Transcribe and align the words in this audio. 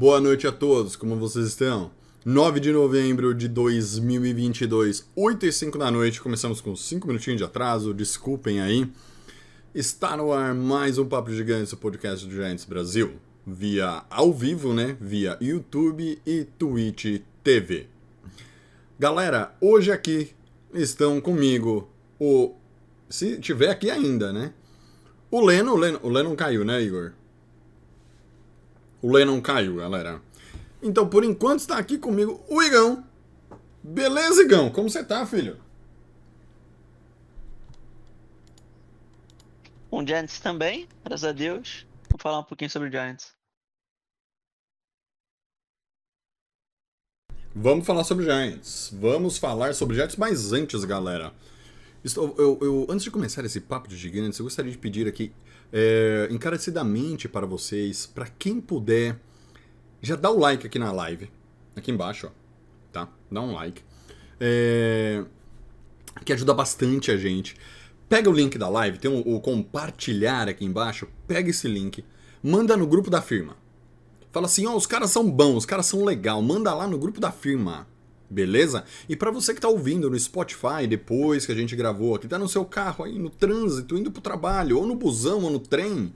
Boa 0.00 0.18
noite 0.18 0.46
a 0.46 0.52
todos, 0.52 0.96
como 0.96 1.14
vocês 1.16 1.46
estão? 1.46 1.90
9 2.24 2.58
de 2.58 2.72
novembro 2.72 3.34
de 3.34 3.46
2022, 3.46 5.06
8 5.14 5.44
e 5.44 5.52
5 5.52 5.76
da 5.76 5.90
noite, 5.90 6.22
começamos 6.22 6.58
com 6.62 6.74
5 6.74 7.06
minutinhos 7.06 7.36
de 7.36 7.44
atraso, 7.44 7.92
desculpem 7.92 8.62
aí. 8.62 8.90
Está 9.74 10.16
no 10.16 10.32
ar 10.32 10.54
mais 10.54 10.96
um 10.96 11.04
Papo 11.04 11.30
Gigantes, 11.30 11.74
o 11.74 11.76
podcast 11.76 12.24
do 12.24 12.32
Giants 12.32 12.64
Brasil, 12.64 13.12
via 13.46 14.02
ao 14.08 14.32
vivo, 14.32 14.72
né? 14.72 14.96
Via 14.98 15.36
YouTube 15.38 16.18
e 16.24 16.44
Twitch 16.58 17.20
TV. 17.44 17.86
Galera, 18.98 19.54
hoje 19.60 19.92
aqui 19.92 20.30
estão 20.72 21.20
comigo 21.20 21.90
o. 22.18 22.54
Se 23.10 23.36
tiver 23.36 23.68
aqui 23.68 23.90
ainda, 23.90 24.32
né? 24.32 24.54
O 25.30 25.44
Lennon, 25.44 25.74
o 25.74 25.76
Lennon, 25.76 26.00
o 26.02 26.08
Lennon 26.08 26.34
caiu, 26.34 26.64
né, 26.64 26.82
Igor? 26.82 27.12
O 29.02 29.12
Lennon 29.12 29.40
caiu, 29.40 29.76
galera. 29.76 30.20
Então, 30.82 31.08
por 31.08 31.24
enquanto, 31.24 31.60
está 31.60 31.78
aqui 31.78 31.98
comigo 31.98 32.42
o 32.48 32.62
Igão. 32.62 33.04
Beleza, 33.82 34.42
Igão? 34.42 34.70
Como 34.70 34.88
você 34.90 35.02
tá, 35.04 35.24
filho? 35.26 35.58
Um 39.92 40.06
Giants 40.06 40.38
também, 40.40 40.88
graças 41.04 41.24
a 41.24 41.32
Deus. 41.32 41.86
Vamos 42.08 42.22
falar 42.22 42.38
um 42.40 42.44
pouquinho 42.44 42.70
sobre 42.70 42.88
o 42.88 42.90
Giants. 42.92 43.32
Vamos 47.54 47.84
falar 47.86 48.04
sobre 48.04 48.24
Giants. 48.24 48.90
Vamos 48.92 49.36
falar 49.38 49.74
sobre 49.74 49.96
Giants, 49.96 50.16
mas 50.16 50.52
antes, 50.52 50.84
galera. 50.84 51.32
Estou, 52.04 52.34
eu, 52.38 52.58
eu- 52.62 52.86
antes 52.88 53.04
de 53.04 53.10
começar 53.10 53.44
esse 53.44 53.60
papo 53.60 53.88
de 53.88 53.96
gigantes, 53.96 54.38
eu 54.38 54.44
gostaria 54.44 54.70
de 54.70 54.78
pedir 54.78 55.06
aqui 55.08 55.32
é, 55.72 56.28
encarecidamente 56.30 57.28
para 57.28 57.46
vocês, 57.46 58.06
para 58.06 58.26
quem 58.26 58.60
puder, 58.60 59.18
já 60.02 60.16
dá 60.16 60.30
o 60.30 60.38
like 60.38 60.66
aqui 60.66 60.78
na 60.78 60.92
live, 60.92 61.30
aqui 61.76 61.90
embaixo, 61.90 62.26
ó, 62.26 62.30
tá? 62.92 63.08
Dá 63.30 63.40
um 63.40 63.52
like, 63.52 63.82
É, 64.40 65.24
que 66.24 66.32
ajuda 66.32 66.54
bastante 66.54 67.10
a 67.10 67.16
gente. 67.16 67.54
Pega 68.08 68.28
o 68.28 68.32
link 68.32 68.58
da 68.58 68.68
live, 68.68 68.98
tem 68.98 69.10
o, 69.10 69.40
compartilhar 69.40 70.48
aqui 70.48 70.64
embaixo, 70.64 71.06
pega 71.28 71.50
esse 71.50 71.68
link, 71.68 72.04
manda 72.42 72.76
no 72.76 72.86
grupo 72.86 73.08
da 73.10 73.22
firma. 73.22 73.56
Fala 74.32 74.46
assim, 74.46 74.66
ó, 74.66 74.74
os 74.74 74.86
caras 74.86 75.10
são 75.10 75.30
bons, 75.30 75.58
os 75.58 75.66
caras 75.66 75.86
são 75.86 76.04
legal, 76.04 76.42
manda 76.42 76.74
lá 76.74 76.86
no 76.86 76.98
grupo 76.98 77.20
da 77.20 77.30
firma. 77.30 77.86
Beleza? 78.30 78.84
E 79.08 79.16
pra 79.16 79.32
você 79.32 79.52
que 79.52 79.60
tá 79.60 79.68
ouvindo 79.68 80.08
no 80.08 80.16
Spotify 80.18 80.86
depois 80.88 81.44
que 81.44 81.50
a 81.50 81.54
gente 81.54 81.74
gravou, 81.74 82.16
que 82.16 82.28
tá 82.28 82.38
no 82.38 82.48
seu 82.48 82.64
carro 82.64 83.04
aí 83.04 83.18
no 83.18 83.28
trânsito, 83.28 83.98
indo 83.98 84.10
pro 84.12 84.22
trabalho, 84.22 84.78
ou 84.78 84.86
no 84.86 84.94
busão, 84.94 85.42
ou 85.42 85.50
no 85.50 85.58
trem, 85.58 86.12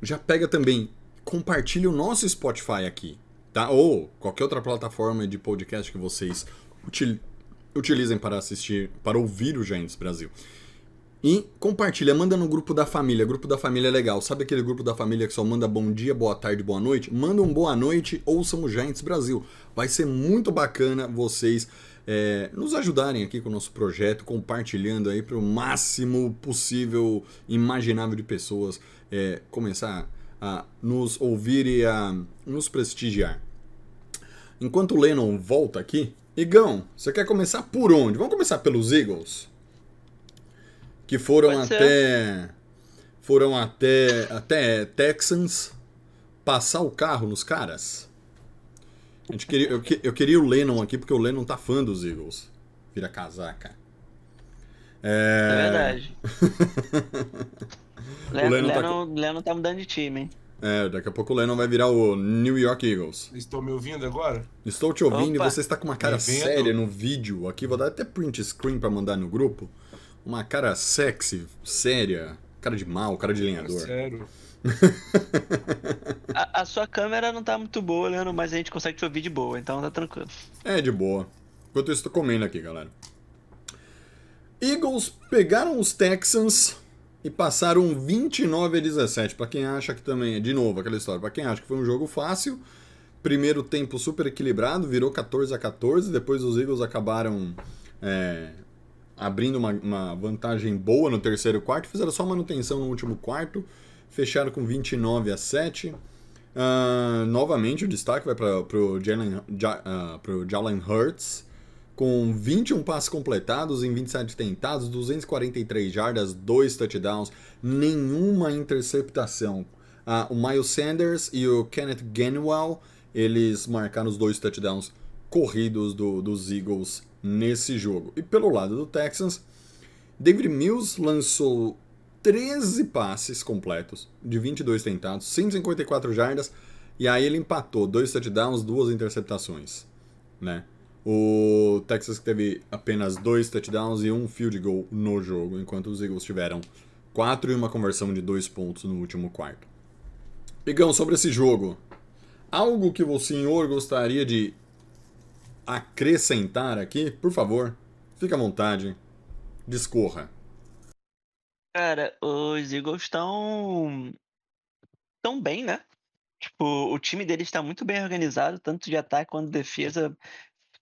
já 0.00 0.16
pega 0.18 0.46
também, 0.46 0.88
compartilha 1.24 1.90
o 1.90 1.92
nosso 1.92 2.28
Spotify 2.28 2.86
aqui, 2.86 3.18
tá? 3.52 3.68
Ou 3.70 4.08
qualquer 4.20 4.44
outra 4.44 4.62
plataforma 4.62 5.26
de 5.26 5.36
podcast 5.36 5.90
que 5.90 5.98
vocês 5.98 6.46
util- 6.86 7.18
utilizem 7.74 8.18
para 8.18 8.38
assistir, 8.38 8.88
para 9.02 9.18
ouvir 9.18 9.58
o 9.58 9.64
Giants 9.64 9.96
Brasil. 9.96 10.30
E 11.24 11.46
compartilha, 11.58 12.14
manda 12.14 12.36
no 12.36 12.46
grupo 12.46 12.74
da 12.74 12.84
família. 12.84 13.24
Grupo 13.24 13.48
da 13.48 13.56
família 13.56 13.88
é 13.88 13.90
legal. 13.90 14.20
Sabe 14.20 14.44
aquele 14.44 14.62
grupo 14.62 14.82
da 14.82 14.94
família 14.94 15.26
que 15.26 15.32
só 15.32 15.42
manda 15.42 15.66
bom 15.66 15.90
dia, 15.90 16.14
boa 16.14 16.34
tarde, 16.34 16.62
boa 16.62 16.78
noite? 16.78 17.12
Manda 17.12 17.42
um 17.42 17.52
boa 17.52 17.74
noite, 17.74 18.22
ouçam 18.24 18.62
o 18.62 18.68
Giants 18.68 19.00
Brasil. 19.00 19.44
Vai 19.74 19.88
ser 19.88 20.06
muito 20.06 20.52
bacana 20.52 21.08
vocês 21.08 21.66
é, 22.06 22.50
nos 22.52 22.74
ajudarem 22.74 23.24
aqui 23.24 23.40
com 23.40 23.48
o 23.48 23.52
nosso 23.52 23.72
projeto, 23.72 24.24
compartilhando 24.24 25.10
aí 25.10 25.22
para 25.22 25.36
o 25.36 25.42
máximo 25.42 26.36
possível, 26.40 27.24
imaginável 27.48 28.14
de 28.14 28.22
pessoas 28.22 28.80
é, 29.10 29.42
começar 29.50 30.08
a 30.40 30.64
nos 30.82 31.20
ouvir 31.20 31.66
e 31.66 31.84
a 31.84 32.14
nos 32.46 32.68
prestigiar. 32.68 33.42
Enquanto 34.60 34.94
o 34.94 35.00
Lennon 35.00 35.38
volta 35.38 35.80
aqui, 35.80 36.14
Igão, 36.36 36.84
você 36.96 37.10
quer 37.10 37.24
começar 37.24 37.62
por 37.62 37.90
onde? 37.92 38.18
Vamos 38.18 38.32
começar 38.32 38.58
pelos 38.58 38.92
Eagles? 38.92 39.48
Que 41.06 41.18
foram 41.18 41.50
Pode 41.50 41.68
ser. 41.68 41.74
até 41.74 42.48
foram 43.22 43.56
até 43.56 44.28
até 44.30 44.84
Texans 44.84 45.72
passar 46.44 46.80
o 46.80 46.90
carro 46.90 47.26
nos 47.28 47.42
caras. 47.42 48.08
A 49.28 49.32
gente 49.32 49.46
queria, 49.46 49.68
eu, 49.68 49.82
eu 50.02 50.12
queria 50.12 50.38
o 50.38 50.46
Lennon 50.46 50.80
aqui 50.80 50.96
porque 50.96 51.12
o 51.12 51.18
Lennon 51.18 51.44
tá 51.44 51.56
fã 51.56 51.82
dos 51.82 52.04
Eagles. 52.04 52.48
Vira 52.94 53.08
casaca. 53.08 53.74
É, 55.02 55.48
É, 55.50 55.62
verdade. 55.70 56.16
O 58.30 58.34
Lennon, 58.34 58.50
Lennon 58.50 58.68
tá 58.68 59.20
Lennon, 59.20 59.42
tá 59.42 59.54
mudando 59.54 59.78
de 59.78 59.86
time, 59.86 60.20
hein? 60.22 60.30
é, 60.62 60.88
daqui 60.88 61.08
a 61.08 61.12
pouco 61.12 61.32
o 61.32 61.36
Lennon 61.36 61.56
vai 61.56 61.66
virar 61.68 61.88
o 61.88 62.16
New 62.16 62.58
York 62.58 62.88
Eagles. 62.88 63.30
Estão 63.34 63.60
me 63.60 63.72
ouvindo 63.72 64.06
agora? 64.06 64.44
Estou 64.64 64.92
te 64.92 65.04
ouvindo 65.04 65.36
Opa. 65.36 65.46
e 65.46 65.50
você 65.50 65.60
está 65.60 65.76
com 65.76 65.88
uma 65.88 65.96
cara 65.96 66.18
séria 66.18 66.72
no 66.72 66.86
vídeo. 66.86 67.48
Aqui 67.48 67.66
vou 67.66 67.76
dar 67.76 67.88
até 67.88 68.04
print 68.04 68.42
screen 68.44 68.78
pra 68.78 68.88
mandar 68.88 69.16
no 69.16 69.28
grupo. 69.28 69.68
Uma 70.26 70.42
cara 70.42 70.74
sexy, 70.74 71.46
séria, 71.64 72.36
cara 72.60 72.74
de 72.74 72.84
mal, 72.84 73.16
cara 73.16 73.32
de 73.32 73.44
lenhador. 73.44 73.80
Sério. 73.80 74.28
A, 76.34 76.62
a 76.62 76.64
sua 76.64 76.86
câmera 76.86 77.32
não 77.32 77.42
tá 77.42 77.56
muito 77.56 77.80
boa, 77.80 78.08
Lennon, 78.08 78.32
mas 78.32 78.52
a 78.52 78.56
gente 78.56 78.70
consegue 78.70 78.98
te 78.98 79.04
ouvir 79.04 79.20
de 79.22 79.30
boa, 79.30 79.58
então 79.58 79.80
tá 79.80 79.90
tranquilo. 79.90 80.28
É, 80.64 80.82
de 80.82 80.90
boa. 80.90 81.26
Enquanto 81.70 81.92
isso, 81.92 82.02
tô 82.02 82.10
comendo 82.10 82.44
aqui, 82.44 82.60
galera. 82.60 82.90
Eagles 84.60 85.08
pegaram 85.30 85.78
os 85.78 85.92
Texans 85.92 86.76
e 87.22 87.30
passaram 87.30 87.98
29 87.98 88.78
a 88.78 88.80
17. 88.80 89.34
Pra 89.34 89.46
quem 89.46 89.64
acha 89.64 89.94
que 89.94 90.02
também 90.02 90.34
é, 90.34 90.40
de 90.40 90.52
novo, 90.52 90.80
aquela 90.80 90.96
história. 90.96 91.20
Pra 91.20 91.30
quem 91.30 91.44
acha 91.44 91.62
que 91.62 91.68
foi 91.68 91.78
um 91.78 91.84
jogo 91.84 92.06
fácil, 92.06 92.60
primeiro 93.22 93.62
tempo 93.62 93.98
super 93.98 94.26
equilibrado, 94.26 94.88
virou 94.88 95.10
14 95.10 95.54
a 95.54 95.58
14. 95.58 96.10
Depois 96.10 96.42
os 96.42 96.58
Eagles 96.58 96.80
acabaram 96.80 97.54
é, 98.02 98.50
abrindo 99.16 99.56
uma, 99.56 99.72
uma 99.72 100.14
vantagem 100.14 100.76
boa 100.76 101.10
no 101.10 101.18
terceiro 101.18 101.60
quarto. 101.60 101.88
Fizeram 101.88 102.10
só 102.10 102.24
manutenção 102.26 102.80
no 102.80 102.86
último 102.86 103.16
quarto. 103.16 103.64
Fecharam 104.10 104.50
com 104.50 104.64
29 104.64 105.32
a 105.32 105.36
7. 105.36 105.94
Ah, 106.54 107.24
novamente 107.26 107.84
o 107.84 107.88
destaque 107.88 108.24
vai 108.26 108.34
para 108.34 108.46
o 108.78 108.98
ah, 109.84 110.20
Jalen 110.48 110.82
Hurts, 110.86 111.44
com 111.94 112.32
21 112.34 112.82
passes 112.82 113.08
completados 113.08 113.82
em 113.84 113.92
27 113.92 114.36
tentados, 114.36 114.88
243 114.88 115.92
jardas, 115.92 116.32
2 116.32 116.76
touchdowns, 116.76 117.30
nenhuma 117.62 118.52
interceptação. 118.52 119.66
Ah, 120.06 120.26
o 120.30 120.34
Miles 120.34 120.68
Sanders 120.68 121.30
e 121.32 121.46
o 121.46 121.64
Kenneth 121.66 122.02
Gainwell, 122.12 122.80
eles 123.14 123.66
marcaram 123.66 124.08
os 124.08 124.16
dois 124.16 124.38
touchdowns 124.38 124.92
corridos 125.28 125.92
do- 125.92 126.22
dos 126.22 126.50
Eagles 126.50 127.02
nesse 127.22 127.78
jogo. 127.78 128.12
E 128.16 128.22
pelo 128.22 128.50
lado 128.50 128.76
do 128.76 128.86
Texans, 128.86 129.42
David 130.18 130.48
Mills 130.48 131.00
lançou 131.00 131.76
13 132.22 132.84
passes 132.84 133.42
completos, 133.42 134.08
de 134.22 134.38
22 134.38 134.82
tentados, 134.82 135.26
154 135.26 136.12
jardas, 136.12 136.52
e 136.98 137.06
aí 137.06 137.24
ele 137.24 137.36
empatou 137.36 137.86
dois 137.86 138.10
touchdowns, 138.10 138.62
duas 138.62 138.92
interceptações, 138.92 139.86
né? 140.40 140.64
O 141.04 141.84
Texas 141.86 142.18
teve 142.18 142.62
apenas 142.68 143.16
dois 143.16 143.48
touchdowns 143.48 144.02
e 144.02 144.10
um 144.10 144.26
field 144.26 144.58
goal 144.58 144.88
no 144.90 145.22
jogo, 145.22 145.60
enquanto 145.60 145.86
os 145.86 146.02
Eagles 146.02 146.24
tiveram 146.24 146.60
quatro 147.12 147.52
e 147.52 147.54
uma 147.54 147.68
conversão 147.68 148.12
de 148.12 148.20
dois 148.20 148.48
pontos 148.48 148.84
no 148.84 148.96
último 148.96 149.30
quarto. 149.30 149.68
Igão, 150.66 150.92
sobre 150.92 151.14
esse 151.14 151.30
jogo, 151.30 151.78
algo 152.50 152.92
que 152.92 153.04
o 153.04 153.18
senhor 153.20 153.68
gostaria 153.68 154.26
de 154.26 154.52
acrescentar 155.66 156.78
aqui, 156.78 157.10
por 157.10 157.32
favor, 157.32 157.76
fique 158.16 158.32
à 158.32 158.36
vontade, 158.36 158.96
discorra. 159.66 160.30
Cara, 161.74 162.16
os 162.22 162.72
Eagles 162.72 163.02
estão 163.02 164.14
tão 165.22 165.40
bem, 165.40 165.64
né? 165.64 165.84
Tipo, 166.40 166.64
o 166.64 166.98
time 166.98 167.24
deles 167.24 167.48
está 167.48 167.62
muito 167.62 167.84
bem 167.84 168.02
organizado, 168.02 168.58
tanto 168.58 168.88
de 168.88 168.96
ataque 168.96 169.30
quanto 169.30 169.46
de 169.46 169.52
defesa. 169.52 170.16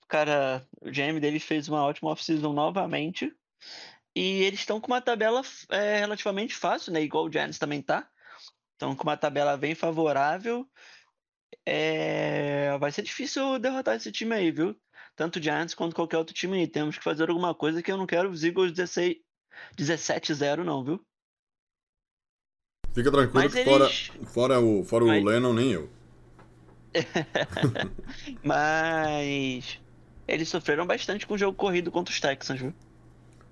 Cara, 0.08 0.66
o 0.80 0.90
GM 0.90 1.18
deles 1.20 1.42
fez 1.42 1.68
uma 1.68 1.84
ótima 1.84 2.10
off-season 2.10 2.52
novamente. 2.52 3.34
E 4.14 4.42
eles 4.42 4.60
estão 4.60 4.80
com 4.80 4.88
uma 4.88 5.00
tabela 5.00 5.42
é, 5.70 5.98
relativamente 5.98 6.54
fácil, 6.54 6.92
né? 6.92 7.02
Igual 7.02 7.24
o 7.24 7.32
Giants 7.32 7.58
também 7.58 7.82
tá. 7.82 8.08
Estão 8.72 8.94
com 8.94 9.02
uma 9.04 9.16
tabela 9.16 9.56
bem 9.56 9.74
favorável. 9.74 10.68
É... 11.66 12.76
vai 12.78 12.90
ser 12.92 13.02
difícil 13.02 13.58
derrotar 13.58 13.96
esse 13.96 14.10
time 14.12 14.34
aí, 14.34 14.50
viu? 14.50 14.76
Tanto 15.16 15.38
o 15.38 15.42
Giants 15.42 15.74
quanto 15.74 15.94
qualquer 15.94 16.18
outro 16.18 16.34
time 16.34 16.58
aí. 16.58 16.66
Temos 16.66 16.96
que 16.98 17.04
fazer 17.04 17.28
alguma 17.28 17.54
coisa 17.54 17.82
que 17.82 17.90
eu 17.92 17.96
não 17.96 18.06
quero 18.06 18.30
os 18.30 18.42
Eagles 18.44 18.72
16... 18.72 19.16
17-0, 19.78 20.64
não, 20.64 20.82
viu? 20.84 21.00
Fica 22.92 23.10
tranquilo 23.10 23.44
Mas 23.44 23.52
que 23.52 23.58
eles- 23.60 24.06
fora, 24.08 24.26
fora 24.26 24.60
o, 24.60 24.84
fora 24.84 25.04
Mas- 25.04 25.22
o 25.22 25.26
Lennon, 25.26 25.52
nem 25.52 25.72
eu. 25.72 25.88
Mas 28.42 29.80
eles 30.28 30.48
sofreram 30.48 30.86
bastante 30.86 31.26
com 31.26 31.34
o 31.34 31.38
jogo 31.38 31.56
corrido 31.56 31.90
contra 31.90 32.12
os 32.12 32.20
Texans, 32.20 32.60
viu? 32.60 32.74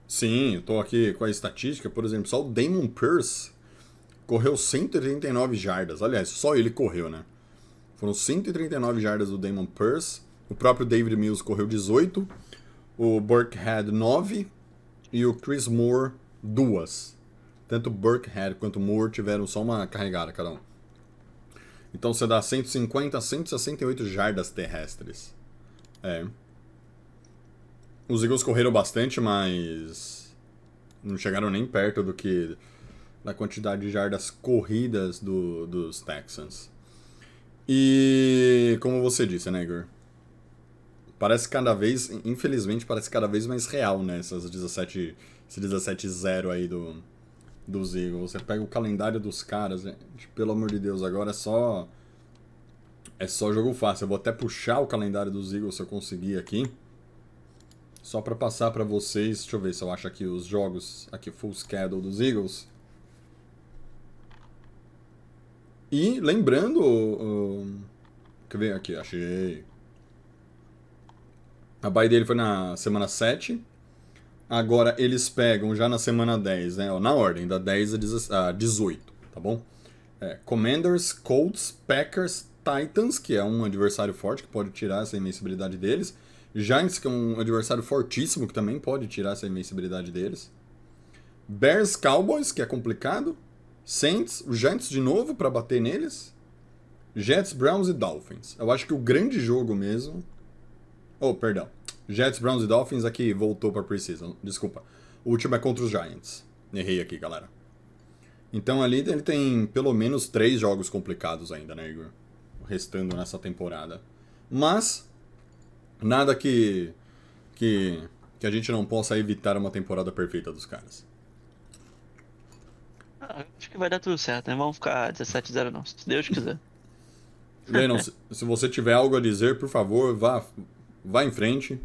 Sim, 0.07 0.57
eu 0.57 0.63
tô 0.63 0.79
aqui 0.81 1.13
com 1.15 1.25
a 1.25 1.31
estatística, 1.31 1.89
por 1.91 2.05
exemplo, 2.05 2.29
só 2.29 2.41
o 2.45 2.51
Damon 2.51 2.87
Pierce 2.89 3.51
correu 4.27 4.57
139 4.57 5.57
jardas. 5.57 6.03
Aliás, 6.03 6.29
só 6.29 6.55
ele 6.55 6.71
correu, 6.71 7.09
né? 7.09 7.25
Foram 8.03 8.15
139 8.15 9.01
jardas 9.01 9.31
do 9.31 9.39
Damon 9.39 9.65
Pierce. 9.65 10.23
O 10.51 10.57
próprio 10.57 10.85
David 10.85 11.15
Mills 11.15 11.41
correu 11.41 11.69
18. 11.69 12.27
O 12.99 13.21
Burkhead 13.21 13.93
9. 13.93 14.49
E 15.13 15.25
o 15.25 15.33
Chris 15.33 15.69
Moore 15.69 16.11
2. 16.43 17.17
Tanto 17.69 17.89
Burkhead 17.89 18.57
quanto 18.57 18.81
Moore 18.81 19.13
tiveram 19.13 19.47
só 19.47 19.63
uma 19.63 19.87
carregada 19.87 20.33
cada 20.33 20.51
um. 20.51 20.59
Então 21.95 22.13
você 22.13 22.27
dá 22.27 22.43
150 22.43 23.17
a 23.17 23.21
168 23.21 24.05
jardas 24.09 24.51
terrestres. 24.51 25.33
É. 26.03 26.27
Os 28.09 28.25
Eagles 28.25 28.43
correram 28.43 28.73
bastante, 28.73 29.21
mas 29.21 30.35
não 31.05 31.17
chegaram 31.17 31.49
nem 31.49 31.65
perto 31.65 32.03
do 32.03 32.13
que 32.13 32.59
da 33.25 33.33
quantidade 33.33 33.83
de 33.83 33.93
jardas 33.93 34.29
corridas 34.29 35.21
do, 35.21 35.69
dos 35.69 36.01
Texans. 36.01 36.72
E 37.69 38.79
como 38.81 39.01
você 39.01 39.27
disse, 39.27 39.51
né, 39.51 39.63
Igor? 39.63 39.85
Parece 41.19 41.49
cada 41.49 41.73
vez, 41.73 42.11
infelizmente, 42.25 42.85
parece 42.85 43.09
cada 43.09 43.29
vez 43.29 43.47
mais 43.47 43.67
real, 43.67 44.03
né? 44.03 44.19
Essas 44.19 44.51
17, 44.51 45.17
esse 45.49 45.61
17-0 45.61 46.51
aí 46.51 46.67
do, 46.67 46.97
dos 47.67 47.95
Eagles. 47.95 48.33
Você 48.33 48.41
pega 48.41 48.63
o 48.63 48.67
calendário 48.67 49.21
dos 49.21 49.43
caras, 49.43 49.83
gente, 49.83 50.29
pelo 50.35 50.53
amor 50.53 50.71
de 50.71 50.79
Deus, 50.79 51.03
agora 51.03 51.31
é 51.31 51.35
só. 51.35 51.89
É 53.19 53.27
só 53.29 53.53
jogo 53.53 53.73
fácil. 53.73 54.05
Eu 54.05 54.09
vou 54.09 54.17
até 54.17 54.33
puxar 54.33 54.81
o 54.81 54.87
calendário 54.87 55.31
dos 55.31 55.55
Eagles 55.55 55.77
se 55.77 55.83
eu 55.83 55.87
conseguir 55.87 56.37
aqui. 56.39 56.69
Só 58.03 58.21
para 58.21 58.35
passar 58.35 58.73
para 58.73 58.83
vocês, 58.83 59.43
deixa 59.43 59.55
eu 59.55 59.61
ver 59.61 59.73
se 59.73 59.85
eu 59.85 59.93
acho 59.93 60.09
aqui 60.09 60.25
os 60.25 60.45
jogos, 60.45 61.09
aqui 61.13 61.31
full 61.31 61.55
schedule 61.55 62.03
dos 62.03 62.21
Eagles. 62.21 62.67
E 65.93 66.19
lembrando, 66.21 66.81
o- 66.83 67.67
quer 68.49 68.57
ver 68.57 68.73
aqui, 68.75 68.97
achei. 68.97 69.63
A 71.83 71.91
bye 71.91 72.09
dele 72.09 72.25
foi 72.25 72.35
na 72.35 72.75
semana 72.79 73.07
7. 73.07 73.63
Agora 74.49 74.95
eles 74.99 75.29
pegam 75.29 75.77
já 75.77 75.91
na 75.91 75.99
semana 75.99 76.39
10, 76.39 76.79
né? 76.79 76.99
Na 76.99 77.13
ordem, 77.13 77.47
da 77.47 77.59
10 77.59 77.93
a 77.93 77.97
10 77.99 78.31
a 78.31 78.53
18, 78.53 79.13
tá 79.35 79.39
bom? 79.39 79.63
É, 80.21 80.39
Commanders, 80.47 81.13
Colts, 81.13 81.77
Packers, 81.87 82.47
Titans, 82.65 83.19
que 83.19 83.37
é 83.37 83.45
um 83.45 83.65
adversário 83.65 84.15
forte 84.15 84.45
que 84.45 84.49
pode 84.49 84.71
tirar 84.71 85.03
essa 85.03 85.17
invencibilidade 85.17 85.77
deles. 85.77 86.17
Giants, 86.55 86.99
que 86.99 87.07
é 87.07 87.11
um 87.11 87.39
adversário 87.41 87.83
fortíssimo 87.83 88.47
que 88.47 88.55
também 88.55 88.79
pode 88.79 89.09
tirar 89.09 89.33
essa 89.33 89.47
invencibilidade 89.47 90.11
deles. 90.11 90.51
Bears, 91.49 91.97
Cowboys, 91.97 92.51
que 92.53 92.63
é 92.63 92.67
complicado. 92.67 93.37
Saints, 93.85 94.45
Giants 94.49 94.89
de 94.89 95.01
novo 95.01 95.35
para 95.35 95.51
bater 95.51 95.81
neles. 95.81 96.35
Jets, 97.15 97.53
Browns 97.53 97.89
e 97.89 97.93
Dolphins. 97.93 98.57
Eu 98.59 98.71
acho 98.71 98.87
que 98.87 98.95
o 98.95 98.99
grande 98.99 99.39
jogo 99.39 99.75
mesmo. 99.75 100.25
Oh, 101.21 101.35
perdão. 101.35 101.69
Jets, 102.09 102.39
Browns 102.39 102.63
e 102.63 102.67
Dolphins 102.67 103.05
aqui 103.05 103.33
voltou 103.33 103.71
para 103.73 103.83
preseason. 103.83 104.37
Desculpa. 104.43 104.83
O 105.25 105.31
último 105.31 105.55
é 105.55 105.59
contra 105.59 105.85
os 105.85 105.91
Giants. 105.91 106.45
Errei 106.73 107.01
aqui, 107.01 107.19
galera. 107.19 107.49
Então 108.53 108.83
ali 108.83 108.99
ele 108.99 109.23
tem 109.23 109.67
pelo 109.67 109.93
menos 109.93 110.29
três 110.29 110.61
jogos 110.61 110.91
complicados 110.91 111.53
ainda, 111.53 111.75
né, 111.75 111.89
Igor? 111.89 112.07
Restando 112.67 113.17
nessa 113.17 113.39
temporada. 113.39 114.01
Mas 114.51 115.09
nada 116.01 116.35
que 116.35 116.93
que 117.55 118.03
que 118.39 118.47
a 118.47 118.51
gente 118.51 118.73
não 118.73 118.85
possa 118.85 119.17
evitar 119.17 119.57
uma 119.57 119.71
temporada 119.71 120.11
perfeita 120.11 120.53
dos 120.53 120.67
caras. 120.67 121.07
Ah, 123.23 123.45
acho 123.57 123.71
que 123.71 123.79
vai 123.79 123.89
dar 123.89 124.01
tudo 124.01 124.19
certo, 124.19 124.49
né? 124.49 124.57
Vamos 124.57 124.77
ficar 124.77 125.13
17-0 125.13 125.71
não, 125.71 125.85
se 125.85 126.09
Deus 126.09 126.29
quiser. 126.29 126.59
Lennon, 127.69 127.99
se, 128.01 128.13
se 128.33 128.45
você 128.45 128.69
tiver 128.69 128.93
algo 128.93 129.17
a 129.17 129.21
dizer, 129.21 129.61
por 129.61 129.69
favor, 129.69 130.17
vá 130.17 130.45
vá 131.05 131.25
em 131.25 131.31
frente. 131.31 131.81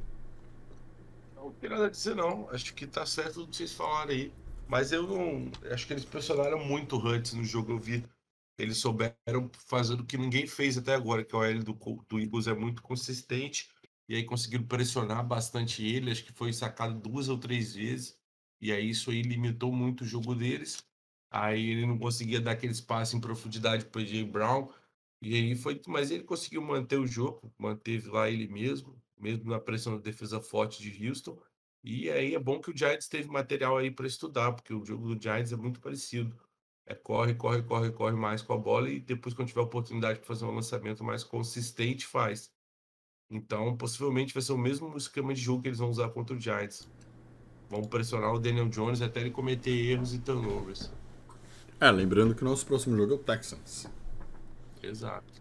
Não 1.36 1.52
tem 1.52 1.70
nada 1.70 1.86
a 1.86 1.90
dizer, 1.90 2.16
não. 2.16 2.50
Acho 2.50 2.74
que 2.74 2.88
tá 2.88 3.06
certo 3.06 3.44
o 3.44 3.48
que 3.48 3.56
vocês 3.56 3.72
falaram 3.72 4.12
aí. 4.12 4.32
Mas 4.68 4.92
eu 4.92 5.04
não. 5.04 5.52
Acho 5.72 5.86
que 5.86 5.94
eles 5.94 6.04
pressionaram 6.04 6.64
muito 6.66 6.96
o 6.96 7.00
Hurts 7.00 7.34
no 7.34 7.44
jogo. 7.44 7.74
Eu 7.74 7.80
vi. 7.80 8.04
Eles 8.58 8.80
souberam 8.80 9.52
fazer 9.68 9.94
o 9.94 10.04
que 10.04 10.18
ninguém 10.18 10.48
fez 10.48 10.76
até 10.76 10.96
agora, 10.96 11.24
que 11.24 11.36
o 11.36 11.40
OL 11.40 11.64
do, 11.64 11.78
do 12.10 12.20
Eagles 12.20 12.48
é 12.48 12.56
muito 12.56 12.82
consistente. 12.82 13.70
E 14.10 14.16
aí 14.16 14.24
conseguiram 14.24 14.64
pressionar 14.64 15.24
bastante 15.24 15.86
ele. 15.86 16.10
Acho 16.10 16.24
que 16.24 16.34
foi 16.34 16.52
sacado 16.52 16.96
duas 16.96 17.30
ou 17.30 17.38
três 17.38 17.76
vezes. 17.76 18.18
E 18.60 18.72
aí 18.72 18.90
isso 18.90 19.12
aí 19.12 19.22
limitou 19.22 19.72
muito 19.72 20.02
o 20.02 20.08
jogo 20.08 20.34
deles. 20.34 20.87
Aí 21.38 21.70
ele 21.70 21.86
não 21.86 22.00
conseguia 22.00 22.42
dar 22.42 22.54
aquele 22.54 22.74
espaço 22.74 23.16
em 23.16 23.22
profundidade 23.22 23.86
para 23.86 24.04
Jay 24.04 24.24
Brown. 24.24 24.70
E 25.22 25.36
aí 25.36 25.56
foi. 25.56 25.80
Mas 25.88 26.10
ele 26.10 26.24
conseguiu 26.24 26.64
manter 26.64 26.98
o 26.98 27.06
jogo, 27.06 27.54
manteve 27.60 28.10
lá 28.10 28.28
ele 28.28 28.48
mesmo, 28.48 29.00
mesmo 29.20 29.52
na 29.52 29.60
pressão 29.60 29.96
da 29.98 30.02
defesa 30.02 30.42
forte 30.42 30.82
de 30.82 31.08
Houston. 31.08 31.40
E 31.84 32.10
aí 32.10 32.34
é 32.34 32.40
bom 32.40 32.60
que 32.60 32.72
o 32.72 32.76
Giants 32.76 33.08
teve 33.08 33.30
material 33.30 33.78
aí 33.78 33.92
para 33.92 34.08
estudar, 34.08 34.52
porque 34.54 34.74
o 34.74 34.84
jogo 34.84 35.14
do 35.14 35.22
Giants 35.22 35.54
é 35.54 35.56
muito 35.56 35.80
parecido. 35.80 36.36
É 36.88 36.96
corre, 36.96 37.36
corre, 37.36 37.62
corre, 37.62 37.92
corre 37.92 38.16
mais 38.16 38.42
com 38.42 38.54
a 38.54 38.58
bola 38.58 38.90
e 38.90 39.00
depois, 39.00 39.36
quando 39.36 39.50
tiver 39.50 39.62
oportunidade 39.62 40.20
para 40.20 40.28
fazer 40.28 40.46
um 40.46 40.56
lançamento 40.56 41.04
mais 41.04 41.24
consistente, 41.24 42.08
faz. 42.08 42.52
Então, 43.30 43.78
possivelmente 43.78 44.34
vai 44.34 44.42
ser 44.42 44.54
o 44.54 44.58
mesmo 44.58 44.98
esquema 44.98 45.36
de 45.36 45.42
jogo 45.42 45.62
que 45.62 45.68
eles 45.68 45.80
vão 45.80 45.90
usar 45.90 46.10
contra 46.10 46.36
o 46.36 46.40
Giants. 46.40 46.90
Vão 47.70 47.84
pressionar 47.84 48.34
o 48.34 48.40
Daniel 48.40 48.70
Jones 48.70 49.02
até 49.02 49.22
ele 49.22 49.32
cometer 49.32 49.72
erros 49.72 50.16
e 50.16 50.20
turnovers. 50.20 50.97
É, 51.80 51.92
lembrando 51.92 52.34
que 52.34 52.42
o 52.42 52.46
nosso 52.46 52.66
próximo 52.66 52.96
jogo 52.98 53.14
é 53.14 53.16
o 53.16 53.20
Texans. 53.20 53.88
Exato. 54.82 55.34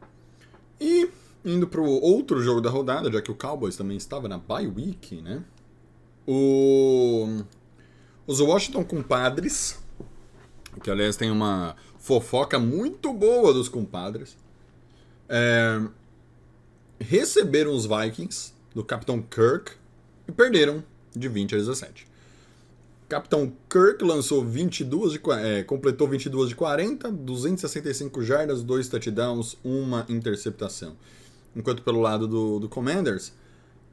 E 0.80 1.08
indo 1.44 1.66
pro 1.66 1.84
outro 1.84 2.42
jogo 2.42 2.60
da 2.60 2.68
rodada, 2.68 3.10
já 3.10 3.22
que 3.22 3.30
o 3.30 3.34
Cowboys 3.34 3.76
também 3.76 3.96
estava 3.96 4.28
na 4.28 4.36
bye 4.36 4.66
week, 4.66 5.22
né? 5.22 5.42
O... 6.26 7.42
Os 8.26 8.40
Washington 8.40 8.84
Compadres, 8.84 9.78
que 10.82 10.90
aliás 10.90 11.16
tem 11.16 11.30
uma 11.30 11.76
fofoca 11.98 12.58
muito 12.58 13.12
boa 13.12 13.54
dos 13.54 13.68
compadres, 13.68 14.36
é, 15.28 15.80
receberam 16.98 17.72
os 17.72 17.86
Vikings 17.86 18.52
do 18.74 18.84
Capitão 18.84 19.22
Kirk 19.22 19.72
e 20.28 20.32
perderam 20.32 20.82
de 21.14 21.28
20 21.28 21.54
a 21.54 21.58
17. 21.58 22.06
Capitão 23.08 23.52
Kirk 23.70 24.02
lançou 24.02 24.44
22 24.44 25.12
de, 25.12 25.20
é, 25.42 25.62
completou 25.62 26.08
22 26.08 26.48
de 26.48 26.56
40, 26.56 27.12
265 27.12 28.22
jardas, 28.22 28.62
2 28.64 28.88
touchdowns, 28.88 29.56
uma 29.62 30.04
interceptação. 30.08 30.96
Enquanto 31.54 31.82
pelo 31.82 32.00
lado 32.00 32.26
do, 32.26 32.58
do 32.58 32.68
Commanders, 32.68 33.32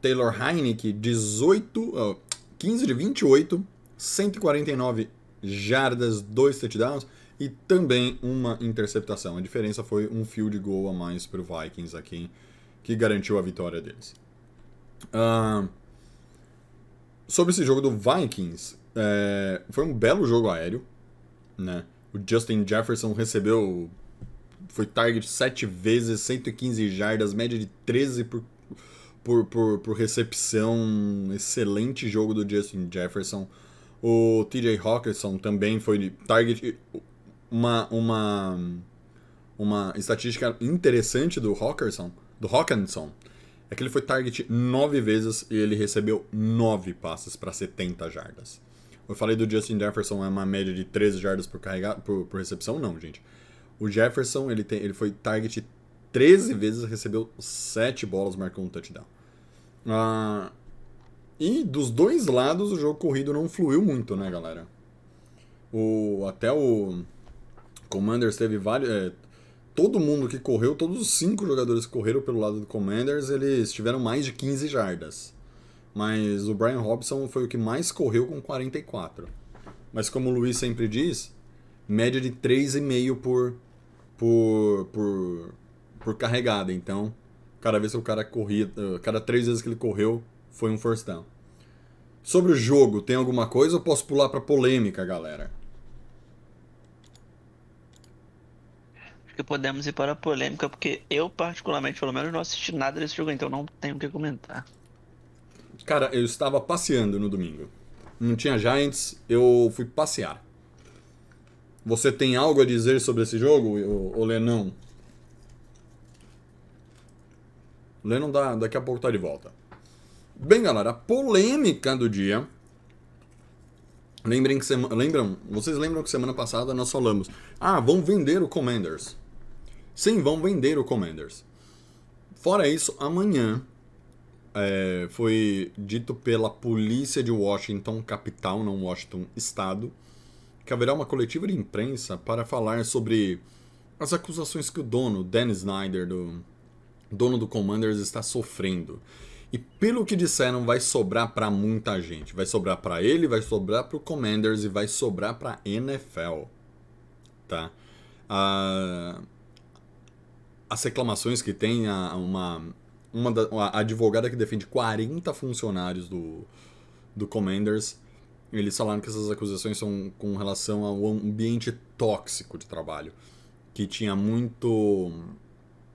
Taylor 0.01 0.34
Heineke, 0.36 0.91
18, 0.91 1.93
ó, 1.96 2.15
15 2.58 2.88
de 2.88 2.93
28, 2.93 3.63
149 3.98 5.10
jardas, 5.43 6.22
2 6.22 6.60
touchdowns 6.60 7.05
e 7.39 7.50
também 7.50 8.17
uma 8.22 8.58
interceptação. 8.62 9.38
A 9.38 9.41
diferença 9.41 9.84
foi 9.84 10.08
um 10.08 10.25
field 10.25 10.58
goal 10.58 10.89
a 10.89 10.93
mais 10.93 11.27
para 11.27 11.39
o 11.39 11.43
Vikings 11.43 11.96
aqui, 11.96 12.32
que 12.82 12.96
garantiu 12.96 13.38
a 13.38 13.41
vitória 13.41 13.79
deles. 13.79 14.15
Ah, 15.12 15.67
sobre 17.27 17.51
esse 17.51 17.63
jogo 17.63 17.82
do 17.82 17.91
Vikings, 17.91 18.75
é, 18.96 19.62
foi 19.70 19.86
um 19.86 19.94
belo 19.94 20.26
jogo 20.26 20.50
aéreo, 20.50 20.86
né? 21.58 21.86
O 22.14 22.20
Justin 22.26 22.66
Jefferson 22.68 23.14
recebeu 23.14 23.90
foi 24.70 24.86
target 24.86 25.28
7 25.28 25.66
vezes, 25.66 26.22
115 26.22 26.90
jardas, 26.90 27.34
média 27.34 27.58
de 27.58 27.68
13 27.86 28.24
por, 28.24 28.44
por, 29.24 29.46
por, 29.46 29.80
por 29.80 29.98
recepção. 29.98 31.30
Excelente 31.34 32.10
jogo 32.10 32.34
do 32.34 32.48
Justin 32.50 32.90
Jefferson. 32.92 33.48
O 34.02 34.46
TJ 34.50 34.80
Hawkinson 34.84 35.38
também 35.38 35.80
foi 35.80 36.12
target. 36.28 36.78
Uma, 37.50 37.88
uma, 37.90 38.60
uma 39.58 39.94
estatística 39.96 40.58
interessante 40.60 41.40
do 41.40 41.54
Hawkinson, 41.54 42.12
do 42.40 42.48
Hawkinson 42.48 43.12
é 43.70 43.76
que 43.76 43.82
ele 43.82 43.90
foi 43.90 44.02
target 44.02 44.46
9 44.50 45.02
vezes 45.02 45.46
e 45.50 45.56
ele 45.56 45.76
recebeu 45.76 46.26
9 46.32 46.94
passes 46.94 47.36
para 47.36 47.52
70 47.52 48.10
jardas. 48.10 48.62
Eu 49.07 49.15
falei 49.15 49.36
do 49.36 49.50
Justin 49.50 49.79
Jefferson, 49.79 50.24
é 50.24 50.27
uma 50.27 50.45
média 50.45 50.74
de 50.74 50.83
13 50.86 51.19
jardas 51.19 51.45
por, 51.45 51.60
carregado, 51.60 52.01
por, 52.01 52.25
por 52.25 52.38
recepção? 52.38 52.79
Não, 52.79 52.98
gente. 53.00 53.22
O 53.79 53.89
Jefferson, 53.89 54.50
ele, 54.50 54.63
tem, 54.63 54.79
ele 54.79 54.93
foi 54.93 55.12
target 55.12 55.65
13 56.12 56.53
vezes, 56.53 56.83
recebeu 56.86 57.29
7 57.38 58.05
bolas, 58.05 58.36
marcou 58.36 58.63
um 58.63 58.69
touchdown. 58.69 59.05
Ah, 59.86 60.51
e 61.39 61.63
dos 61.63 61.89
dois 61.89 62.27
lados 62.27 62.72
o 62.72 62.79
jogo 62.79 62.98
corrido 62.98 63.33
não 63.33 63.50
fluiu 63.50 63.81
muito, 63.81 64.15
né, 64.15 64.29
galera? 64.31 64.65
O, 65.72 66.25
até 66.27 66.51
o 66.51 67.03
Commanders 67.89 68.38
teve 68.38 68.57
vários. 68.57 68.89
É, 68.89 69.12
todo 69.75 70.00
mundo 70.00 70.27
que 70.27 70.39
correu, 70.39 70.75
todos 70.75 71.01
os 71.01 71.10
cinco 71.10 71.45
jogadores 71.45 71.86
que 71.86 71.91
correram 71.91 72.22
pelo 72.22 72.39
lado 72.39 72.60
do 72.60 72.65
Commanders, 72.65 73.29
eles 73.29 73.74
tiveram 73.74 74.00
mais 74.00 74.24
de 74.24 74.31
15 74.31 74.67
jardas. 74.67 75.33
Mas 75.94 76.48
o 76.48 76.56
Brian 76.56 76.80
Robson 76.80 77.28
foi 77.28 77.44
o 77.44 77.48
que 77.48 77.58
mais 77.58 77.92
correu 77.92 78.26
com 78.26 78.42
44. 78.42 79.28
Mas 79.92 80.10
como 80.10 80.30
o 80.30 80.34
Luiz 80.34 80.58
sempre 80.58 80.88
diz, 80.88 81.34
média 81.88 82.20
de 82.20 82.32
3,5 82.32 83.16
por, 83.18 83.54
por, 84.18 84.86
por, 84.86 85.54
por 86.00 86.18
carregada. 86.18 86.74
Então, 86.74 87.14
cada 87.62 87.80
vez 87.80 87.92
que 87.92 87.98
o 87.98 88.02
cara 88.02 88.26
corria, 88.26 88.72
eh, 88.76 89.00
cada 89.04 89.22
três 89.22 89.46
vezes 89.46 89.62
que 89.62 89.70
ele 89.70 89.76
correu, 89.76 90.24
foi 90.52 90.72
um 90.72 90.78
first 90.78 91.06
down. 91.06 91.26
Sobre 92.24 92.54
o 92.54 92.56
jogo, 92.56 93.02
tem 93.02 93.16
alguma 93.16 93.48
coisa 93.48 93.76
ou 93.76 93.82
posso 93.82 94.06
pular 94.06 94.30
pra 94.30 94.42
polêmica, 94.42 95.06
galera? 95.06 95.52
Acho 99.26 99.36
que 99.36 99.44
podemos 99.44 99.86
ir 99.86 99.94
para 99.94 100.14
a 100.14 100.16
polêmica, 100.16 100.70
porque 100.70 101.02
eu, 101.10 101.30
particularmente, 101.30 102.00
pelo 102.00 102.14
menos, 102.14 102.32
não 102.32 102.40
assisti 102.40 102.74
nada 102.74 103.00
desse 103.00 103.16
jogo, 103.16 103.30
então 103.30 103.50
não 103.50 103.66
tenho 103.80 103.96
o 103.96 104.00
que 104.00 104.08
comentar. 104.08 104.66
Cara, 105.86 106.10
eu 106.13 106.24
estava 106.24 106.62
passeando 106.62 107.20
no 107.20 107.30
domingo. 107.30 107.70
Não 108.20 108.36
tinha 108.36 108.58
Giants, 108.58 109.20
eu 109.28 109.72
fui 109.75 109.86
passear. 109.86 110.44
Você 111.86 112.12
tem 112.12 112.36
algo 112.38 112.62
a 112.62 112.66
dizer 112.66 113.02
sobre 113.02 113.24
esse 113.24 113.38
jogo, 113.38 113.78
ô 114.18 114.24
Lenão? 114.24 114.74
O 118.04 118.08
Lennon 118.08 118.32
dá, 118.32 118.56
daqui 118.56 118.78
a 118.78 118.82
pouco 118.82 119.02
tá 119.02 119.12
de 119.12 119.18
volta. 119.18 119.52
Bem, 120.36 120.62
galera, 120.63 120.92
a 120.92 120.94
polêmica 120.94 121.96
do 121.96 122.10
dia. 122.10 122.48
Lembrem 124.24 124.58
que 124.58 124.66
sema... 124.66 124.94
lembram, 124.94 125.38
vocês 125.50 125.78
lembram 125.78 126.02
que 126.02 126.10
semana 126.10 126.34
passada 126.34 126.74
nós 126.74 126.92
falamos: 126.92 127.30
"Ah, 127.60 127.80
vão 127.80 128.02
vender 128.02 128.42
o 128.42 128.48
Commanders". 128.48 129.18
Sim, 129.94 130.22
vão 130.22 130.42
vender 130.42 130.78
o 130.78 130.84
Commanders. 130.84 131.46
Fora 132.36 132.68
isso, 132.68 132.96
amanhã 133.00 133.62
é, 134.53 135.07
foi 135.10 135.72
dito 135.77 136.13
pela 136.13 136.50
polícia 136.50 137.24
de 137.24 137.31
Washington, 137.31 138.01
capital, 138.01 138.63
não 138.63 138.83
Washington, 138.83 139.25
estado, 139.36 139.91
que 140.65 140.74
haverá 140.74 140.93
uma 140.93 141.05
coletiva 141.05 141.48
de 141.48 141.53
imprensa 141.57 142.17
para 142.17 142.45
falar 142.45 142.83
sobre 142.86 143.41
as 144.00 144.13
acusações 144.13 144.69
que 144.69 144.79
o 144.79 144.83
dono, 144.83 145.24
Dan 145.24 145.50
Snyder, 145.51 146.07
do 146.07 146.41
dono 147.12 147.38
do 147.38 147.48
Commanders, 147.48 147.98
está 148.00 148.22
sofrendo. 148.22 149.01
E 149.51 149.57
pelo 149.57 150.03
que 150.05 150.15
disseram, 150.15 150.65
vai 150.65 150.79
sobrar 150.79 151.31
para 151.31 151.51
muita 151.51 152.01
gente. 152.01 152.33
Vai 152.36 152.45
sobrar 152.45 152.77
para 152.77 153.03
ele, 153.03 153.27
vai 153.27 153.41
sobrar 153.41 153.83
para 153.83 153.98
o 153.98 154.00
Commanders 154.00 154.63
e 154.63 154.67
vai 154.67 154.88
sobrar 154.88 155.36
para 155.36 155.60
NFL. 155.63 156.45
Tá? 157.48 157.72
Ah, 158.27 159.22
as 160.67 160.83
reclamações 160.83 161.41
que 161.41 161.53
tem 161.53 161.88
a, 161.88 162.15
uma 162.15 162.63
uma 163.13 163.32
da, 163.32 163.48
advogada 163.74 164.29
que 164.29 164.36
defende 164.36 164.65
40 164.65 165.34
funcionários 165.34 166.10
do, 166.10 166.46
do 167.15 167.27
Commanders, 167.27 168.00
eles 168.51 168.75
falaram 168.75 169.00
que 169.00 169.10
essas 169.10 169.29
acusações 169.29 169.77
são 169.77 170.12
com 170.17 170.36
relação 170.36 170.84
ao 170.84 171.08
ambiente 171.08 171.72
tóxico 171.98 172.58
de 172.58 172.65
trabalho, 172.65 173.13
que 173.74 173.88
tinha 173.88 174.15
muito 174.15 175.12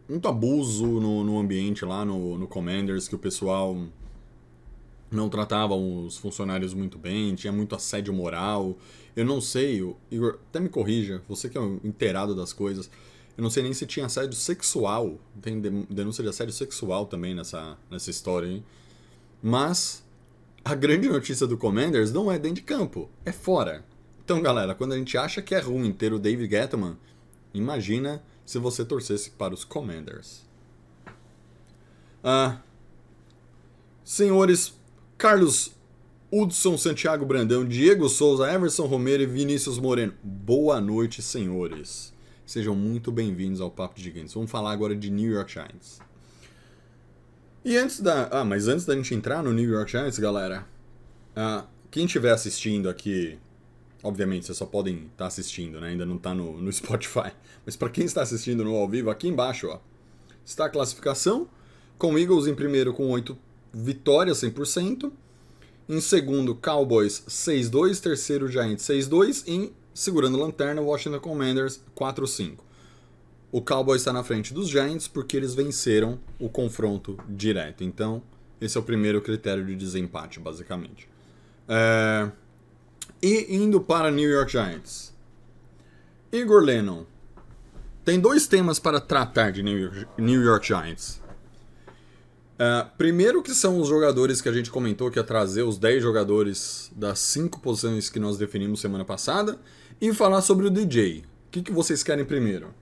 muito 0.09 0.27
abuso 0.27 0.87
no, 0.87 1.23
no 1.23 1.39
ambiente 1.39 1.85
lá 1.85 2.05
no, 2.05 2.39
no 2.39 2.49
Commanders, 2.49 3.07
que 3.07 3.15
o 3.15 3.19
pessoal 3.19 3.77
não 5.11 5.29
tratava 5.29 5.75
os 5.75 6.17
funcionários 6.17 6.73
muito 6.73 6.99
bem, 6.99 7.35
tinha 7.35 7.53
muito 7.53 7.75
assédio 7.75 8.13
moral. 8.13 8.77
Eu 9.15 9.25
não 9.25 9.41
sei, 9.41 9.83
Igor, 10.11 10.39
até 10.49 10.61
me 10.61 10.69
corrija, 10.69 11.23
você 11.29 11.49
que 11.49 11.59
é 11.59 11.61
um 11.61 11.79
inteirado 11.85 12.35
das 12.35 12.53
coisas. 12.53 12.91
Eu 13.39 13.43
não 13.43 13.51
sei 13.51 13.63
nem 13.63 13.73
se 13.73 13.87
tinha 13.87 14.07
assédio 14.07 14.35
sexual. 14.35 15.17
Tem 15.41 15.61
denúncia 15.89 16.25
de 16.25 16.29
assédio 16.29 16.53
sexual 16.53 17.07
também 17.07 17.37
nessa, 17.37 17.79
nessa 17.89 18.11
história, 18.11 18.49
hein? 18.49 18.65
Mas 19.41 20.05
a 20.65 20.75
grande 20.75 21.09
notícia 21.09 21.47
do 21.47 21.57
Commanders 21.57 22.11
não 22.11 22.33
é 22.33 22.37
dentro 22.37 22.57
de 22.57 22.63
campo, 22.63 23.09
é 23.25 23.31
fora. 23.31 23.85
Então, 24.25 24.43
galera, 24.43 24.75
quando 24.75 24.93
a 24.93 24.99
gente 24.99 25.17
acha 25.17 25.41
que 25.41 25.55
é 25.55 25.61
ruim 25.61 25.93
ter 25.93 26.13
o 26.13 26.19
David 26.19 26.51
Gettman, 26.51 26.99
imagina 27.55 28.21
se 28.45 28.59
você 28.59 28.85
torcesse 28.85 29.31
para 29.31 29.55
os 29.55 29.63
Commanders. 29.63 30.45
Ah, 32.25 32.61
senhores 34.03 34.75
Carlos 35.17 35.71
Hudson, 36.33 36.77
Santiago 36.77 37.25
Brandão, 37.25 37.65
Diego 37.65 38.09
Souza, 38.09 38.53
Everson 38.53 38.87
Romero 38.87 39.23
e 39.23 39.27
Vinícius 39.27 39.79
Moreno. 39.79 40.13
Boa 40.25 40.81
noite, 40.81 41.23
senhores. 41.23 42.18
Sejam 42.49 42.75
muito 42.75 43.13
bem-vindos 43.13 43.61
ao 43.61 43.71
Papo 43.71 43.95
de 43.95 44.03
Gigantes. 44.03 44.33
Vamos 44.33 44.51
falar 44.51 44.73
agora 44.73 44.97
de 44.97 45.11
New 45.11 45.31
York 45.31 45.53
Giants. 45.53 46.01
E 47.63 47.77
antes 47.77 48.01
da. 48.01 48.27
Ah, 48.29 48.43
mas 48.43 48.69
antes 48.69 48.87
da 48.87 48.97
gente 48.97 49.15
entrar 49.15 49.43
no 49.43 49.53
New 49.53 49.69
York 49.69 49.91
Giants, 49.91 50.19
galera. 50.19 50.67
Ah, 51.37 51.67
quem 51.91 52.07
estiver 52.07 52.33
assistindo 52.33 52.89
aqui 52.89 53.39
Obviamente, 54.03 54.47
vocês 54.47 54.57
só 54.57 54.65
podem 54.65 54.95
estar 54.95 55.11
tá 55.17 55.27
assistindo, 55.27 55.79
né? 55.79 55.89
Ainda 55.89 56.07
não 56.07 56.17
está 56.17 56.35
no, 56.35 56.59
no 56.59 56.73
Spotify. 56.73 57.33
Mas 57.67 57.77
para 57.77 57.91
quem 57.91 58.07
está 58.07 58.23
assistindo 58.23 58.65
no 58.65 58.75
ao 58.77 58.89
vivo, 58.89 59.11
aqui 59.11 59.29
embaixo, 59.29 59.69
ó, 59.69 59.79
está 60.43 60.65
a 60.65 60.71
classificação. 60.71 61.47
Com 61.99 62.19
Eagles 62.19 62.47
em 62.47 62.55
primeiro 62.55 62.95
com 62.95 63.11
8 63.11 63.37
vitórias, 63.75 64.39
100%. 64.39 65.13
Em 65.87 66.01
segundo, 66.01 66.55
Cowboys 66.55 67.25
6-2. 67.29 68.01
Terceiro, 68.01 68.49
Giants 68.49 68.85
6-2. 68.85 69.45
E 69.47 69.71
segurando 69.99 70.39
lanterna, 70.39 70.81
Washington 70.81 71.19
Commanders 71.19 71.81
4-5. 71.97 72.59
O 73.51 73.61
Cowboys 73.61 74.03
está 74.03 74.13
na 74.13 74.23
frente 74.23 74.55
dos 74.55 74.69
Giants 74.69 75.09
porque 75.09 75.37
eles 75.37 75.55
venceram 75.55 76.19
o 76.39 76.49
confronto 76.49 77.19
direto. 77.29 77.83
Então, 77.83 78.23
esse 78.61 78.77
é 78.77 78.81
o 78.81 78.83
primeiro 78.83 79.21
critério 79.21 79.65
de 79.65 79.75
desempate, 79.75 80.39
basicamente. 80.39 81.09
É... 81.67 82.31
E 83.21 83.57
indo 83.57 83.81
para 83.81 84.11
New 84.11 84.29
York 84.31 84.53
Giants. 84.53 85.13
Igor 86.31 86.63
Lennon. 86.63 87.05
Tem 88.05 88.21
dois 88.21 88.47
temas 88.47 88.79
para 88.79 89.01
tratar 89.01 89.51
de 89.51 89.63
New 89.63 89.79
York, 89.79 90.07
New 90.17 90.43
York 90.43 90.67
Giants. 90.67 91.21
Uh, 92.55 92.89
primeiro 92.97 93.43
que 93.43 93.55
são 93.55 93.81
os 93.81 93.89
jogadores 93.89 94.41
que 94.41 94.49
a 94.49 94.53
gente 94.53 94.71
comentou 94.71 95.11
que 95.11 95.19
ia 95.19 95.25
trazer 95.25 95.63
os 95.63 95.79
10 95.79 96.03
jogadores 96.03 96.91
das 96.95 97.19
5 97.21 97.61
posições 97.61 98.11
que 98.11 98.19
nós 98.19 98.37
definimos 98.37 98.81
semana 98.81 99.05
passada. 99.05 99.59
E 100.01 100.13
falar 100.13 100.43
sobre 100.43 100.67
o 100.67 100.71
DJ. 100.71 101.19
O 101.19 101.51
que, 101.51 101.63
que 101.63 101.73
vocês 101.73 102.03
querem 102.03 102.25
primeiro? 102.25 102.75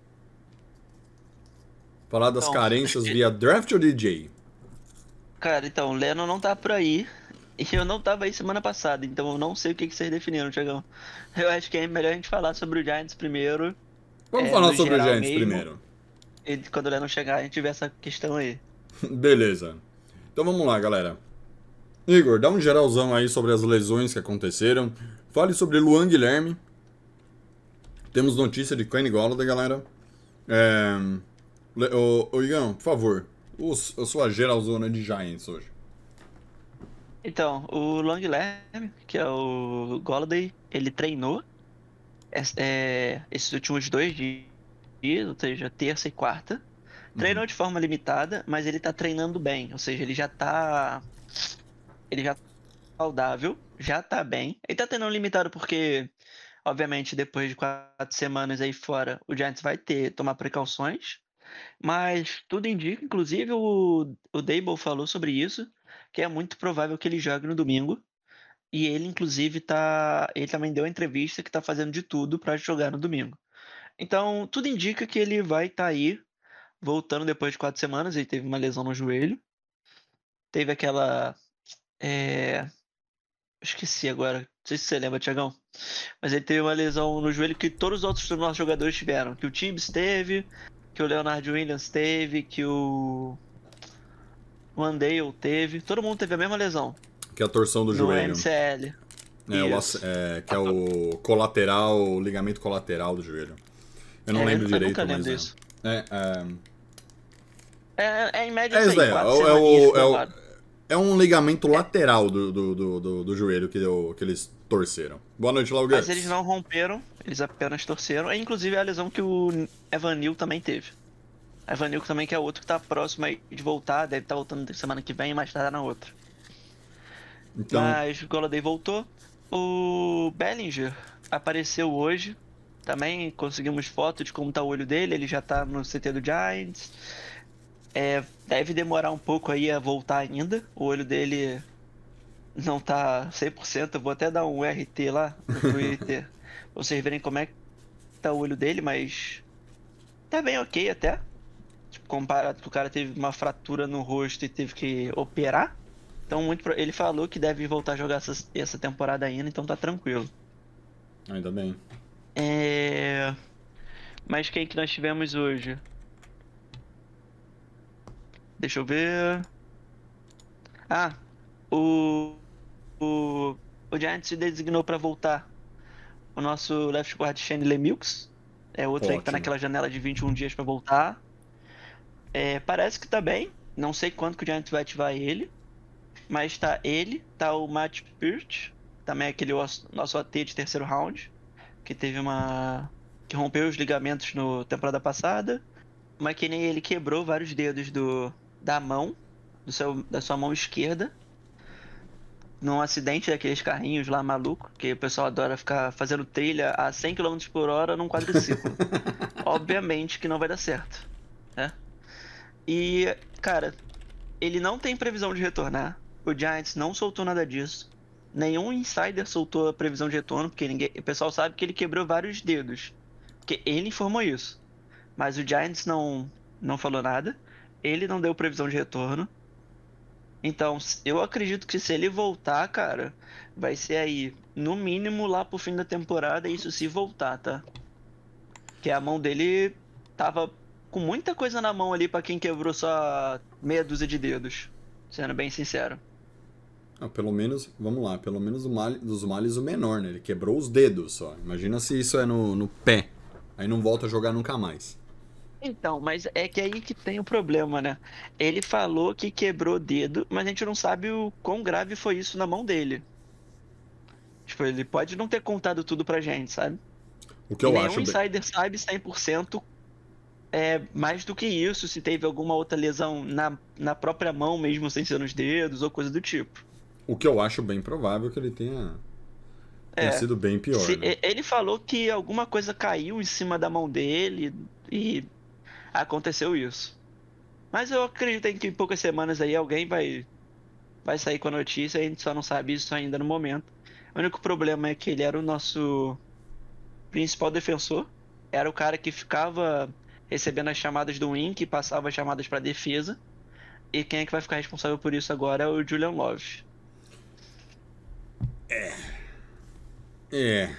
Falar 2.08 2.30
das 2.30 2.44
então, 2.44 2.60
carências 2.60 3.04
via 3.08 3.30
draft 3.30 3.72
ou 3.72 3.78
DJ? 3.78 4.30
Cara, 5.40 5.66
então, 5.66 5.90
o 5.90 5.94
Lennon 5.94 6.26
não 6.26 6.40
tá 6.40 6.54
por 6.54 6.72
aí. 6.72 7.06
E 7.58 7.74
eu 7.74 7.84
não 7.86 7.98
tava 8.00 8.26
aí 8.26 8.32
semana 8.32 8.60
passada, 8.60 9.06
então 9.06 9.32
eu 9.32 9.38
não 9.38 9.54
sei 9.54 9.72
o 9.72 9.74
que, 9.74 9.86
que 9.86 9.94
vocês 9.94 10.10
definiram, 10.10 10.50
Tiagão. 10.50 10.84
Eu 11.34 11.48
acho 11.48 11.70
que 11.70 11.78
é 11.78 11.86
melhor 11.86 12.10
a 12.10 12.14
gente 12.14 12.28
falar 12.28 12.52
sobre 12.52 12.80
o 12.80 12.84
Giants 12.84 13.14
primeiro. 13.14 13.74
Vamos 14.30 14.48
é, 14.48 14.52
falar 14.52 14.74
sobre 14.74 14.94
o 14.94 15.02
Giants 15.02 15.20
mesmo, 15.20 15.36
primeiro. 15.36 15.78
E 16.44 16.58
quando 16.58 16.86
o 16.86 16.90
Lennon 16.90 17.08
chegar, 17.08 17.36
a 17.36 17.42
gente 17.42 17.58
vê 17.60 17.68
essa 17.68 17.90
questão 18.00 18.36
aí. 18.36 18.58
Beleza. 19.10 19.76
Então 20.32 20.44
vamos 20.44 20.66
lá, 20.66 20.78
galera. 20.78 21.16
Igor, 22.06 22.38
dá 22.38 22.50
um 22.50 22.60
geralzão 22.60 23.14
aí 23.14 23.28
sobre 23.28 23.52
as 23.52 23.62
lesões 23.62 24.12
que 24.12 24.18
aconteceram. 24.18 24.92
Fale 25.30 25.54
sobre 25.54 25.80
Luan 25.80 26.06
Guilherme. 26.06 26.56
Temos 28.16 28.34
notícia 28.34 28.74
de 28.74 28.86
Kenny 28.86 29.10
Golladay, 29.10 29.46
galera. 29.46 29.84
É... 30.48 30.96
Ô, 31.94 32.30
ô 32.32 32.42
Igão, 32.42 32.72
por 32.72 32.82
favor, 32.82 33.26
a 33.60 34.06
sua 34.06 34.30
geralzona 34.30 34.88
de 34.88 35.02
Giants 35.02 35.46
hoje. 35.46 35.70
Então, 37.22 37.66
o 37.70 38.00
Long 38.00 38.26
Lerm, 38.26 38.88
que 39.06 39.18
é 39.18 39.26
o 39.28 40.00
Golladay, 40.02 40.50
ele 40.70 40.90
treinou 40.90 41.42
é, 42.56 43.20
esses 43.30 43.52
últimos 43.52 43.90
dois 43.90 44.14
dias, 44.16 45.28
ou 45.28 45.36
seja, 45.38 45.68
terça 45.68 46.08
e 46.08 46.10
quarta. 46.10 46.62
Treinou 47.18 47.42
uhum. 47.42 47.46
de 47.46 47.52
forma 47.52 47.78
limitada, 47.78 48.42
mas 48.46 48.64
ele 48.64 48.80
tá 48.80 48.94
treinando 48.94 49.38
bem, 49.38 49.74
ou 49.74 49.78
seja, 49.78 50.02
ele 50.02 50.14
já 50.14 50.26
tá. 50.26 51.02
Ele 52.10 52.24
já 52.24 52.34
tá 52.34 52.40
saudável, 52.96 53.58
já 53.78 54.02
tá 54.02 54.24
bem. 54.24 54.58
Ele 54.66 54.74
tá 54.74 54.86
treinando 54.86 55.12
limitado 55.12 55.50
porque, 55.50 56.08
obviamente, 56.66 57.16
depois 57.16 57.48
de 57.48 57.56
quatro 57.56 58.14
semanas 58.16 58.60
aí 58.60 58.72
fora, 58.72 59.20
o 59.28 59.36
Giants 59.36 59.62
vai 59.62 59.78
ter 59.78 60.10
tomar 60.10 60.34
precauções. 60.34 61.20
Mas 61.82 62.42
tudo 62.48 62.66
indica, 62.66 63.04
inclusive 63.04 63.52
o, 63.52 64.16
o 64.32 64.42
Dable 64.42 64.76
falou 64.76 65.06
sobre 65.06 65.30
isso, 65.32 65.66
que 66.12 66.22
é 66.22 66.28
muito 66.28 66.58
provável 66.58 66.98
que 66.98 67.06
ele 67.08 67.20
jogue 67.20 67.46
no 67.46 67.54
domingo. 67.54 68.02
E 68.72 68.86
ele, 68.86 69.06
inclusive, 69.06 69.60
tá. 69.60 70.30
Ele 70.34 70.48
também 70.48 70.72
deu 70.72 70.86
entrevista 70.86 71.42
que 71.42 71.50
tá 71.50 71.62
fazendo 71.62 71.92
de 71.92 72.02
tudo 72.02 72.38
para 72.38 72.56
jogar 72.56 72.90
no 72.90 72.98
domingo. 72.98 73.38
Então, 73.98 74.46
tudo 74.48 74.68
indica 74.68 75.06
que 75.06 75.18
ele 75.18 75.42
vai 75.42 75.66
estar 75.66 75.84
tá 75.84 75.88
aí. 75.90 76.20
voltando 76.80 77.24
depois 77.24 77.52
de 77.52 77.58
quatro 77.58 77.80
semanas, 77.80 78.16
ele 78.16 78.26
teve 78.26 78.46
uma 78.46 78.58
lesão 78.58 78.84
no 78.84 78.94
joelho. 78.94 79.40
Teve 80.52 80.72
aquela. 80.72 81.34
É... 82.00 82.68
Esqueci 83.66 84.08
agora. 84.08 84.38
Não 84.40 84.46
sei 84.64 84.78
se 84.78 84.84
você 84.84 84.98
lembra, 84.98 85.18
Tiagão. 85.18 85.54
Mas 86.22 86.32
ele 86.32 86.44
teve 86.44 86.60
uma 86.60 86.72
lesão 86.72 87.20
no 87.20 87.32
joelho 87.32 87.54
que 87.54 87.68
todos 87.68 87.98
os 88.00 88.04
outros 88.04 88.28
nossos 88.30 88.56
jogadores 88.56 88.96
tiveram. 88.96 89.34
Que 89.34 89.46
o 89.46 89.50
Tibbs 89.50 89.88
teve, 89.88 90.46
que 90.94 91.02
o 91.02 91.06
Leonard 91.06 91.48
Williams 91.50 91.88
teve, 91.88 92.42
que 92.42 92.64
o. 92.64 93.36
O 94.74 94.82
Andale 94.84 95.32
teve. 95.40 95.80
Todo 95.80 96.02
mundo 96.02 96.18
teve 96.18 96.34
a 96.34 96.36
mesma 96.36 96.56
lesão. 96.56 96.94
Que 97.34 97.42
é 97.42 97.46
a 97.46 97.48
torção 97.48 97.84
do 97.84 97.92
no 97.92 97.98
joelho. 97.98 98.34
MCL. 98.34 98.94
É, 99.48 99.62
o 99.62 99.78
é, 100.02 100.40
que 100.42 100.54
é 100.54 100.58
o 100.58 101.16
colateral, 101.22 101.96
o 102.02 102.20
ligamento 102.20 102.60
colateral 102.60 103.14
do 103.14 103.22
joelho. 103.22 103.54
Eu 104.26 104.34
não 104.34 104.42
É, 104.42 104.44
lembro 104.46 104.64
eu 104.64 104.68
direito, 104.68 104.88
nunca 104.88 105.02
lembro 105.04 105.18
mas 105.18 105.26
é. 105.26 105.34
disso. 105.36 105.56
É, 105.84 106.04
é, 106.10 106.44
É, 107.98 108.40
é 108.40 108.46
em 108.48 108.50
média 108.50 108.76
É 108.76 108.80
isso 108.80 108.90
isso 108.90 109.00
aí, 109.00 109.06
daí, 109.08 109.10
quatro 109.12 109.30
é 109.30 109.34
o- 109.34 109.46
é 109.48 109.52
o- 109.54 109.92
por 109.92 109.98
é 109.98 110.04
o-. 110.04 110.45
é 110.88 110.96
um 110.96 111.16
ligamento 111.18 111.66
lateral 111.68 112.30
do, 112.30 112.52
do, 112.52 112.74
do, 112.74 113.00
do, 113.00 113.24
do 113.24 113.36
joelho 113.36 113.68
que, 113.68 113.78
deu- 113.78 114.14
que 114.16 114.22
eles 114.24 114.50
torceram. 114.68 115.20
Boa 115.38 115.52
noite, 115.52 115.72
Lauguts. 115.72 115.96
Mas 115.96 116.08
eles 116.08 116.26
não 116.26 116.42
romperam, 116.42 117.02
eles 117.24 117.40
apenas 117.40 117.84
torceram. 117.84 118.30
É 118.30 118.36
inclusive 118.36 118.76
a 118.76 118.82
lesão 118.82 119.10
que 119.10 119.20
o 119.22 119.68
Evanil 119.90 120.34
também 120.34 120.60
teve. 120.60 120.90
Evanil 121.68 122.00
também 122.00 122.26
que 122.26 122.34
é 122.34 122.38
outro 122.38 122.60
que 122.60 122.66
tá 122.66 122.78
próximo 122.78 123.26
aí 123.26 123.40
de 123.50 123.62
voltar, 123.62 124.06
deve 124.06 124.24
estar 124.24 124.36
voltando 124.36 124.72
semana 124.74 125.02
que 125.02 125.12
vem, 125.12 125.34
mais 125.34 125.52
tarde 125.52 125.70
na 125.72 125.82
outra. 125.82 126.10
Então, 127.58 127.80
Mas 127.80 128.22
o 128.22 128.28
Golladay 128.28 128.60
voltou. 128.60 129.04
O 129.50 130.32
Bellinger 130.36 130.92
apareceu 131.30 131.92
hoje. 131.92 132.36
Também 132.84 133.30
conseguimos 133.32 133.86
foto 133.86 134.22
de 134.22 134.32
como 134.32 134.52
tá 134.52 134.62
o 134.62 134.66
olho 134.68 134.86
dele. 134.86 135.14
Ele 135.14 135.26
já 135.26 135.40
tá 135.40 135.64
no 135.64 135.82
CT 135.82 136.12
do 136.12 136.24
Giants. 136.24 136.92
É, 137.98 138.22
deve 138.46 138.74
demorar 138.74 139.10
um 139.10 139.16
pouco 139.16 139.50
aí 139.50 139.70
a 139.70 139.78
voltar 139.78 140.18
ainda. 140.18 140.62
O 140.74 140.84
olho 140.84 141.02
dele 141.02 141.62
não 142.54 142.78
tá 142.78 143.28
100%. 143.30 143.94
Eu 143.94 144.00
vou 144.00 144.12
até 144.12 144.30
dar 144.30 144.44
um 144.44 144.62
RT 144.62 145.10
lá 145.10 145.34
no 145.48 145.58
Twitter. 145.72 146.22
pra 146.74 146.82
vocês 146.82 147.02
verem 147.02 147.18
como 147.18 147.38
é 147.38 147.46
que 147.46 147.52
tá 148.20 148.32
o 148.32 148.38
olho 148.38 148.54
dele, 148.54 148.82
mas 148.82 149.42
tá 150.28 150.42
bem 150.42 150.58
ok 150.58 150.90
até. 150.90 151.20
Tipo, 151.90 152.06
comparado 152.06 152.60
que 152.60 152.68
o 152.68 152.70
cara 152.70 152.90
teve 152.90 153.18
uma 153.18 153.32
fratura 153.32 153.86
no 153.86 154.02
rosto 154.02 154.44
e 154.44 154.48
teve 154.48 154.74
que 154.74 155.10
operar. 155.16 155.74
Então, 156.26 156.42
muito 156.42 156.62
pro- 156.62 156.78
ele 156.78 156.92
falou 156.92 157.26
que 157.26 157.38
deve 157.38 157.66
voltar 157.66 157.92
a 157.92 157.96
jogar 157.96 158.16
essa, 158.16 158.32
essa 158.54 158.76
temporada 158.78 159.24
ainda, 159.24 159.48
então 159.48 159.64
tá 159.64 159.74
tranquilo. 159.76 160.28
ainda 161.30 161.50
bem. 161.50 161.74
É... 162.34 163.34
Mas 164.28 164.50
quem 164.50 164.66
que 164.66 164.76
nós 164.76 164.90
tivemos 164.90 165.34
hoje? 165.34 165.78
Deixa 168.58 168.80
eu 168.80 168.84
ver. 168.84 169.42
Ah, 170.88 171.14
o. 171.70 172.34
O, 172.98 173.56
o 173.90 173.98
Giants 173.98 174.28
se 174.28 174.36
designou 174.36 174.82
pra 174.82 174.96
voltar. 174.96 175.48
O 176.34 176.40
nosso 176.40 176.90
left 176.90 177.14
guard 177.16 177.36
Shane 177.38 177.64
Lemieux. 177.64 178.30
É 178.72 178.86
outro 178.88 179.10
aí 179.10 179.18
que 179.18 179.24
tá 179.24 179.32
naquela 179.32 179.58
janela 179.58 179.88
de 179.88 179.98
21 179.98 180.32
dias 180.32 180.54
pra 180.54 180.64
voltar. 180.64 181.20
É, 182.32 182.60
parece 182.60 182.98
que 183.00 183.06
tá 183.08 183.20
bem. 183.20 183.50
Não 183.76 183.92
sei 183.92 184.10
quando 184.10 184.36
que 184.36 184.44
o 184.44 184.46
Giants 184.46 184.70
vai 184.70 184.82
ativar 184.82 185.14
ele. 185.14 185.50
Mas 186.28 186.56
tá 186.58 186.80
ele, 186.82 187.22
tá 187.38 187.54
o 187.54 187.68
Matt 187.68 188.00
Peart, 188.18 188.70
também 189.04 189.28
aquele 189.28 189.52
os- 189.52 189.86
nosso 189.92 190.18
AT 190.18 190.44
de 190.44 190.54
terceiro 190.56 190.84
round, 190.84 191.30
que 191.84 191.94
teve 191.94 192.18
uma. 192.18 192.90
que 193.28 193.36
rompeu 193.36 193.68
os 193.68 193.76
ligamentos 193.76 194.34
no 194.34 194.64
temporada 194.64 194.98
passada. 194.98 195.62
O 196.18 196.24
McKinney 196.24 196.62
ele 196.62 196.80
quebrou 196.80 197.24
vários 197.24 197.54
dedos 197.54 197.90
do, 197.90 198.32
da 198.66 198.80
mão, 198.80 199.14
do 199.64 199.70
seu, 199.70 200.02
da 200.10 200.20
sua 200.20 200.36
mão 200.36 200.52
esquerda, 200.52 201.12
num 202.60 202.80
acidente 202.80 203.30
daqueles 203.30 203.62
carrinhos 203.62 204.08
lá 204.08 204.24
maluco, 204.24 204.72
que 204.76 204.92
o 204.92 204.96
pessoal 204.96 205.28
adora 205.28 205.56
ficar 205.56 205.92
fazendo 205.92 206.24
trilha 206.24 206.72
a 206.72 206.90
100 206.92 207.14
km 207.14 207.38
por 207.52 207.68
hora 207.68 207.96
num 207.96 208.08
quadriciclo. 208.08 208.72
Obviamente 209.46 210.18
que 210.18 210.26
não 210.26 210.36
vai 210.36 210.48
dar 210.48 210.56
certo, 210.56 211.08
né? 211.54 211.70
E, 212.66 213.16
cara, 213.40 213.72
ele 214.40 214.58
não 214.58 214.80
tem 214.80 214.96
previsão 214.96 215.32
de 215.32 215.40
retornar. 215.40 215.96
O 216.24 216.36
Giants 216.36 216.74
não 216.74 216.92
soltou 216.92 217.24
nada 217.24 217.46
disso. 217.46 217.88
Nenhum 218.34 218.72
insider 218.72 219.28
soltou 219.28 219.68
a 219.68 219.72
previsão 219.72 220.08
de 220.08 220.16
retorno, 220.16 220.50
porque 220.50 220.66
ninguém, 220.66 220.90
o 220.98 221.02
pessoal 221.02 221.30
sabe 221.30 221.54
que 221.54 221.64
ele 221.64 221.72
quebrou 221.72 222.04
vários 222.04 222.40
dedos. 222.40 222.92
Porque 223.38 223.62
ele 223.64 223.86
informou 223.86 224.22
isso. 224.22 224.60
Mas 225.16 225.38
o 225.38 225.46
Giants 225.46 225.86
não, 225.86 226.28
não 226.60 226.76
falou 226.76 227.00
nada. 227.00 227.36
Ele 227.82 228.08
não 228.08 228.20
deu 228.20 228.34
previsão 228.34 228.68
de 228.68 228.76
retorno. 228.76 229.28
Então, 230.42 230.78
eu 231.04 231.20
acredito 231.20 231.66
que 231.66 231.78
se 231.78 231.92
ele 231.92 232.08
voltar, 232.08 232.66
cara, 232.68 233.12
vai 233.56 233.74
ser 233.74 233.96
aí, 233.96 234.34
no 234.54 234.76
mínimo, 234.76 235.26
lá 235.26 235.44
pro 235.44 235.58
fim 235.58 235.74
da 235.74 235.84
temporada, 235.84 236.48
isso 236.48 236.70
se 236.70 236.86
voltar, 236.86 237.38
tá? 237.38 237.64
Que 238.80 238.90
a 238.90 239.00
mão 239.00 239.18
dele 239.18 239.74
tava 240.16 240.50
com 240.90 241.00
muita 241.00 241.34
coisa 241.34 241.60
na 241.60 241.72
mão 241.72 241.92
ali 241.92 242.06
pra 242.06 242.22
quem 242.22 242.38
quebrou 242.38 242.72
só 242.72 243.40
meia 243.62 243.82
dúzia 243.82 244.06
de 244.06 244.18
dedos. 244.18 244.70
Sendo 245.10 245.34
bem 245.34 245.50
sincero. 245.50 245.98
Ah, 247.00 247.08
pelo 247.08 247.30
menos, 247.30 247.68
vamos 247.78 248.02
lá, 248.02 248.16
pelo 248.16 248.40
menos 248.40 248.64
o 248.64 248.70
mal, 248.70 248.92
dos 248.92 249.22
males 249.24 249.56
o 249.56 249.62
menor, 249.62 250.00
né? 250.00 250.10
Ele 250.10 250.20
quebrou 250.20 250.56
os 250.56 250.68
dedos 250.68 251.12
só. 251.12 251.36
Imagina 251.44 251.78
se 251.80 251.98
isso 251.98 252.18
é 252.18 252.24
no, 252.24 252.56
no 252.56 252.68
pé. 252.68 253.08
Aí 253.58 253.68
não 253.68 253.82
volta 253.82 254.06
a 254.06 254.08
jogar 254.08 254.32
nunca 254.32 254.56
mais. 254.56 254.98
Então, 255.66 256.00
mas 256.00 256.26
é 256.34 256.48
que 256.48 256.60
aí 256.60 256.80
que 256.80 256.94
tem 256.94 257.18
o 257.18 257.24
problema, 257.24 257.82
né? 257.82 257.98
Ele 258.38 258.62
falou 258.62 259.14
que 259.14 259.30
quebrou 259.30 259.76
o 259.76 259.80
dedo, 259.80 260.26
mas 260.30 260.44
a 260.46 260.48
gente 260.48 260.64
não 260.64 260.74
sabe 260.74 261.10
o 261.10 261.32
quão 261.42 261.62
grave 261.62 261.96
foi 261.96 262.16
isso 262.18 262.38
na 262.38 262.46
mão 262.46 262.64
dele. 262.64 263.02
Tipo, 264.46 264.64
ele 264.64 264.84
pode 264.84 265.16
não 265.16 265.26
ter 265.26 265.40
contado 265.42 265.82
tudo 265.82 266.04
pra 266.04 266.20
gente, 266.20 266.52
sabe? 266.52 266.78
O 267.48 267.56
que 267.56 267.64
eu 267.64 267.72
nenhum 267.72 267.86
acho 267.86 267.96
bem... 267.96 268.02
insider 268.04 268.42
sabe 268.44 268.78
100% 268.78 269.62
é 270.52 270.80
mais 270.94 271.24
do 271.24 271.34
que 271.34 271.46
isso, 271.46 271.86
se 271.88 272.00
teve 272.00 272.24
alguma 272.24 272.54
outra 272.54 272.78
lesão 272.78 273.24
na, 273.24 273.58
na 273.78 273.94
própria 273.94 274.32
mão 274.32 274.56
mesmo, 274.56 274.90
sem 274.90 275.04
ser 275.04 275.18
nos 275.18 275.34
dedos, 275.34 275.82
ou 275.82 275.90
coisa 275.90 276.10
do 276.10 276.20
tipo. 276.20 276.64
O 277.06 277.16
que 277.16 277.26
eu 277.26 277.40
acho 277.40 277.62
bem 277.62 277.80
provável 277.82 278.30
que 278.30 278.38
ele 278.38 278.50
tenha, 278.50 278.94
tenha 279.94 280.08
É. 280.08 280.12
sido 280.12 280.36
bem 280.36 280.58
pior. 280.58 280.78
Se- 280.80 280.96
né? 280.96 281.16
Ele 281.22 281.42
falou 281.42 281.78
que 281.78 282.10
alguma 282.10 282.46
coisa 282.46 282.72
caiu 282.72 283.20
em 283.20 283.24
cima 283.24 283.58
da 283.58 283.68
mão 283.68 283.88
dele 283.88 284.54
e 284.90 285.24
aconteceu 286.00 286.56
isso. 286.56 286.96
Mas 287.72 287.90
eu 287.90 288.04
acredito 288.04 288.46
em 288.46 288.56
que 288.56 288.68
em 288.68 288.72
poucas 288.72 289.00
semanas 289.00 289.40
aí 289.40 289.54
alguém 289.54 289.86
vai, 289.86 290.26
vai 291.04 291.18
sair 291.18 291.38
com 291.38 291.48
a 291.48 291.50
notícia, 291.50 292.00
a 292.00 292.02
gente 292.02 292.22
só 292.22 292.32
não 292.32 292.42
sabe 292.42 292.72
isso 292.72 292.94
ainda 292.94 293.18
no 293.18 293.24
momento. 293.24 293.64
O 294.14 294.18
único 294.18 294.40
problema 294.40 294.88
é 294.88 294.94
que 294.94 295.10
ele 295.10 295.22
era 295.22 295.38
o 295.38 295.42
nosso 295.42 296.16
principal 297.10 297.50
defensor, 297.50 298.06
era 298.50 298.68
o 298.68 298.72
cara 298.72 298.96
que 298.96 299.12
ficava 299.12 299.88
recebendo 300.28 300.68
as 300.68 300.76
chamadas 300.76 301.18
do 301.18 301.30
Wink 301.30 301.62
e 301.62 301.66
passava 301.66 302.08
as 302.08 302.14
chamadas 302.14 302.48
para 302.48 302.58
defesa. 302.58 303.18
E 303.92 304.02
quem 304.02 304.20
é 304.20 304.26
que 304.26 304.32
vai 304.32 304.40
ficar 304.40 304.56
responsável 304.56 304.98
por 304.98 305.14
isso 305.14 305.32
agora 305.32 305.64
é 305.64 305.66
o 305.66 305.86
Julian 305.86 306.10
Love. 306.10 306.64
É. 310.32 310.74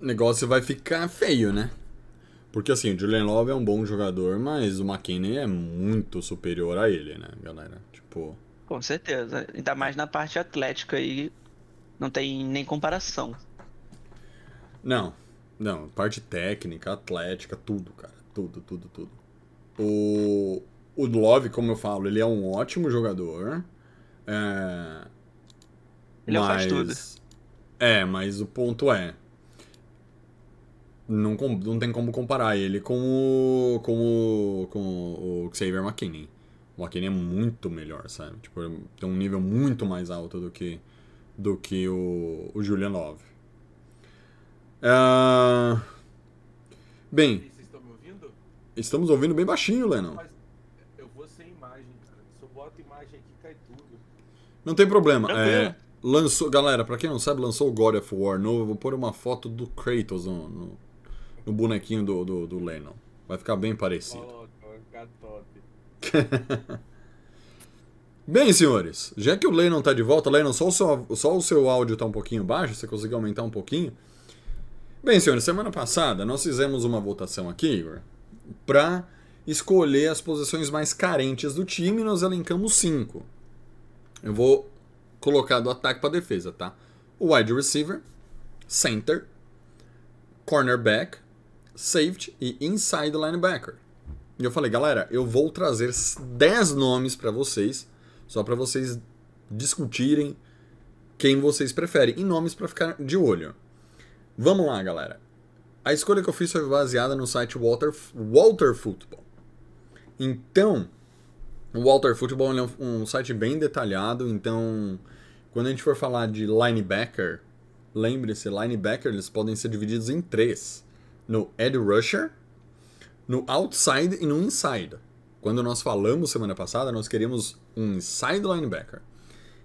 O 0.00 0.04
negócio 0.04 0.46
vai 0.46 0.60
ficar 0.60 1.08
feio, 1.08 1.52
né? 1.52 1.70
Porque 2.56 2.72
assim, 2.72 2.94
o 2.94 2.98
Julian 2.98 3.26
Love 3.26 3.50
é 3.50 3.54
um 3.54 3.62
bom 3.62 3.84
jogador, 3.84 4.38
mas 4.38 4.80
o 4.80 4.82
McKinney 4.82 5.36
é 5.36 5.46
muito 5.46 6.22
superior 6.22 6.78
a 6.78 6.88
ele, 6.88 7.18
né, 7.18 7.28
galera? 7.42 7.82
Tipo, 7.92 8.34
Com 8.64 8.80
certeza. 8.80 9.46
Ainda 9.54 9.74
mais 9.74 9.94
na 9.94 10.06
parte 10.06 10.38
atlética 10.38 10.96
aí. 10.96 11.30
Não 12.00 12.08
tem 12.08 12.42
nem 12.46 12.64
comparação. 12.64 13.36
não, 14.82 15.12
não, 15.58 15.90
parte 15.90 16.18
técnica, 16.18 16.94
atlética, 16.94 17.56
tudo, 17.56 17.92
cara, 17.92 18.14
tudo, 18.32 18.62
tudo, 18.62 18.88
tudo. 18.88 19.10
O, 19.78 20.62
o 20.96 21.04
Love, 21.04 21.50
como 21.50 21.72
eu 21.72 21.76
falo, 21.76 22.08
ele 22.08 22.20
é 22.20 22.26
um 22.26 22.50
ótimo 22.50 22.90
jogador. 22.90 23.62
É, 24.26 25.06
Ele 26.26 26.38
é 26.38 26.40
o 26.40 26.46
faz 26.46 26.64
tudo. 26.64 26.90
É, 27.78 28.02
mas 28.06 28.40
o 28.40 28.46
ponto 28.46 28.90
é. 28.90 29.14
Não, 31.08 31.36
com- 31.36 31.56
não 31.56 31.78
tem 31.78 31.92
como 31.92 32.10
comparar 32.12 32.56
ele 32.56 32.80
com 32.80 32.96
o. 33.76 33.80
com 33.80 33.92
o. 34.62 34.66
com 34.68 34.78
o 35.46 35.50
Xavier 35.54 35.82
McKinney. 35.84 36.28
O 36.76 36.82
McKinney 36.82 37.06
é 37.08 37.10
muito 37.10 37.70
melhor, 37.70 38.08
sabe? 38.10 38.36
Tipo, 38.42 38.60
tem 38.98 39.08
um 39.08 39.16
nível 39.16 39.40
muito 39.40 39.86
mais 39.86 40.10
alto 40.10 40.40
do 40.40 40.50
que. 40.50 40.80
do 41.38 41.56
que 41.56 41.88
o, 41.88 42.50
o 42.54 42.62
Julian 42.62 42.88
Love. 42.90 43.22
Ah, 44.82 45.80
Bem, 47.10 47.38
Vocês 47.38 47.66
estão 47.66 47.80
me 47.80 47.90
ouvindo? 47.92 48.30
estamos 48.76 49.10
ouvindo 49.10 49.34
bem 49.34 49.44
baixinho, 49.46 49.86
Lennon. 49.88 50.14
Mas 50.14 50.28
eu 50.98 51.08
vou 51.14 51.26
sem 51.26 51.48
imagem, 51.48 51.86
cara. 52.04 52.18
Se 52.38 52.42
eu 52.42 52.48
boto 52.54 52.80
imagem 52.80 53.06
aqui, 53.20 53.22
cai 53.42 53.56
tudo. 53.66 53.82
Não 54.64 54.74
tem 54.74 54.86
problema. 54.86 55.30
É, 55.32 55.74
lançou, 56.02 56.50
galera, 56.50 56.84
pra 56.84 56.96
quem 56.98 57.08
não 57.08 57.18
sabe, 57.18 57.40
lançou 57.40 57.68
o 57.68 57.72
God 57.72 57.94
of 57.94 58.14
War 58.14 58.38
novo. 58.38 58.60
Eu 58.62 58.66
vou 58.66 58.76
pôr 58.76 58.92
uma 58.92 59.12
foto 59.12 59.48
do 59.48 59.66
Kratos 59.68 60.26
no, 60.26 60.48
no, 60.48 60.78
no 61.46 61.52
bonequinho 61.52 62.04
do, 62.04 62.24
do, 62.24 62.46
do 62.46 62.62
Lennon. 62.62 62.92
Vai 63.26 63.38
ficar 63.38 63.56
bem 63.56 63.74
parecido. 63.74 64.26
Vai 64.60 64.78
ficar 64.80 65.08
top. 65.20 65.44
Bem, 68.28 68.52
senhores, 68.52 69.12
já 69.16 69.36
que 69.36 69.46
o 69.46 69.52
Lennon 69.52 69.80
tá 69.80 69.92
de 69.92 70.02
volta, 70.02 70.28
Lennon, 70.28 70.52
só 70.52 70.66
o 70.66 70.72
seu, 70.72 71.06
só 71.14 71.36
o 71.36 71.40
seu 71.40 71.70
áudio 71.70 71.96
tá 71.96 72.04
um 72.04 72.10
pouquinho 72.10 72.42
baixo, 72.42 72.74
você 72.74 72.84
conseguiu 72.84 73.18
aumentar 73.18 73.44
um 73.44 73.50
pouquinho? 73.50 73.96
Bem, 75.00 75.20
senhores, 75.20 75.44
semana 75.44 75.70
passada 75.70 76.24
nós 76.24 76.42
fizemos 76.42 76.84
uma 76.84 76.98
votação 76.98 77.48
aqui, 77.48 77.68
Igor, 77.68 78.00
pra 78.66 79.06
escolher 79.46 80.08
as 80.08 80.20
posições 80.20 80.70
mais 80.70 80.92
carentes 80.92 81.54
do 81.54 81.64
time 81.64 82.00
e 82.00 82.04
nós 82.04 82.22
elencamos 82.22 82.74
cinco. 82.74 83.24
Eu 84.20 84.34
vou 84.34 84.68
colocar 85.20 85.60
do 85.60 85.70
ataque 85.70 86.00
pra 86.00 86.10
defesa, 86.10 86.50
tá? 86.50 86.74
O 87.20 87.32
wide 87.32 87.54
receiver, 87.54 88.02
center, 88.66 89.24
cornerback, 90.44 91.18
safety 91.76 92.34
e 92.40 92.56
inside 92.60 93.16
linebacker. 93.16 93.76
E 94.38 94.44
eu 94.44 94.50
falei, 94.50 94.70
galera, 94.70 95.06
eu 95.10 95.24
vou 95.24 95.50
trazer 95.50 95.90
10 96.20 96.74
nomes 96.74 97.14
pra 97.14 97.30
vocês, 97.30 97.88
só 98.26 98.42
pra 98.42 98.54
vocês 98.54 98.98
discutirem 99.50 100.36
quem 101.16 101.40
vocês 101.40 101.72
preferem 101.72 102.14
e 102.18 102.24
nomes 102.24 102.54
pra 102.54 102.68
ficar 102.68 102.96
de 102.98 103.16
olho. 103.16 103.54
Vamos 104.36 104.66
lá, 104.66 104.82
galera. 104.82 105.20
A 105.84 105.92
escolha 105.92 106.22
que 106.22 106.28
eu 106.28 106.34
fiz 106.34 106.50
foi 106.50 106.68
baseada 106.68 107.14
no 107.14 107.26
site 107.26 107.56
Walter, 107.56 107.94
Walter 108.14 108.74
Football. 108.74 109.22
Então, 110.18 110.88
o 111.72 111.84
Walter 111.84 112.14
Football 112.14 112.58
é 112.58 112.62
um, 112.62 112.70
um 112.78 113.06
site 113.06 113.32
bem 113.32 113.58
detalhado, 113.58 114.28
então 114.28 114.98
quando 115.52 115.68
a 115.68 115.70
gente 115.70 115.82
for 115.82 115.96
falar 115.96 116.26
de 116.26 116.46
linebacker, 116.46 117.40
lembre-se, 117.94 118.48
linebacker 118.48 119.12
eles 119.12 119.30
podem 119.30 119.56
ser 119.56 119.68
divididos 119.68 120.10
em 120.10 120.20
três: 120.20 120.84
no 121.26 121.50
edge 121.58 121.76
rusher, 121.76 122.30
no 123.26 123.44
outside 123.46 124.18
e 124.20 124.26
no 124.26 124.42
inside. 124.42 124.96
Quando 125.40 125.62
nós 125.62 125.82
falamos 125.82 126.30
semana 126.30 126.54
passada, 126.54 126.90
nós 126.90 127.08
queríamos 127.08 127.56
um 127.76 127.94
inside 127.94 128.46
linebacker. 128.46 129.00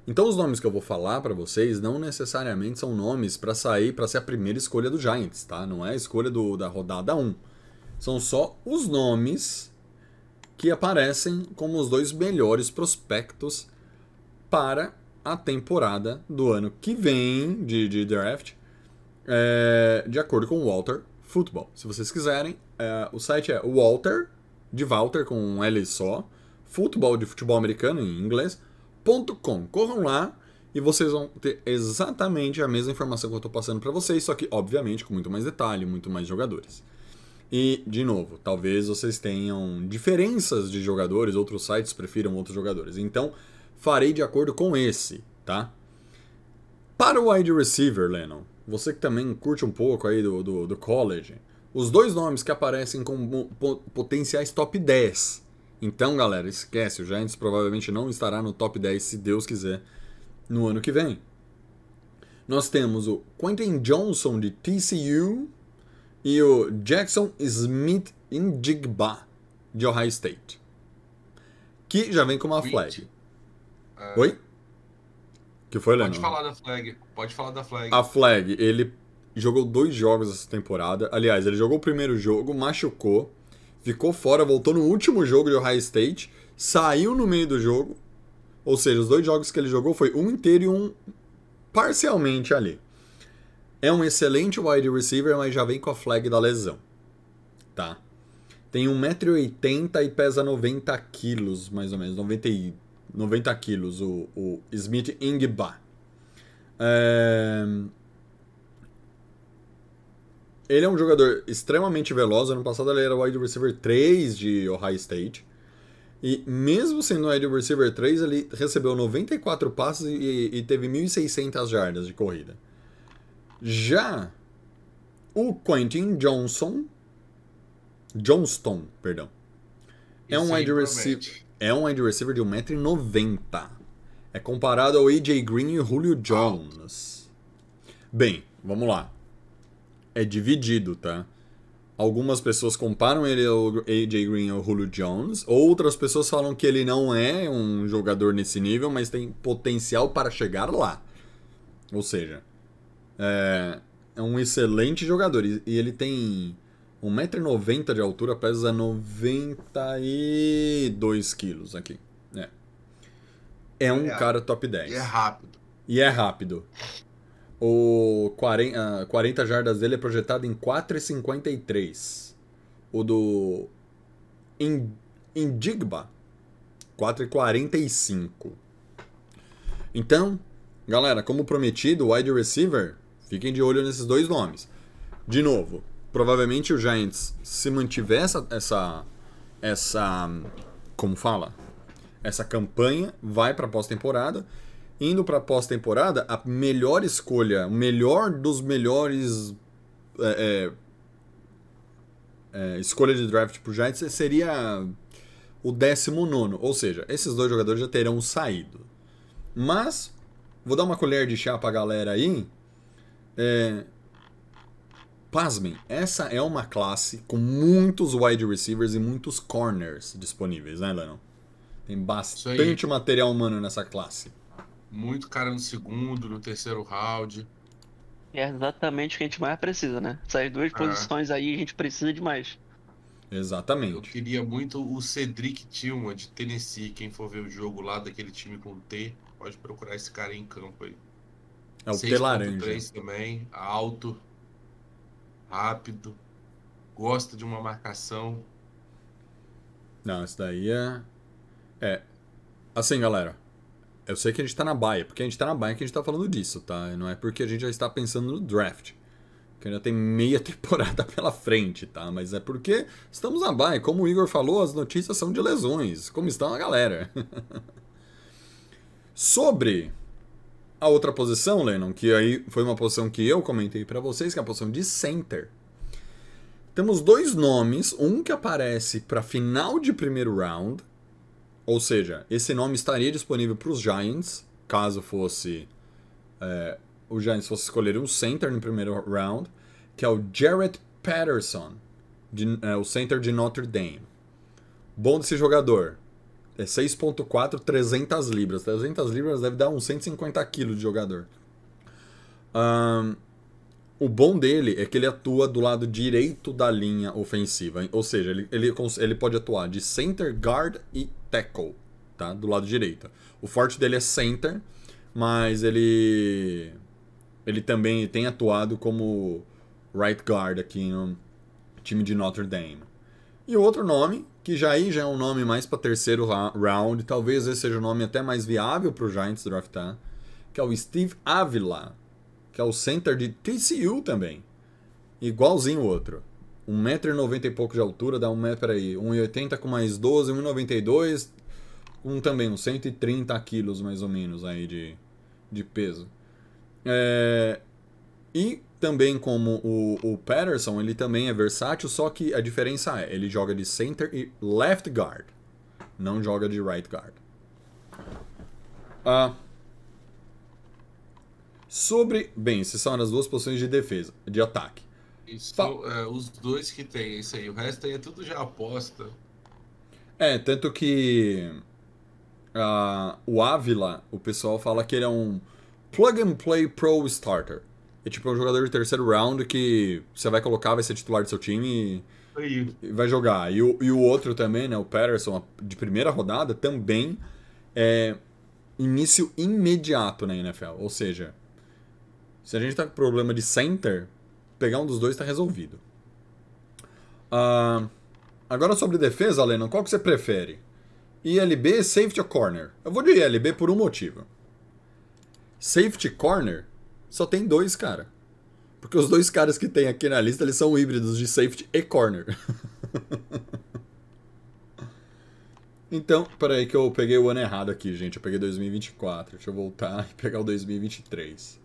Então 0.08 0.28
os 0.28 0.36
nomes 0.36 0.60
que 0.60 0.66
eu 0.66 0.72
vou 0.72 0.82
falar 0.82 1.22
para 1.22 1.34
vocês 1.34 1.80
não 1.80 2.00
necessariamente 2.00 2.80
são 2.80 2.96
nomes 2.96 3.38
para 3.38 3.54
sair 3.54 3.94
para 3.94 4.08
ser 4.08 4.18
a 4.18 4.22
primeira 4.22 4.58
escolha 4.58 4.90
do 4.90 5.00
Giants, 5.00 5.44
tá? 5.44 5.66
Não 5.66 5.86
é 5.86 5.92
a 5.92 5.96
escolha 5.96 6.30
do, 6.30 6.58
da 6.58 6.68
rodada 6.68 7.16
1. 7.16 7.36
São 8.00 8.20
só 8.20 8.60
os 8.66 8.88
nomes 8.88 9.72
que 10.58 10.72
aparecem 10.72 11.46
como 11.56 11.80
os 11.80 11.90
dois 11.90 12.12
melhores 12.12 12.70
prospectos 12.70 13.68
para 14.50 14.94
a 15.24 15.38
temporada 15.38 16.22
do 16.28 16.52
ano 16.52 16.74
que 16.82 16.96
vem 16.96 17.64
de, 17.64 17.88
de 17.88 18.06
draft, 18.06 18.54
é, 19.28 20.04
de 20.08 20.20
acordo 20.20 20.48
com 20.48 20.60
o 20.60 20.66
Walter 20.66 21.02
Football. 21.32 21.72
Se 21.74 21.88
vocês 21.88 22.12
quiserem, 22.12 22.58
é, 22.78 23.08
o 23.14 23.20
site 23.20 23.54
é 23.54 23.62
Walter, 23.62 24.28
de 24.72 24.84
Walter 24.84 25.24
com 25.24 25.42
um 25.42 25.64
L 25.64 25.86
só, 25.86 26.28
futebol 26.66 27.16
de 27.16 27.26
futebol 27.26 27.58
americano 27.58 28.02
em 28.02 28.20
inglês, 28.20 28.62
.com. 29.42 29.66
Corram 29.68 30.04
lá 30.04 30.38
e 30.76 30.82
vocês 30.82 31.14
vão 31.14 31.30
ter 31.40 31.62
exatamente 31.66 32.62
a 32.62 32.68
mesma 32.68 32.92
informação 32.92 33.30
que 33.30 33.34
eu 33.34 33.38
estou 33.38 33.52
passando 33.52 33.80
para 33.80 33.92
vocês, 33.92 34.26
só 34.26 34.36
que, 34.36 34.48
obviamente, 34.52 35.06
com 35.06 35.14
muito 35.14 35.30
mais 35.30 35.46
detalhe, 35.46 35.86
muito 35.86 36.10
mais 36.10 36.28
jogadores. 36.28 36.84
E, 37.50 37.82
de 37.88 38.04
novo, 38.04 38.38
talvez 38.38 38.90
vocês 38.90 39.18
tenham 39.18 39.88
diferenças 39.88 40.70
de 40.70 40.82
jogadores, 40.82 41.36
outros 41.36 41.66
sites 41.66 41.94
prefiram 41.94 42.36
outros 42.36 42.56
jogadores. 42.56 42.98
Então, 42.98 43.32
farei 43.78 44.12
de 44.12 44.22
acordo 44.22 44.54
com 44.54 44.76
esse, 44.76 45.24
tá? 45.46 45.72
Para 46.98 47.20
o 47.20 47.32
wide 47.32 47.52
receiver, 47.54 48.10
Lennon, 48.10 48.44
você 48.72 48.94
que 48.94 49.00
também 49.00 49.34
curte 49.36 49.66
um 49.66 49.72
pouco 49.72 50.08
aí 50.08 50.24
do, 50.24 50.42
do, 50.42 50.66
do 50.66 50.78
college, 50.78 51.36
os 51.74 51.92
dois 51.92 52.16
nomes 52.16 52.42
que 52.42 52.52
aparecem 52.52 53.04
como 53.04 53.50
potenciais 53.94 54.52
top 54.52 54.80
10. 54.80 55.44
Então, 55.82 56.16
galera, 56.16 56.48
esquece, 56.48 57.02
o 57.02 57.06
Giants 57.06 57.36
provavelmente 57.36 57.92
não 57.92 58.10
estará 58.10 58.42
no 58.42 58.54
top 58.54 58.80
10, 58.80 59.02
se 59.02 59.18
Deus 59.18 59.46
quiser, 59.46 59.82
no 60.48 60.68
ano 60.68 60.80
que 60.80 60.92
vem. 60.92 61.20
Nós 62.48 62.70
temos 62.70 63.08
o 63.08 63.24
Quentin 63.38 63.80
Johnson 63.80 64.40
de 64.40 64.52
TCU 64.52 65.50
e 66.24 66.42
o 66.42 66.70
Jackson 66.72 67.32
Smith 67.40 68.14
Indigba 68.32 69.28
de 69.74 69.86
Ohio 69.86 70.10
State. 70.10 70.62
Que 71.90 72.12
já 72.12 72.24
vem 72.24 72.38
com 72.38 72.48
uma 72.48 72.62
flag. 72.62 73.08
É, 73.98 74.20
Oi? 74.20 74.38
Que 75.72 75.80
foi, 75.80 75.98
Pode 75.98 76.10
Lennon? 76.12 76.22
falar 76.22 76.44
da 76.44 76.54
flag. 76.54 76.96
Pode 77.16 77.34
falar 77.34 77.52
da 77.52 77.64
flag. 77.64 77.90
A 77.94 78.04
Flag, 78.04 78.56
ele 78.60 78.94
jogou 79.36 79.66
dois 79.66 79.96
jogos 79.96 80.30
essa 80.30 80.48
temporada. 80.48 81.10
Aliás, 81.12 81.48
ele 81.48 81.56
jogou 81.56 81.78
o 81.78 81.82
primeiro 81.82 82.18
jogo, 82.18 82.54
machucou, 82.54 83.32
ficou 83.82 84.12
fora, 84.14 84.44
voltou 84.46 84.74
no 84.74 84.82
último 84.84 85.26
jogo 85.26 85.50
de 85.50 85.56
Ohio 85.56 85.78
State, 85.80 86.30
saiu 86.58 87.16
no 87.16 87.26
meio 87.26 87.48
do 87.48 87.60
jogo. 87.60 87.96
Ou 88.64 88.78
seja, 88.78 89.00
os 89.00 89.08
dois 89.08 89.26
jogos 89.26 89.50
que 89.50 89.60
ele 89.60 89.70
jogou 89.70 89.94
foi 89.94 90.14
um 90.14 90.30
inteiro 90.30 90.64
e 90.66 90.68
um 90.68 90.94
parcialmente 91.74 92.54
ali. 92.54 92.80
É 93.82 93.92
um 93.92 94.04
excelente 94.04 94.60
wide 94.60 94.90
receiver, 94.90 95.36
mas 95.38 95.54
já 95.54 95.64
vem 95.64 95.80
com 95.80 95.90
a 95.90 95.96
flag 95.96 96.30
da 96.30 96.38
lesão. 96.38 96.78
Tá? 97.74 97.98
Tem 98.70 98.88
1,80m 98.88 100.04
e 100.06 100.10
pesa 100.10 100.44
90 100.44 100.96
quilos, 101.12 101.70
mais 101.70 101.92
ou 101.94 101.98
menos. 101.98 102.16
90, 102.16 102.48
e- 102.50 102.74
90 103.14 103.54
quilos, 103.56 104.02
o, 104.02 104.28
o 104.36 104.62
Smith 104.72 105.18
Ingba. 105.22 105.76
É... 106.80 107.66
Ele 110.70 110.86
é 110.86 110.90
um 110.90 110.98
jogador 110.98 111.44
extremamente 111.48 112.14
veloz. 112.14 112.50
Ano 112.50 112.64
passado 112.64 112.92
ele 112.92 113.02
era 113.02 113.16
wide 113.16 113.38
receiver 113.38 113.76
3 113.76 114.38
de 114.38 114.70
Ohio 114.70 114.96
State. 114.96 115.46
E 116.24 116.44
mesmo 116.46 117.02
sendo 117.02 117.28
wide 117.28 117.48
receiver 117.48 117.94
3, 117.94 118.22
ele 118.22 118.50
recebeu 118.54 118.96
94 118.96 119.72
passes 119.72 120.06
e, 120.06 120.50
e 120.54 120.64
teve 120.64 120.88
1.600 120.88 121.68
jardas 121.68 122.08
de 122.08 122.14
corrida. 122.14 122.56
Já 123.62 124.32
o 125.34 125.54
Quentin 125.56 126.16
Johnson, 126.18 126.86
Johnston, 128.16 128.84
perdão, 129.02 129.30
é 130.30 130.40
um 130.40 130.54
wide 130.54 130.72
receiver, 130.74 131.44
é 131.62 131.72
um 131.72 131.86
wide 131.86 132.02
receiver 132.02 132.34
de 132.34 132.42
1,90m. 132.42 133.70
É 134.34 134.40
comparado 134.40 134.98
ao 134.98 135.08
AJ 135.08 135.44
Green 135.44 135.76
e 135.76 135.86
Julio 135.86 136.16
Jones. 136.16 137.30
Bem, 138.12 138.44
vamos 138.64 138.88
lá. 138.88 139.12
É 140.16 140.26
dividido, 140.26 140.96
tá? 140.96 141.24
Algumas 141.96 142.42
pessoas 142.42 142.76
comparam 142.76 143.28
ele 143.28 143.46
ao 143.46 143.68
AJ 143.82 144.28
Green 144.28 144.48
e 144.48 144.50
ao 144.50 144.64
Julio 144.64 144.88
Jones. 144.88 145.44
Outras 145.48 145.96
pessoas 145.96 146.28
falam 146.28 146.56
que 146.56 146.66
ele 146.66 146.84
não 146.84 147.14
é 147.14 147.48
um 147.48 147.88
jogador 147.88 148.34
nesse 148.34 148.60
nível, 148.60 148.90
mas 148.90 149.12
tem 149.12 149.32
potencial 149.32 150.10
para 150.10 150.32
chegar 150.32 150.72
lá. 150.72 151.00
Ou 151.94 152.02
seja, 152.02 152.42
é, 153.20 153.80
é 154.16 154.22
um 154.22 154.40
excelente 154.40 155.06
jogador. 155.06 155.46
E 155.46 155.62
ele 155.66 155.92
tem 155.92 156.58
1,90m 157.04 157.94
de 157.94 158.02
altura, 158.02 158.36
pesa 158.36 158.72
92 158.72 161.34
quilos 161.34 161.76
aqui. 161.76 162.00
É. 162.36 162.50
É 163.80 163.92
um 163.94 164.06
É. 164.08 164.18
cara 164.18 164.40
top 164.42 164.68
10. 164.68 164.92
E 164.92 164.96
é 164.96 165.00
rápido. 165.00 165.60
E 165.88 166.00
é 166.00 166.08
rápido. 166.08 166.66
O 167.60 168.32
40, 168.38 169.02
ah, 169.02 169.06
40 169.06 169.46
jardas 169.46 169.80
dele 169.80 169.96
é 169.96 169.98
projetado 169.98 170.46
em 170.46 170.54
4,53. 170.54 172.36
O 172.92 173.04
do 173.04 173.68
In- 174.60 174.92
Indigba, 175.36 176.10
4,45. 176.98 178.52
Então, 179.94 180.40
galera, 180.88 181.22
como 181.24 181.44
prometido, 181.46 182.10
wide 182.12 182.32
receiver, 182.32 182.96
fiquem 183.28 183.52
de 183.54 183.62
olho 183.62 183.84
nesses 183.84 184.06
dois 184.06 184.28
nomes. 184.30 184.70
De 185.28 185.42
novo, 185.42 185.84
provavelmente 186.12 186.74
o 186.74 186.78
Giants, 186.78 187.36
se 187.42 187.70
mantiver 187.70 188.24
essa, 188.24 188.46
essa, 188.50 189.06
essa 189.62 190.30
como 190.96 191.16
fala? 191.16 191.54
Essa 192.24 192.44
campanha, 192.44 193.14
vai 193.22 193.54
para 193.54 193.68
pós-temporada. 193.68 194.46
Indo 195.00 195.24
para 195.24 195.40
pós-temporada, 195.40 196.26
a 196.28 196.40
melhor 196.46 197.04
escolha, 197.04 197.66
o 197.66 197.72
melhor 197.72 198.30
dos 198.30 198.62
melhores 198.62 199.56
é, 200.20 200.72
é, 202.54 202.76
é, 202.76 202.80
escolha 202.80 203.16
de 203.16 203.26
draft 203.28 203.60
pro 203.62 203.74
Giants 203.74 204.04
seria 204.14 204.86
o 205.64 205.72
19. 205.72 206.58
Ou 206.60 206.74
seja, 206.74 207.06
esses 207.10 207.34
dois 207.34 207.50
jogadores 207.50 207.80
já 207.80 207.88
terão 207.88 208.22
saído. 208.22 208.86
Mas, 209.56 210.14
vou 210.64 210.78
dar 210.78 210.84
uma 210.84 210.96
colher 210.96 211.26
de 211.26 211.36
chá 211.36 211.58
pra 211.58 211.72
galera 211.72 212.12
aí. 212.12 212.46
É, 213.36 213.86
pasmem, 215.32 215.78
essa 215.88 216.26
é 216.26 216.42
uma 216.42 216.66
classe 216.66 217.24
com 217.28 217.38
muitos 217.38 218.14
wide 218.14 218.46
receivers 218.46 218.94
e 218.94 219.00
muitos 219.00 219.40
corners 219.40 220.16
disponíveis, 220.20 220.80
né, 220.82 220.92
Lennon? 220.94 221.18
Tem 221.88 221.98
bastante 221.98 222.86
material 222.86 223.32
humano 223.32 223.60
nessa 223.60 223.84
classe. 223.84 224.32
Muito 224.92 225.30
cara 225.30 225.50
no 225.52 225.60
segundo, 225.60 226.28
no 226.30 226.40
terceiro 226.40 226.84
round. 226.84 227.48
É 228.34 228.48
exatamente 228.48 229.16
o 229.16 229.18
que 229.18 229.24
a 229.24 229.28
gente 229.28 229.42
mais 229.42 229.60
precisa, 229.60 230.00
né? 230.00 230.20
Essas 230.28 230.52
duas 230.52 230.72
Ah. 230.74 230.78
posições 230.78 231.32
aí 231.32 231.54
a 231.56 231.58
gente 231.58 231.74
precisa 231.76 232.14
demais. 232.14 232.58
Eu 233.30 233.40
Exatamente. 233.40 234.12
queria 234.12 234.44
muito 234.44 234.82
o 234.94 235.02
Cedric 235.02 235.66
Tillman 235.66 236.14
de 236.16 236.28
Tennessee. 236.30 236.90
Quem 236.90 237.10
for 237.10 237.30
ver 237.30 237.40
o 237.40 237.50
jogo 237.50 237.82
lá 237.82 238.00
daquele 238.00 238.30
time 238.32 238.58
com 238.58 238.78
T, 238.82 239.14
pode 239.40 239.58
procurar 239.58 239.96
esse 239.96 240.12
cara 240.12 240.36
em 240.36 240.46
campo 240.46 240.84
aí. 240.84 240.96
É 241.86 241.92
o 241.92 241.98
T 241.98 242.08
6.3 242.10 242.20
laranja. 242.20 242.94
também, 242.94 243.48
alto, 243.52 244.18
rápido, 245.52 246.16
gosta 246.96 247.36
de 247.36 247.44
uma 247.44 247.60
marcação. 247.60 248.44
Não, 250.04 250.24
isso 250.24 250.38
daí 250.38 250.72
é. 250.72 251.02
É. 251.82 252.02
Assim, 252.74 253.00
galera. 253.00 253.36
Eu 254.08 254.16
sei 254.16 254.34
que 254.34 254.42
a 254.42 254.46
gente 254.46 254.56
tá 254.56 254.64
na 254.64 254.74
baia, 254.74 255.06
porque 255.06 255.22
a 255.22 255.26
gente 255.26 255.38
tá 255.38 255.46
na 255.46 255.54
baia 255.54 255.76
que 255.76 255.84
a 255.84 255.88
gente 255.88 255.94
tá 255.94 256.04
falando 256.04 256.28
disso, 256.28 256.60
tá? 256.62 256.88
Não 256.98 257.08
é 257.08 257.16
porque 257.16 257.44
a 257.44 257.48
gente 257.48 257.62
já 257.62 257.70
está 257.70 257.90
pensando 257.90 258.32
no 258.32 258.40
draft. 258.40 258.94
Que 259.60 259.68
ainda 259.68 259.80
tem 259.80 259.94
meia 259.94 260.40
temporada 260.42 261.04
pela 261.04 261.32
frente, 261.32 261.86
tá? 261.86 262.10
Mas 262.12 262.34
é 262.34 262.40
porque 262.40 262.88
estamos 263.12 263.42
na 263.42 263.52
baia. 263.52 263.80
Como 263.80 264.04
o 264.04 264.08
Igor 264.08 264.28
falou, 264.28 264.64
as 264.64 264.74
notícias 264.74 265.18
são 265.18 265.32
de 265.32 265.42
lesões. 265.42 266.10
Como 266.10 266.28
estão 266.28 266.54
a 266.54 266.58
galera? 266.58 267.12
Sobre 269.14 269.92
a 270.82 270.88
outra 270.90 271.14
posição, 271.14 271.64
Lennon, 271.64 271.94
que 271.94 272.12
aí 272.14 272.44
foi 272.50 272.64
uma 272.64 272.76
posição 272.76 273.10
que 273.10 273.26
eu 273.26 273.42
comentei 273.42 273.86
pra 273.86 274.00
vocês, 274.02 274.34
que 274.34 274.40
é 274.40 274.42
a 274.42 274.46
posição 274.46 274.70
de 274.70 274.84
center. 274.84 275.48
Temos 276.74 277.02
dois 277.02 277.36
nomes, 277.36 277.94
um 278.00 278.24
que 278.24 278.32
aparece 278.32 279.02
para 279.02 279.22
final 279.22 279.80
de 279.80 279.94
primeiro 279.94 280.36
round, 280.36 280.84
ou 281.66 281.80
seja, 281.80 282.26
esse 282.30 282.54
nome 282.54 282.76
estaria 282.76 283.12
disponível 283.12 283.56
para 283.56 283.70
os 283.70 283.80
Giants, 283.80 284.44
caso 284.68 285.02
fosse 285.02 285.68
é, 286.42 286.78
o 287.10 287.20
Giants 287.20 287.48
fosse 287.48 287.64
escolher 287.64 287.98
um 287.98 288.08
center 288.08 288.52
no 288.52 288.60
primeiro 288.60 288.94
round, 289.08 289.50
que 289.96 290.04
é 290.04 290.10
o 290.10 290.24
Jarrett 290.34 290.80
Patterson, 291.04 291.74
de- 292.34 292.58
é, 292.62 292.76
o 292.76 292.84
center 292.84 293.20
de 293.20 293.32
Notre 293.32 293.68
Dame. 293.68 294.02
Bom 294.98 295.20
desse 295.20 295.38
jogador. 295.38 295.98
É 296.58 296.64
6.4, 296.64 297.60
300 297.60 298.30
libras. 298.30 298.64
300 298.64 299.12
libras 299.12 299.42
deve 299.42 299.56
dar 299.56 299.70
uns 299.70 299.86
150 299.86 300.44
quilos 300.46 300.76
de 300.76 300.82
jogador. 300.82 301.28
Ahn, 302.54 303.16
o 304.00 304.10
bom 304.10 304.38
dele 304.38 304.82
é 304.82 304.86
que 304.86 304.98
ele 304.98 305.06
atua 305.06 305.48
do 305.48 305.60
lado 305.60 305.86
direito 305.86 306.52
da 306.52 306.72
linha 306.72 307.14
ofensiva. 307.14 307.88
Ou 307.92 308.02
seja, 308.02 308.32
ele, 308.32 308.48
ele, 308.52 308.74
ele 308.98 309.16
pode 309.16 309.38
atuar 309.38 309.70
de 309.70 309.80
center, 309.80 310.36
guard 310.36 310.78
e 310.94 311.08
tackle, 311.30 311.76
tá? 312.18 312.34
Do 312.34 312.48
lado 312.48 312.66
direito. 312.66 313.10
O 313.42 313.48
forte 313.48 313.80
dele 313.80 313.96
é 313.96 314.00
center, 314.00 314.60
mas 315.14 315.64
ele 315.64 316.74
ele 317.46 317.62
também 317.62 318.08
tem 318.08 318.26
atuado 318.26 318.78
como 318.78 319.44
right 319.94 320.22
guard 320.24 320.60
aqui 320.60 320.90
no 320.90 321.18
time 321.84 322.04
de 322.04 322.16
Notre 322.16 322.46
Dame. 322.46 322.80
E 323.48 323.58
outro 323.58 323.84
nome, 323.84 324.26
que 324.44 324.58
já 324.58 324.72
aí 324.72 324.92
já 324.92 325.02
é 325.02 325.06
um 325.06 325.18
nome 325.18 325.46
mais 325.46 325.66
para 325.66 325.78
terceiro 325.78 326.26
round, 326.26 327.04
talvez 327.04 327.48
esse 327.48 327.62
seja 327.62 327.78
o 327.78 327.82
nome 327.82 328.04
até 328.04 328.22
mais 328.22 328.46
viável 328.46 328.92
para 328.92 329.06
o 329.06 329.10
Giants 329.10 329.44
draftar, 329.44 329.98
que 330.54 330.60
é 330.60 330.64
o 330.64 330.76
Steve 330.76 331.14
Avila, 331.24 331.96
que 332.52 332.60
é 332.60 332.64
o 332.64 332.74
center 332.74 333.16
de 333.16 333.30
TCU 333.30 334.02
também. 334.02 334.44
Igualzinho 335.22 335.82
o 335.82 335.86
outro. 335.86 336.24
1,90m 336.68 337.46
e 337.46 337.52
pouco 337.52 337.74
de 337.74 337.80
altura, 337.80 338.20
dá 338.20 338.28
1m, 338.28 338.58
peraí, 338.58 338.96
1,80 338.96 339.58
com 339.58 339.68
mais 339.68 339.98
12, 339.98 340.32
1,92, 340.32 341.30
um 342.04 342.20
também, 342.20 342.50
uns 342.50 342.62
130 342.62 343.40
quilos 343.42 343.82
mais 343.82 344.02
ou 344.02 344.10
menos 344.10 344.44
aí 344.44 344.66
de, 344.66 344.96
de 345.52 345.64
peso. 345.64 346.08
É, 346.86 347.60
e 348.34 348.62
também 348.82 349.18
como 349.20 349.62
o, 349.64 350.14
o 350.14 350.18
Patterson, 350.18 350.82
ele 350.82 350.96
também 350.96 351.30
é 351.30 351.34
versátil, 351.34 351.88
só 351.90 352.10
que 352.10 352.34
a 352.34 352.42
diferença 352.42 353.00
é, 353.02 353.14
ele 353.14 353.30
joga 353.30 353.56
de 353.56 353.66
center 353.66 354.10
e 354.14 354.32
left 354.42 354.90
guard, 354.90 355.26
não 355.98 356.22
joga 356.24 356.50
de 356.50 356.62
right 356.62 356.90
guard. 356.90 357.14
Ah, 359.06 359.34
sobre, 361.68 362.32
bem, 362.36 362.62
essas 362.62 362.82
são 362.82 362.94
as 362.96 363.10
duas 363.12 363.28
posições 363.28 363.60
de 363.60 363.68
defesa, 363.68 364.14
de 364.28 364.42
ataque. 364.42 364.84
Isso, 365.26 365.56
Fa- 365.56 365.64
é, 365.86 366.06
os 366.06 366.30
dois 366.30 366.70
que 366.72 366.84
tem 366.84 367.20
isso 367.20 367.36
aí. 367.36 367.50
O 367.50 367.54
resto 367.54 367.86
aí 367.88 367.94
é 367.94 367.98
tudo 367.98 368.24
já 368.24 368.40
aposta. 368.42 369.10
É, 370.20 370.38
tanto 370.38 370.72
que 370.72 371.52
ah, 372.54 373.18
o 373.26 373.42
Ávila, 373.42 374.04
o 374.12 374.20
pessoal 374.20 374.60
fala 374.60 374.84
que 374.84 374.96
ele 374.96 375.06
é 375.06 375.08
um 375.10 375.40
plug 375.92 376.22
and 376.22 376.36
play 376.36 376.68
pro 376.68 377.06
starter. 377.08 377.62
É 378.06 378.10
tipo 378.10 378.30
um 378.32 378.36
jogador 378.36 378.64
de 378.64 378.72
terceiro 378.72 379.08
round 379.08 379.46
que 379.46 380.02
você 380.14 380.30
vai 380.30 380.42
colocar, 380.42 380.74
vai 380.74 380.84
ser 380.84 380.96
titular 380.96 381.22
do 381.22 381.30
seu 381.30 381.38
time 381.38 382.04
e, 382.40 382.74
e 382.82 382.92
vai 382.92 383.08
jogar. 383.08 383.54
E 383.54 383.62
o, 383.62 383.78
e 383.82 383.92
o 383.92 384.00
outro 384.00 384.34
também, 384.34 384.68
né, 384.68 384.78
o 384.78 384.86
Patterson, 384.86 385.46
de 385.62 385.76
primeira 385.76 386.10
rodada, 386.10 386.54
também 386.54 387.18
é 387.76 388.16
início 388.80 389.32
imediato 389.38 390.26
na 390.26 390.36
NFL. 390.36 390.78
Ou 390.80 390.90
seja, 390.90 391.34
se 392.44 392.58
a 392.58 392.60
gente 392.60 392.76
tá 392.76 392.86
com 392.86 392.92
problema 392.92 393.34
de 393.34 393.42
center, 393.42 394.08
pegar 394.58 394.80
um 394.80 394.86
dos 394.86 395.00
dois 395.00 395.16
tá 395.16 395.24
resolvido. 395.24 395.80
Ah, 397.32 397.88
agora 398.50 398.76
sobre 398.76 398.98
defesa, 398.98 399.46
Lennon, 399.46 399.70
qual 399.70 399.84
que 399.84 399.90
você 399.90 400.00
prefere? 400.00 400.60
ILB, 401.24 401.84
safety 401.84 402.20
ou 402.20 402.26
corner? 402.26 402.72
Eu 402.84 402.92
vou 402.92 403.04
de 403.04 403.12
ILB 403.12 403.54
por 403.54 403.70
um 403.70 403.76
motivo. 403.76 404.26
Safety 405.60 406.10
corner 406.10 406.66
só 407.12 407.26
tem 407.26 407.46
dois, 407.46 407.76
cara. 407.76 408.08
Porque 408.80 408.98
os 408.98 409.10
dois 409.10 409.30
caras 409.30 409.58
que 409.58 409.68
tem 409.68 409.90
aqui 409.90 410.08
na 410.08 410.22
lista, 410.22 410.46
eles 410.46 410.56
são 410.56 410.78
híbridos 410.78 411.18
de 411.18 411.28
safety 411.28 411.68
e 411.72 411.82
corner. 411.82 412.26
então, 415.92 416.26
peraí 416.40 416.66
que 416.66 416.76
eu 416.76 416.90
peguei 416.90 417.18
o 417.18 417.30
ano 417.30 417.42
errado 417.42 417.70
aqui, 417.70 417.94
gente. 417.96 418.16
Eu 418.16 418.22
peguei 418.22 418.40
2024. 418.40 419.36
Deixa 419.36 419.50
eu 419.50 419.54
voltar 419.54 420.08
e 420.10 420.14
pegar 420.14 420.40
o 420.40 420.44
2023. 420.44 421.60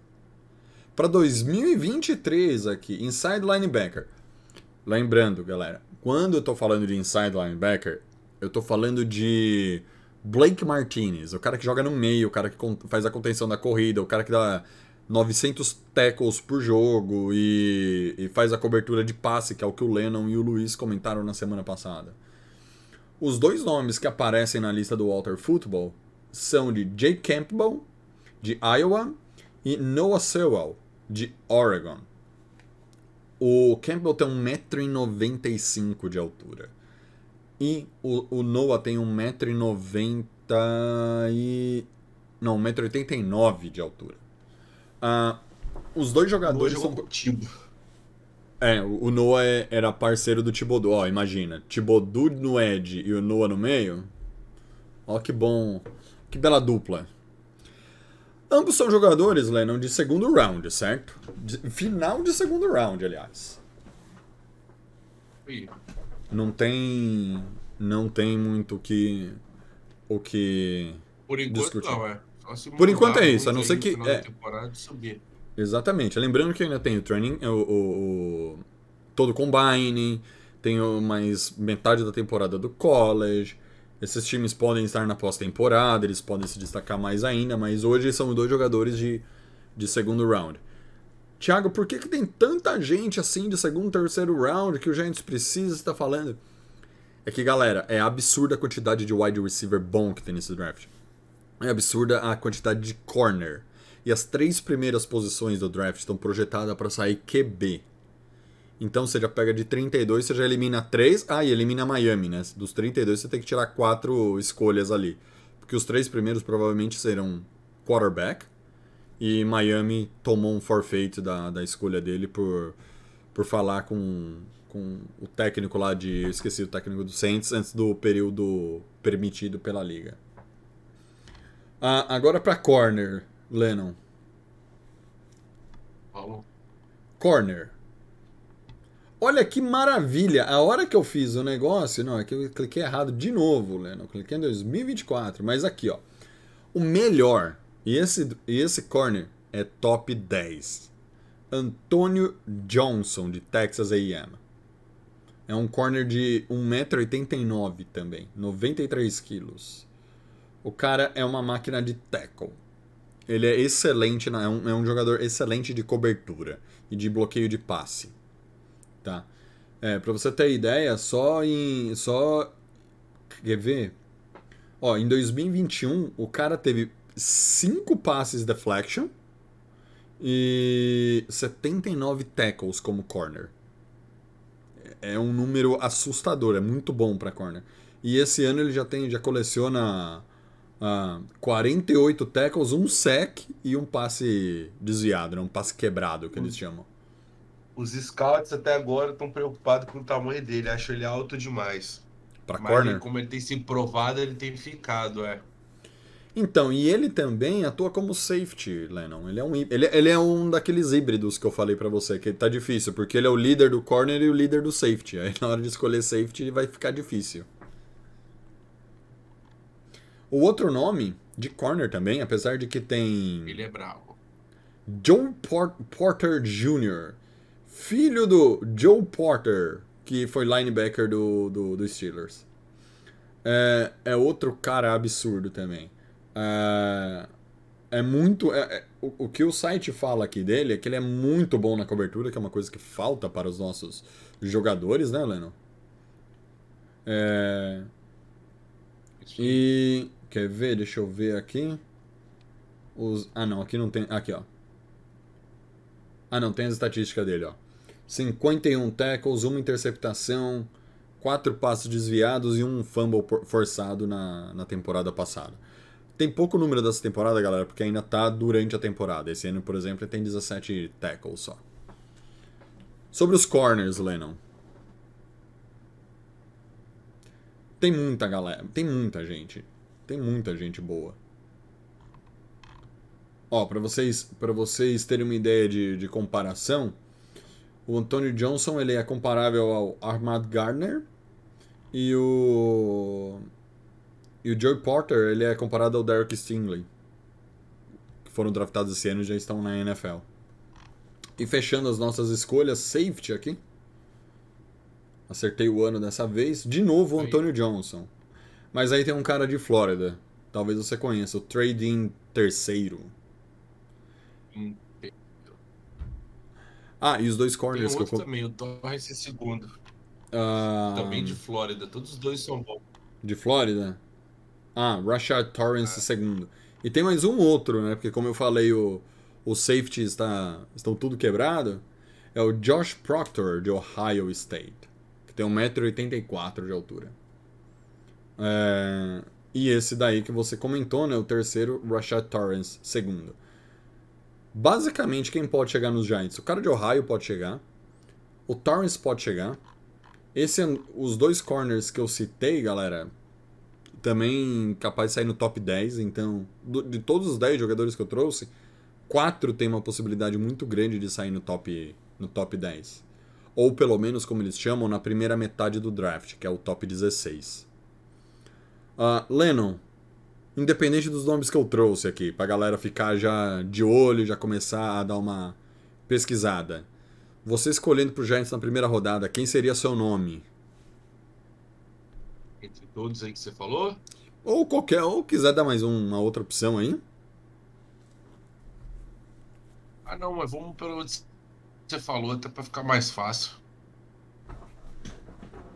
Para 0.97 1.07
2023 1.07 2.67
aqui, 2.67 3.03
inside 3.03 3.41
linebacker. 3.41 4.09
Lembrando, 4.85 5.45
galera, 5.45 5.81
quando 6.01 6.39
eu 6.39 6.43
tô 6.43 6.57
falando 6.57 6.87
de 6.87 6.97
inside 6.97 7.37
linebacker, 7.37 8.03
eu 8.41 8.51
tô 8.51 8.61
falando 8.61 9.05
de 9.05 9.83
Blake 10.25 10.65
Martinez, 10.65 11.33
o 11.33 11.39
cara 11.39 11.57
que 11.57 11.65
joga 11.65 11.83
no 11.83 11.91
meio, 11.91 12.29
o 12.29 12.31
cara 12.31 12.51
que 12.51 12.57
faz 12.89 13.07
a 13.07 13.11
contenção 13.11 13.49
da 13.49 13.57
corrida, 13.57 14.03
o 14.03 14.07
cara 14.07 14.25
que 14.25 14.33
dá 14.33 14.65
900 15.09 15.73
tackles 15.95 16.40
por 16.40 16.61
jogo 16.61 17.33
e, 17.33 18.14
e 18.19 18.29
faz 18.29 18.53
a 18.53 18.59
cobertura 18.59 19.05
de 19.05 19.14
passe, 19.14 19.55
que 19.55 19.62
é 19.62 19.66
o 19.66 19.73
que 19.73 19.85
o 19.85 19.92
Lennon 19.92 20.29
e 20.29 20.37
o 20.37 20.42
Luiz 20.42 20.75
comentaram 20.75 21.23
na 21.23 21.33
semana 21.33 21.62
passada. 21.62 22.12
Os 23.21 23.38
dois 23.38 23.64
nomes 23.64 23.99
que 23.99 24.07
aparecem 24.07 24.61
na 24.61 24.73
lista 24.73 24.97
do 24.97 25.09
Walter 25.09 25.37
Football 25.37 25.95
são 26.33 26.73
de 26.73 26.85
Jake 26.85 27.21
Campbell, 27.23 27.85
de 28.42 28.59
Iowa, 28.61 29.14
e 29.64 29.77
Noah 29.77 30.21
Sewell, 30.21 30.77
de 31.09 31.35
Oregon. 31.49 31.99
O 33.38 33.77
Campbell 33.81 34.14
tem 34.14 34.29
1,95m 34.29 36.09
de 36.09 36.19
altura. 36.19 36.71
E 37.61 37.87
o, 38.03 38.38
o 38.38 38.42
Noah 38.42 38.83
tem 38.83 38.97
1,90m 38.97 40.25
e... 41.33 41.85
Não, 42.40 42.59
1,89m 42.59 43.71
de 43.71 43.81
altura. 43.81 44.26
Ah, 45.01 45.39
os 45.95 46.13
dois 46.13 46.31
jogadores 46.31 46.79
são... 46.79 46.93
contigo. 46.95 47.47
É, 48.61 48.81
o 48.83 49.11
Noah 49.11 49.45
é- 49.45 49.69
era 49.71 49.93
parceiro 49.93 50.43
do 50.43 50.51
Thibodeau. 50.51 50.93
Ó, 50.95 51.07
imagina. 51.07 51.63
Thibodeau 51.69 52.31
no 52.31 52.59
Ed 52.61 53.01
e 53.07 53.13
o 53.13 53.21
Noah 53.21 53.49
no 53.49 53.57
meio. 53.57 54.05
Ó, 55.07 55.19
que 55.19 55.31
bom. 55.33 55.81
Que 56.31 56.39
bela 56.39 56.61
dupla. 56.61 57.07
Ambos 58.51 58.77
são 58.77 58.91
jogadores, 58.91 59.49
Lennon, 59.49 59.79
de 59.79 59.89
segundo 59.89 60.33
round, 60.33 60.71
certo? 60.71 61.19
De- 61.37 61.59
final 61.71 62.23
de 62.23 62.33
segundo 62.33 62.71
round, 62.73 63.05
aliás. 63.05 63.61
Aí, 65.47 65.69
Não 66.31 66.51
tem. 66.51 67.45
Não 67.79 68.09
tem 68.09 68.39
muito 68.39 68.77
o 68.77 68.79
que. 68.79 69.33
O 70.09 70.19
que. 70.19 70.95
Por 71.27 71.41
enquanto 71.41 71.61
Discutir. 71.63 71.91
não, 71.91 72.07
é. 72.07 72.21
Só 72.47 72.55
se 72.57 72.71
Por 72.71 72.89
enquanto 72.89 73.19
é 73.19 73.29
isso, 73.29 73.49
a 73.51 73.53
não 73.53 73.63
ser 73.63 73.79
que- 73.79 73.97
é. 74.09 74.21
Exatamente. 75.57 76.19
Lembrando 76.19 76.53
que 76.55 76.63
ainda 76.63 76.79
tem 76.79 76.97
o 76.99 77.03
training, 77.03 77.39
o, 77.43 77.49
o, 77.49 78.53
o- 78.55 78.59
todo 79.15 79.31
o 79.31 79.35
combine, 79.35 80.21
tem 80.61 80.79
mais 81.01 81.53
metade 81.57 82.05
da 82.05 82.13
temporada 82.13 82.59
do 82.59 82.69
college. 82.69 83.57
Esses 84.01 84.27
times 84.27 84.53
podem 84.53 84.85
estar 84.85 85.07
na 85.07 85.15
pós-temporada, 85.15 86.05
eles 86.05 86.21
podem 86.21 86.47
se 86.47 86.59
destacar 86.59 86.99
mais 86.99 87.25
ainda, 87.25 87.57
mas 87.57 87.83
hoje 87.83 88.13
são 88.13 88.35
dois 88.35 88.51
jogadores 88.51 88.99
de, 88.99 89.23
de 89.75 89.89
segundo 89.89 90.29
round. 90.29 90.61
Thiago, 91.39 91.71
por 91.71 91.87
que, 91.87 91.99
que 91.99 92.09
tem 92.09 92.25
tanta 92.27 92.81
gente 92.81 93.19
assim 93.21 93.49
de 93.49 93.57
segundo, 93.57 93.91
terceiro 93.91 94.39
round 94.41 94.79
que 94.79 94.91
o 94.91 94.95
Giants 94.95 95.23
precisa 95.23 95.75
estar 95.75 95.95
falando? 95.95 96.37
É 97.25 97.31
que, 97.31 97.43
galera, 97.43 97.85
é 97.89 97.99
absurda 97.99 98.55
a 98.55 98.59
quantidade 98.59 99.05
de 99.05 99.13
wide 99.15 99.41
receiver 99.41 99.81
bom 99.81 100.13
que 100.15 100.23
tem 100.23 100.35
nesse 100.35 100.55
draft. 100.55 100.87
É 101.61 101.69
absurda 101.69 102.19
a 102.21 102.37
quantidade 102.37 102.81
de 102.81 102.95
corner. 103.07 103.62
E 104.05 104.12
as 104.12 104.25
três 104.25 104.61
primeiras 104.61 105.05
posições 105.05 105.61
do 105.61 105.69
draft 105.69 105.99
estão 105.99 106.16
projetadas 106.16 106.75
para 106.75 106.90
sair 106.90 107.16
QB. 107.16 107.83
Então 108.81 109.07
você 109.07 109.19
já 109.19 109.29
pega 109.29 109.55
de 109.55 109.64
32, 109.64 110.27
você 110.27 110.35
já 110.35 110.45
elimina 110.45 110.83
3. 110.83 111.27
Ah, 111.29 111.45
e 111.45 111.51
elimina 111.51 111.87
Miami, 111.87 112.29
né? 112.29 112.42
Dos 112.57 112.73
32 112.73 113.21
você 113.21 113.29
tem 113.29 113.40
que 113.40 113.47
tirar 113.47 113.66
quatro 113.69 114.38
escolhas 114.38 114.90
ali. 114.90 115.19
Porque 115.59 115.75
os 115.75 115.85
três 115.85 116.09
primeiros 116.09 116.42
provavelmente 116.42 116.99
serão 116.99 117.42
quarterback. 117.85 118.47
E 119.19 119.45
Miami 119.45 120.11
tomou 120.23 120.55
um 120.55 120.61
forfeit 120.61 121.21
da, 121.21 121.51
da 121.51 121.64
escolha 121.64 122.01
dele 122.01 122.29
por, 122.29 122.75
por 123.33 123.45
falar 123.45 123.83
com, 123.83 124.37
com 124.69 124.99
o 125.21 125.27
técnico 125.27 125.79
lá 125.79 125.95
de. 125.95 126.23
Eu 126.23 126.31
esqueci 126.31 126.62
o 126.62 126.69
técnico 126.69 127.03
do 127.03 127.11
Saints 127.11 127.51
antes 127.53 127.73
do 127.73 127.95
período 127.95 128.83
permitido 129.03 129.59
pela 129.59 129.83
liga. 129.83 130.16
Ah, 131.81 132.15
agora 132.15 132.41
para 132.41 132.57
corner, 132.57 133.25
Lennon. 133.51 133.93
Vamos. 136.12 136.45
Corner. 137.19 137.71
Olha 139.21 139.45
que 139.45 139.61
maravilha! 139.61 140.45
A 140.45 140.61
hora 140.61 140.87
que 140.87 140.95
eu 140.95 141.03
fiz 141.03 141.37
o 141.37 141.43
negócio, 141.43 142.05
não, 142.05 142.19
é 142.19 142.25
que 142.25 142.35
eu 142.35 142.51
cliquei 142.51 142.83
errado 142.83 143.11
de 143.11 143.31
novo, 143.31 143.79
Lennon. 143.79 144.05
Eu 144.05 144.09
cliquei 144.09 144.37
em 144.37 144.41
2024, 144.41 145.43
mas 145.45 145.65
aqui, 145.65 145.89
ó. 145.89 145.99
O 146.75 146.81
melhor, 146.81 147.57
e 147.85 147.97
esse, 147.97 148.37
e 148.47 148.61
esse 148.61 148.83
corner 148.83 149.29
é 149.53 149.65
top 149.65 150.15
10. 150.15 150.91
Antônio 151.51 152.37
Johnson, 152.47 153.31
de 153.31 153.41
Texas 153.41 153.93
A&M. 153.93 154.33
É 155.49 155.55
um 155.55 155.69
corner 155.69 156.05
de 156.05 156.45
1,89m 156.51 157.87
também, 157.93 158.29
93 158.35 159.21
quilos. 159.21 159.87
O 160.67 160.73
cara 160.73 161.13
é 161.15 161.25
uma 161.25 161.41
máquina 161.41 161.81
de 161.81 161.95
tackle. 161.95 162.51
Ele 163.29 163.47
é 163.47 163.55
excelente, 163.55 164.29
é 164.29 164.49
um, 164.49 164.69
é 164.69 164.75
um 164.75 164.85
jogador 164.85 165.21
excelente 165.21 165.73
de 165.73 165.85
cobertura 165.85 166.59
e 166.91 166.97
de 166.97 167.09
bloqueio 167.09 167.49
de 167.49 167.57
passe. 167.57 168.13
Tá? 169.01 169.25
É, 169.81 170.01
pra 170.01 170.13
você 170.13 170.33
ter 170.33 170.51
ideia, 170.51 170.97
só 170.97 171.45
em. 171.45 171.95
Só. 171.95 172.53
Quer 173.45 173.57
ver? 173.57 173.95
Ó, 174.81 174.97
em 174.97 175.07
2021, 175.07 176.11
o 176.17 176.27
cara 176.27 176.59
teve 176.59 176.91
5 177.15 177.97
passes 177.99 178.45
deflection 178.45 179.07
e 180.21 181.25
79 181.29 182.25
tackles 182.25 182.81
como 182.81 183.05
corner. 183.05 183.51
É 185.01 185.17
um 185.17 185.33
número 185.33 185.81
assustador, 185.81 186.57
é 186.57 186.61
muito 186.61 186.93
bom 186.93 187.17
para 187.17 187.31
corner. 187.31 187.63
E 188.03 188.19
esse 188.19 188.45
ano 188.45 188.63
ele 188.63 188.73
já 188.73 188.85
tem, 188.85 189.09
já 189.09 189.21
coleciona 189.21 190.25
uh, 190.81 191.25
48 191.41 192.27
tackles, 192.27 192.73
um 192.73 192.89
sec 192.89 193.41
e 193.65 193.77
um 193.77 193.85
passe 193.85 194.71
desviado, 194.81 195.37
né? 195.37 195.43
um 195.43 195.49
passe 195.49 195.75
quebrado 195.75 196.31
que 196.31 196.39
eles 196.39 196.57
chamam. 196.57 196.85
Os 197.75 197.91
scouts 197.93 198.53
até 198.53 198.75
agora 198.75 199.12
estão 199.12 199.31
preocupados 199.31 199.91
com 199.91 199.99
o 199.99 200.05
tamanho 200.05 200.43
dele, 200.43 200.69
acham 200.69 200.95
ele 200.95 201.05
alto 201.05 201.37
demais. 201.37 202.03
Para 202.47 202.59
Mas 202.59 202.73
corner? 202.73 202.93
ele, 202.93 203.01
como 203.01 203.19
ele 203.19 203.27
tem 203.27 203.41
se 203.41 203.57
provado, 203.59 204.21
ele 204.21 204.35
tem 204.35 204.57
ficado, 204.57 205.25
é. 205.25 205.41
Então, 206.35 206.71
e 206.71 206.89
ele 206.89 207.09
também 207.09 207.65
atua 207.65 207.91
como 207.91 208.15
safety, 208.15 208.89
Lennon. 208.91 209.29
Ele 209.29 209.41
é 209.41 209.45
um, 209.45 209.57
ele, 209.57 209.87
ele 209.91 210.09
é 210.11 210.19
um 210.19 210.51
daqueles 210.51 210.93
híbridos 210.93 211.39
que 211.39 211.47
eu 211.47 211.51
falei 211.51 211.75
pra 211.75 211.89
você, 211.89 212.19
que 212.19 212.31
tá 212.31 212.47
difícil, 212.47 212.93
porque 212.93 213.17
ele 213.17 213.27
é 213.27 213.31
o 213.31 213.37
líder 213.37 213.71
do 213.71 213.81
corner 213.81 214.21
e 214.21 214.29
o 214.29 214.35
líder 214.35 214.61
do 214.61 214.71
safety. 214.71 215.19
Aí 215.19 215.35
na 215.41 215.49
hora 215.49 215.62
de 215.62 215.69
escolher 215.69 216.03
safety 216.03 216.51
vai 216.51 216.67
ficar 216.67 216.91
difícil. 216.91 217.45
O 220.31 220.41
outro 220.41 220.73
nome 220.73 221.15
de 221.37 221.49
corner 221.49 221.91
também, 221.91 222.21
apesar 222.21 222.59
de 222.59 222.67
que 222.67 222.81
tem 222.81 223.49
Ele 223.49 223.62
é 223.62 223.69
bravo. 223.69 224.17
Joe 225.05 225.33
Por- 225.43 225.73
Porter 225.91 226.41
Jr., 226.43 227.15
filho 227.67 228.27
do 228.27 228.61
Joe 228.77 229.03
Porter, 229.03 229.81
que 230.05 230.27
foi 230.27 230.45
linebacker 230.45 231.09
do, 231.09 231.51
do, 231.51 231.77
do 231.77 231.89
Steelers. 231.89 232.47
É, 233.45 233.93
é 234.05 234.17
outro 234.17 234.57
cara 234.61 234.93
absurdo 234.95 235.51
também. 235.51 235.91
É, 236.35 237.27
é 237.91 238.03
muito. 238.03 238.53
é- 238.53 238.79
é- 238.79 238.85
o, 239.01 239.12
o 239.27 239.29
que 239.29 239.45
o 239.45 239.53
site 239.53 239.93
fala 239.93 240.25
aqui 240.25 240.43
dele 240.43 240.73
é 240.75 240.77
que 240.77 240.89
ele 240.89 240.97
é 240.97 241.01
muito 241.01 241.59
bom 241.59 241.77
na 241.77 241.85
cobertura, 241.87 242.31
que 242.31 242.39
é 242.39 242.41
uma 242.41 242.51
coisa 242.51 242.71
que 242.71 242.79
falta 242.79 243.29
para 243.29 243.49
os 243.49 243.59
nossos 243.59 244.05
jogadores, 244.43 245.11
né, 245.11 245.25
Leno? 245.25 245.53
É, 247.05 247.83
e. 249.39 250.11
Quer 250.37 250.51
ver? 250.51 250.77
Deixa 250.77 251.01
eu 251.01 251.07
ver 251.07 251.35
aqui. 251.35 251.79
Os, 252.94 253.31
ah, 253.35 253.46
não, 253.46 253.62
aqui 253.62 253.79
não 253.79 253.88
tem. 253.88 254.07
Aqui, 254.11 254.35
ó. 254.35 254.42
Ah, 256.31 256.38
não, 256.38 256.53
tem 256.53 256.66
as 256.66 256.75
estatísticas 256.75 257.25
dele, 257.25 257.46
ó. 257.46 257.55
51 258.07 258.90
tackles, 258.90 259.44
uma 259.44 259.59
interceptação, 259.59 260.68
quatro 261.20 261.55
passos 261.55 261.88
desviados 261.88 262.59
e 262.59 262.62
um 262.62 262.85
fumble 262.85 263.25
forçado 263.46 264.07
na, 264.07 264.53
na 264.53 264.66
temporada 264.66 265.11
passada. 265.11 265.55
Tem 266.18 266.31
pouco 266.31 266.59
número 266.59 266.83
dessa 266.83 267.03
temporada, 267.03 267.40
galera, 267.40 267.64
porque 267.64 267.83
ainda 267.83 268.03
tá 268.03 268.29
durante 268.29 268.77
a 268.77 268.79
temporada. 268.79 269.31
Esse 269.31 269.49
ano, 269.49 269.62
por 269.62 269.75
exemplo, 269.75 270.05
ele 270.05 270.11
tem 270.11 270.22
17 270.22 270.92
tackles 271.01 271.40
só. 271.40 271.59
Sobre 273.11 273.35
os 273.35 273.46
corners, 273.46 273.96
Lennon. 273.96 274.35
Tem 277.81 277.90
muita 277.90 278.29
galera, 278.29 278.66
tem 278.75 278.85
muita 278.85 279.25
gente. 279.25 279.64
Tem 280.07 280.21
muita 280.21 280.57
gente 280.57 280.81
boa. 280.81 281.14
Ó, 283.51 283.64
pra 283.64 283.81
vocês, 283.81 284.31
para 284.38 284.53
vocês 284.53 285.05
terem 285.05 285.25
uma 285.25 285.35
ideia 285.35 285.69
de, 285.69 285.97
de 285.97 286.09
comparação, 286.09 286.92
o 287.87 287.97
Antonio 287.97 288.33
Johnson 288.33 288.81
ele 288.81 288.95
é 288.95 289.03
comparável 289.03 289.73
ao 289.73 289.99
Ahmad 290.01 290.47
Gardner 290.49 291.03
e 291.92 292.14
o 292.14 293.40
e 294.45 294.53
o 294.53 294.61
Joey 294.61 294.77
Porter 294.77 295.31
ele 295.31 295.45
é 295.45 295.55
comparado 295.55 295.97
ao 295.97 296.05
Derek 296.05 296.37
Stingley, 296.37 296.85
que 298.25 298.31
foram 298.31 298.53
draftados 298.53 298.92
esse 298.92 299.09
ano 299.09 299.23
e 299.23 299.25
já 299.25 299.35
estão 299.35 299.62
na 299.62 299.77
NFL. 299.77 300.19
E 301.38 301.47
fechando 301.47 301.88
as 301.88 301.99
nossas 301.99 302.31
escolhas, 302.31 302.79
safety 302.79 303.33
aqui. 303.33 303.59
Acertei 305.29 305.69
o 305.69 305.85
ano 305.85 306.01
dessa 306.01 306.27
vez. 306.27 306.64
De 306.64 306.83
novo 306.83 307.16
o. 307.16 307.21
Antonio 307.21 307.53
Johnson. 307.53 308.07
Mas 308.77 308.93
aí 308.93 309.03
tem 309.03 309.15
um 309.15 309.23
cara 309.23 309.49
de 309.49 309.59
Flórida. 309.59 310.19
Talvez 310.53 310.77
você 310.77 310.99
conheça, 310.99 311.39
o 311.39 311.41
Trading 311.41 312.12
terceiro. 312.35 313.01
Hum, 314.55 314.75
Ah, 317.01 317.19
e 317.19 317.27
os 317.27 317.39
dois 317.39 317.53
Tem 317.53 317.61
corners 317.61 317.95
que 317.95 318.03
eu 318.03 318.07
outro 318.07 318.19
também, 318.19 318.45
o 318.45 318.51
Torres 318.51 319.11
em 319.11 319.15
segundo. 319.15 319.67
Ah, 320.31 320.93
Também 320.95 321.25
de 321.25 321.35
Flórida. 321.35 321.87
Todos 321.87 322.12
os 322.12 322.19
dois 322.19 322.41
são 322.41 322.62
bons. 322.62 322.83
de 323.25 323.35
Flórida? 323.35 323.99
Ah, 324.75 325.01
Rashad 325.03 325.53
Torrance 325.55 325.99
segundo. 326.03 326.47
E 326.85 326.91
tem 326.91 327.03
mais 327.03 327.25
um 327.25 327.39
outro, 327.39 327.81
né? 327.81 327.95
Porque 327.95 328.11
como 328.11 328.29
eu 328.29 328.35
falei, 328.35 328.75
o, 328.75 329.01
o 329.43 329.55
safety 329.55 330.03
está, 330.03 330.61
estão 330.77 330.95
tudo 330.95 331.17
quebrado. 331.17 331.81
É 332.35 332.43
o 332.43 332.53
Josh 332.53 332.93
Proctor, 332.93 333.62
de 333.62 333.71
Ohio 333.71 334.31
State. 334.33 334.75
Que 335.27 335.33
tem 335.33 335.47
1,84m 335.47 336.67
de 336.67 336.73
altura. 336.73 337.11
É, 338.38 339.22
e 339.55 339.68
esse 339.70 339.96
daí 339.96 340.22
que 340.22 340.33
você 340.33 340.57
comentou, 340.57 341.07
né? 341.07 341.16
O 341.16 341.25
terceiro, 341.25 341.83
Rashad 341.88 342.27
Torrance, 342.27 342.79
segundo. 342.83 343.35
Basicamente, 344.53 345.31
quem 345.31 345.46
pode 345.46 345.70
chegar 345.70 345.90
nos 345.90 346.07
Giants? 346.07 346.38
O 346.38 346.42
cara 346.42 346.61
de 346.61 346.68
Ohio 346.68 347.05
pode 347.05 347.25
chegar. 347.25 347.61
O 348.46 348.55
Torrance 348.55 348.99
pode 348.99 349.22
chegar. 349.22 349.59
Esse, 350.35 350.62
os 350.94 351.16
dois 351.16 351.40
corners 351.40 351.90
que 351.90 352.01
eu 352.01 352.09
citei, 352.09 352.61
galera, 352.62 353.09
também 354.03 354.77
capaz 354.79 355.11
de 355.11 355.14
sair 355.14 355.25
no 355.25 355.35
top 355.35 355.59
10. 355.61 355.99
Então, 355.99 356.46
do- 356.62 356.83
de 356.83 356.99
todos 356.99 357.27
os 357.27 357.38
10 357.38 357.59
jogadores 357.59 357.94
que 357.94 358.03
eu 358.03 358.07
trouxe, 358.07 358.49
quatro 359.09 359.53
tem 359.53 359.68
uma 359.68 359.81
possibilidade 359.81 360.37
muito 360.38 360.64
grande 360.66 360.99
de 360.99 361.11
sair 361.11 361.30
no 361.30 361.41
top, 361.41 361.95
no 362.18 362.28
top 362.28 362.57
10. 362.57 363.05
Ou 363.55 363.74
pelo 363.74 363.99
menos, 363.99 364.24
como 364.24 364.43
eles 364.43 364.59
chamam, 364.59 364.87
na 364.89 364.99
primeira 364.99 365.37
metade 365.37 365.80
do 365.80 365.91
draft, 365.91 366.34
que 366.39 366.47
é 366.47 366.51
o 366.51 366.59
top 366.59 366.87
16. 366.87 367.66
Ah, 368.99 369.26
Lennon, 369.28 369.76
independente 370.57 371.11
dos 371.11 371.24
nomes 371.26 371.51
que 371.51 371.57
eu 371.57 371.64
trouxe 371.64 372.09
aqui, 372.09 372.32
pra 372.32 372.47
galera 372.47 372.78
ficar 372.78 373.16
já 373.16 373.62
de 373.62 373.84
olho, 373.84 374.24
já 374.24 374.36
começar 374.36 375.01
a 375.01 375.05
dar 375.05 375.18
uma 375.18 375.55
pesquisada. 376.09 376.84
Você 377.44 377.70
escolhendo 377.70 378.12
pro 378.12 378.24
Giants 378.24 378.51
na 378.51 378.59
primeira 378.59 378.86
rodada, 378.86 379.28
quem 379.28 379.47
seria 379.47 379.74
seu 379.74 379.94
nome? 379.94 380.42
Entre 382.62 382.86
todos 382.88 383.22
aí 383.22 383.32
que 383.32 383.38
você 383.38 383.53
falou. 383.53 383.97
Ou 384.44 384.66
qualquer, 384.66 385.03
ou 385.03 385.22
quiser 385.22 385.53
dar 385.53 385.64
mais 385.64 385.82
um- 385.82 386.09
uma 386.09 386.18
outra 386.20 386.42
opção 386.42 386.78
aí. 386.78 386.99
Ah, 390.05 390.16
não, 390.16 390.32
mas 390.34 390.51
vamos 390.53 390.74
pelo 390.76 391.05
que 391.05 391.11
você 391.88 392.01
falou, 392.01 392.32
até 392.32 392.49
pra 392.49 392.62
ficar 392.62 392.82
mais 392.82 393.11
fácil. 393.11 393.53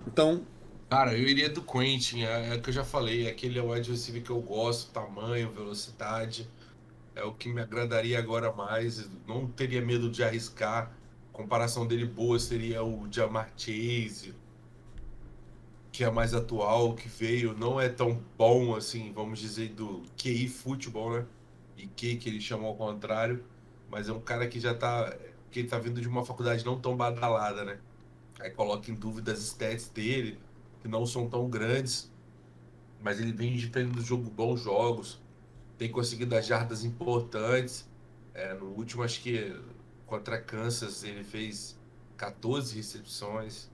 Então, 0.07 0.43
Cara, 0.91 1.17
eu 1.17 1.29
iria 1.29 1.49
do 1.49 1.63
Quentin, 1.63 2.25
é, 2.25 2.55
é 2.55 2.59
que 2.59 2.69
eu 2.69 2.75
já 2.75 2.85
falei, 2.85 3.29
aquele 3.29 3.59
é 3.59 3.63
o 3.63 3.71
wide 3.71 3.91
receiver 3.93 4.23
que 4.25 4.31
eu 4.31 4.41
gosto, 4.43 4.91
tamanho, 4.93 5.53
velocidade. 5.53 6.51
é 7.15 7.25
o 7.25 7.33
que 7.35 7.49
me 7.53 7.61
agradaria 7.63 8.19
agora 8.19 8.53
mais. 8.53 9.09
Não 9.27 9.47
teria 9.49 9.81
medo 9.83 10.11
de 10.11 10.25
arriscar. 10.25 10.93
A 11.33 11.37
comparação 11.37 11.87
dele 11.87 12.07
boa 12.07 12.39
seria 12.41 12.83
o 12.85 13.09
Jamar 13.13 13.53
Chase, 13.57 14.35
que 15.93 16.05
é 16.05 16.11
mais 16.11 16.35
atual, 16.35 16.95
que 16.95 17.09
veio, 17.09 17.57
não 17.57 17.81
é 17.81 17.89
tão 17.89 18.23
bom 18.37 18.75
assim, 18.75 19.13
vamos 19.13 19.39
dizer, 19.39 19.71
do 19.71 20.03
QI 20.17 20.49
futebol, 20.49 21.13
né? 21.13 21.27
E 21.77 21.87
que 21.87 22.17
que 22.17 22.29
ele 22.29 22.41
chamou 22.41 22.71
ao 22.71 22.77
contrário, 22.77 23.45
mas 23.91 24.09
é 24.09 24.13
um 24.13 24.21
cara 24.21 24.47
que 24.49 24.61
já 24.61 24.75
tá. 24.75 25.17
que 25.51 25.61
ele 25.61 25.69
tá 25.69 25.79
vindo 25.79 26.01
de 26.01 26.09
uma 26.09 26.25
faculdade 26.25 26.65
não 26.65 26.81
tão 26.81 26.97
badalada, 26.97 27.65
né? 27.65 27.79
Aí 28.41 28.51
coloca 28.51 28.91
em 28.91 28.95
dúvida 28.95 29.33
as 29.33 29.41
stats 29.41 29.89
dele, 29.89 30.39
que 30.81 30.89
não 30.89 31.05
são 31.07 31.29
tão 31.29 31.49
grandes, 31.49 32.11
mas 33.01 33.21
ele 33.21 33.33
vem 33.33 33.57
defendendo 33.57 34.01
jogo, 34.01 34.31
bons 34.31 34.61
jogos, 34.61 35.21
tem 35.79 35.91
conseguido 35.91 36.35
as 36.37 36.47
jardas 36.47 36.85
importantes. 36.85 37.89
É, 38.35 38.55
no 38.55 38.67
último, 38.67 39.03
acho 39.03 39.21
que 39.23 39.59
contra 40.07 40.41
Kansas, 40.41 41.05
ele 41.05 41.25
fez 41.25 41.79
14 42.17 42.77
recepções. 42.77 43.71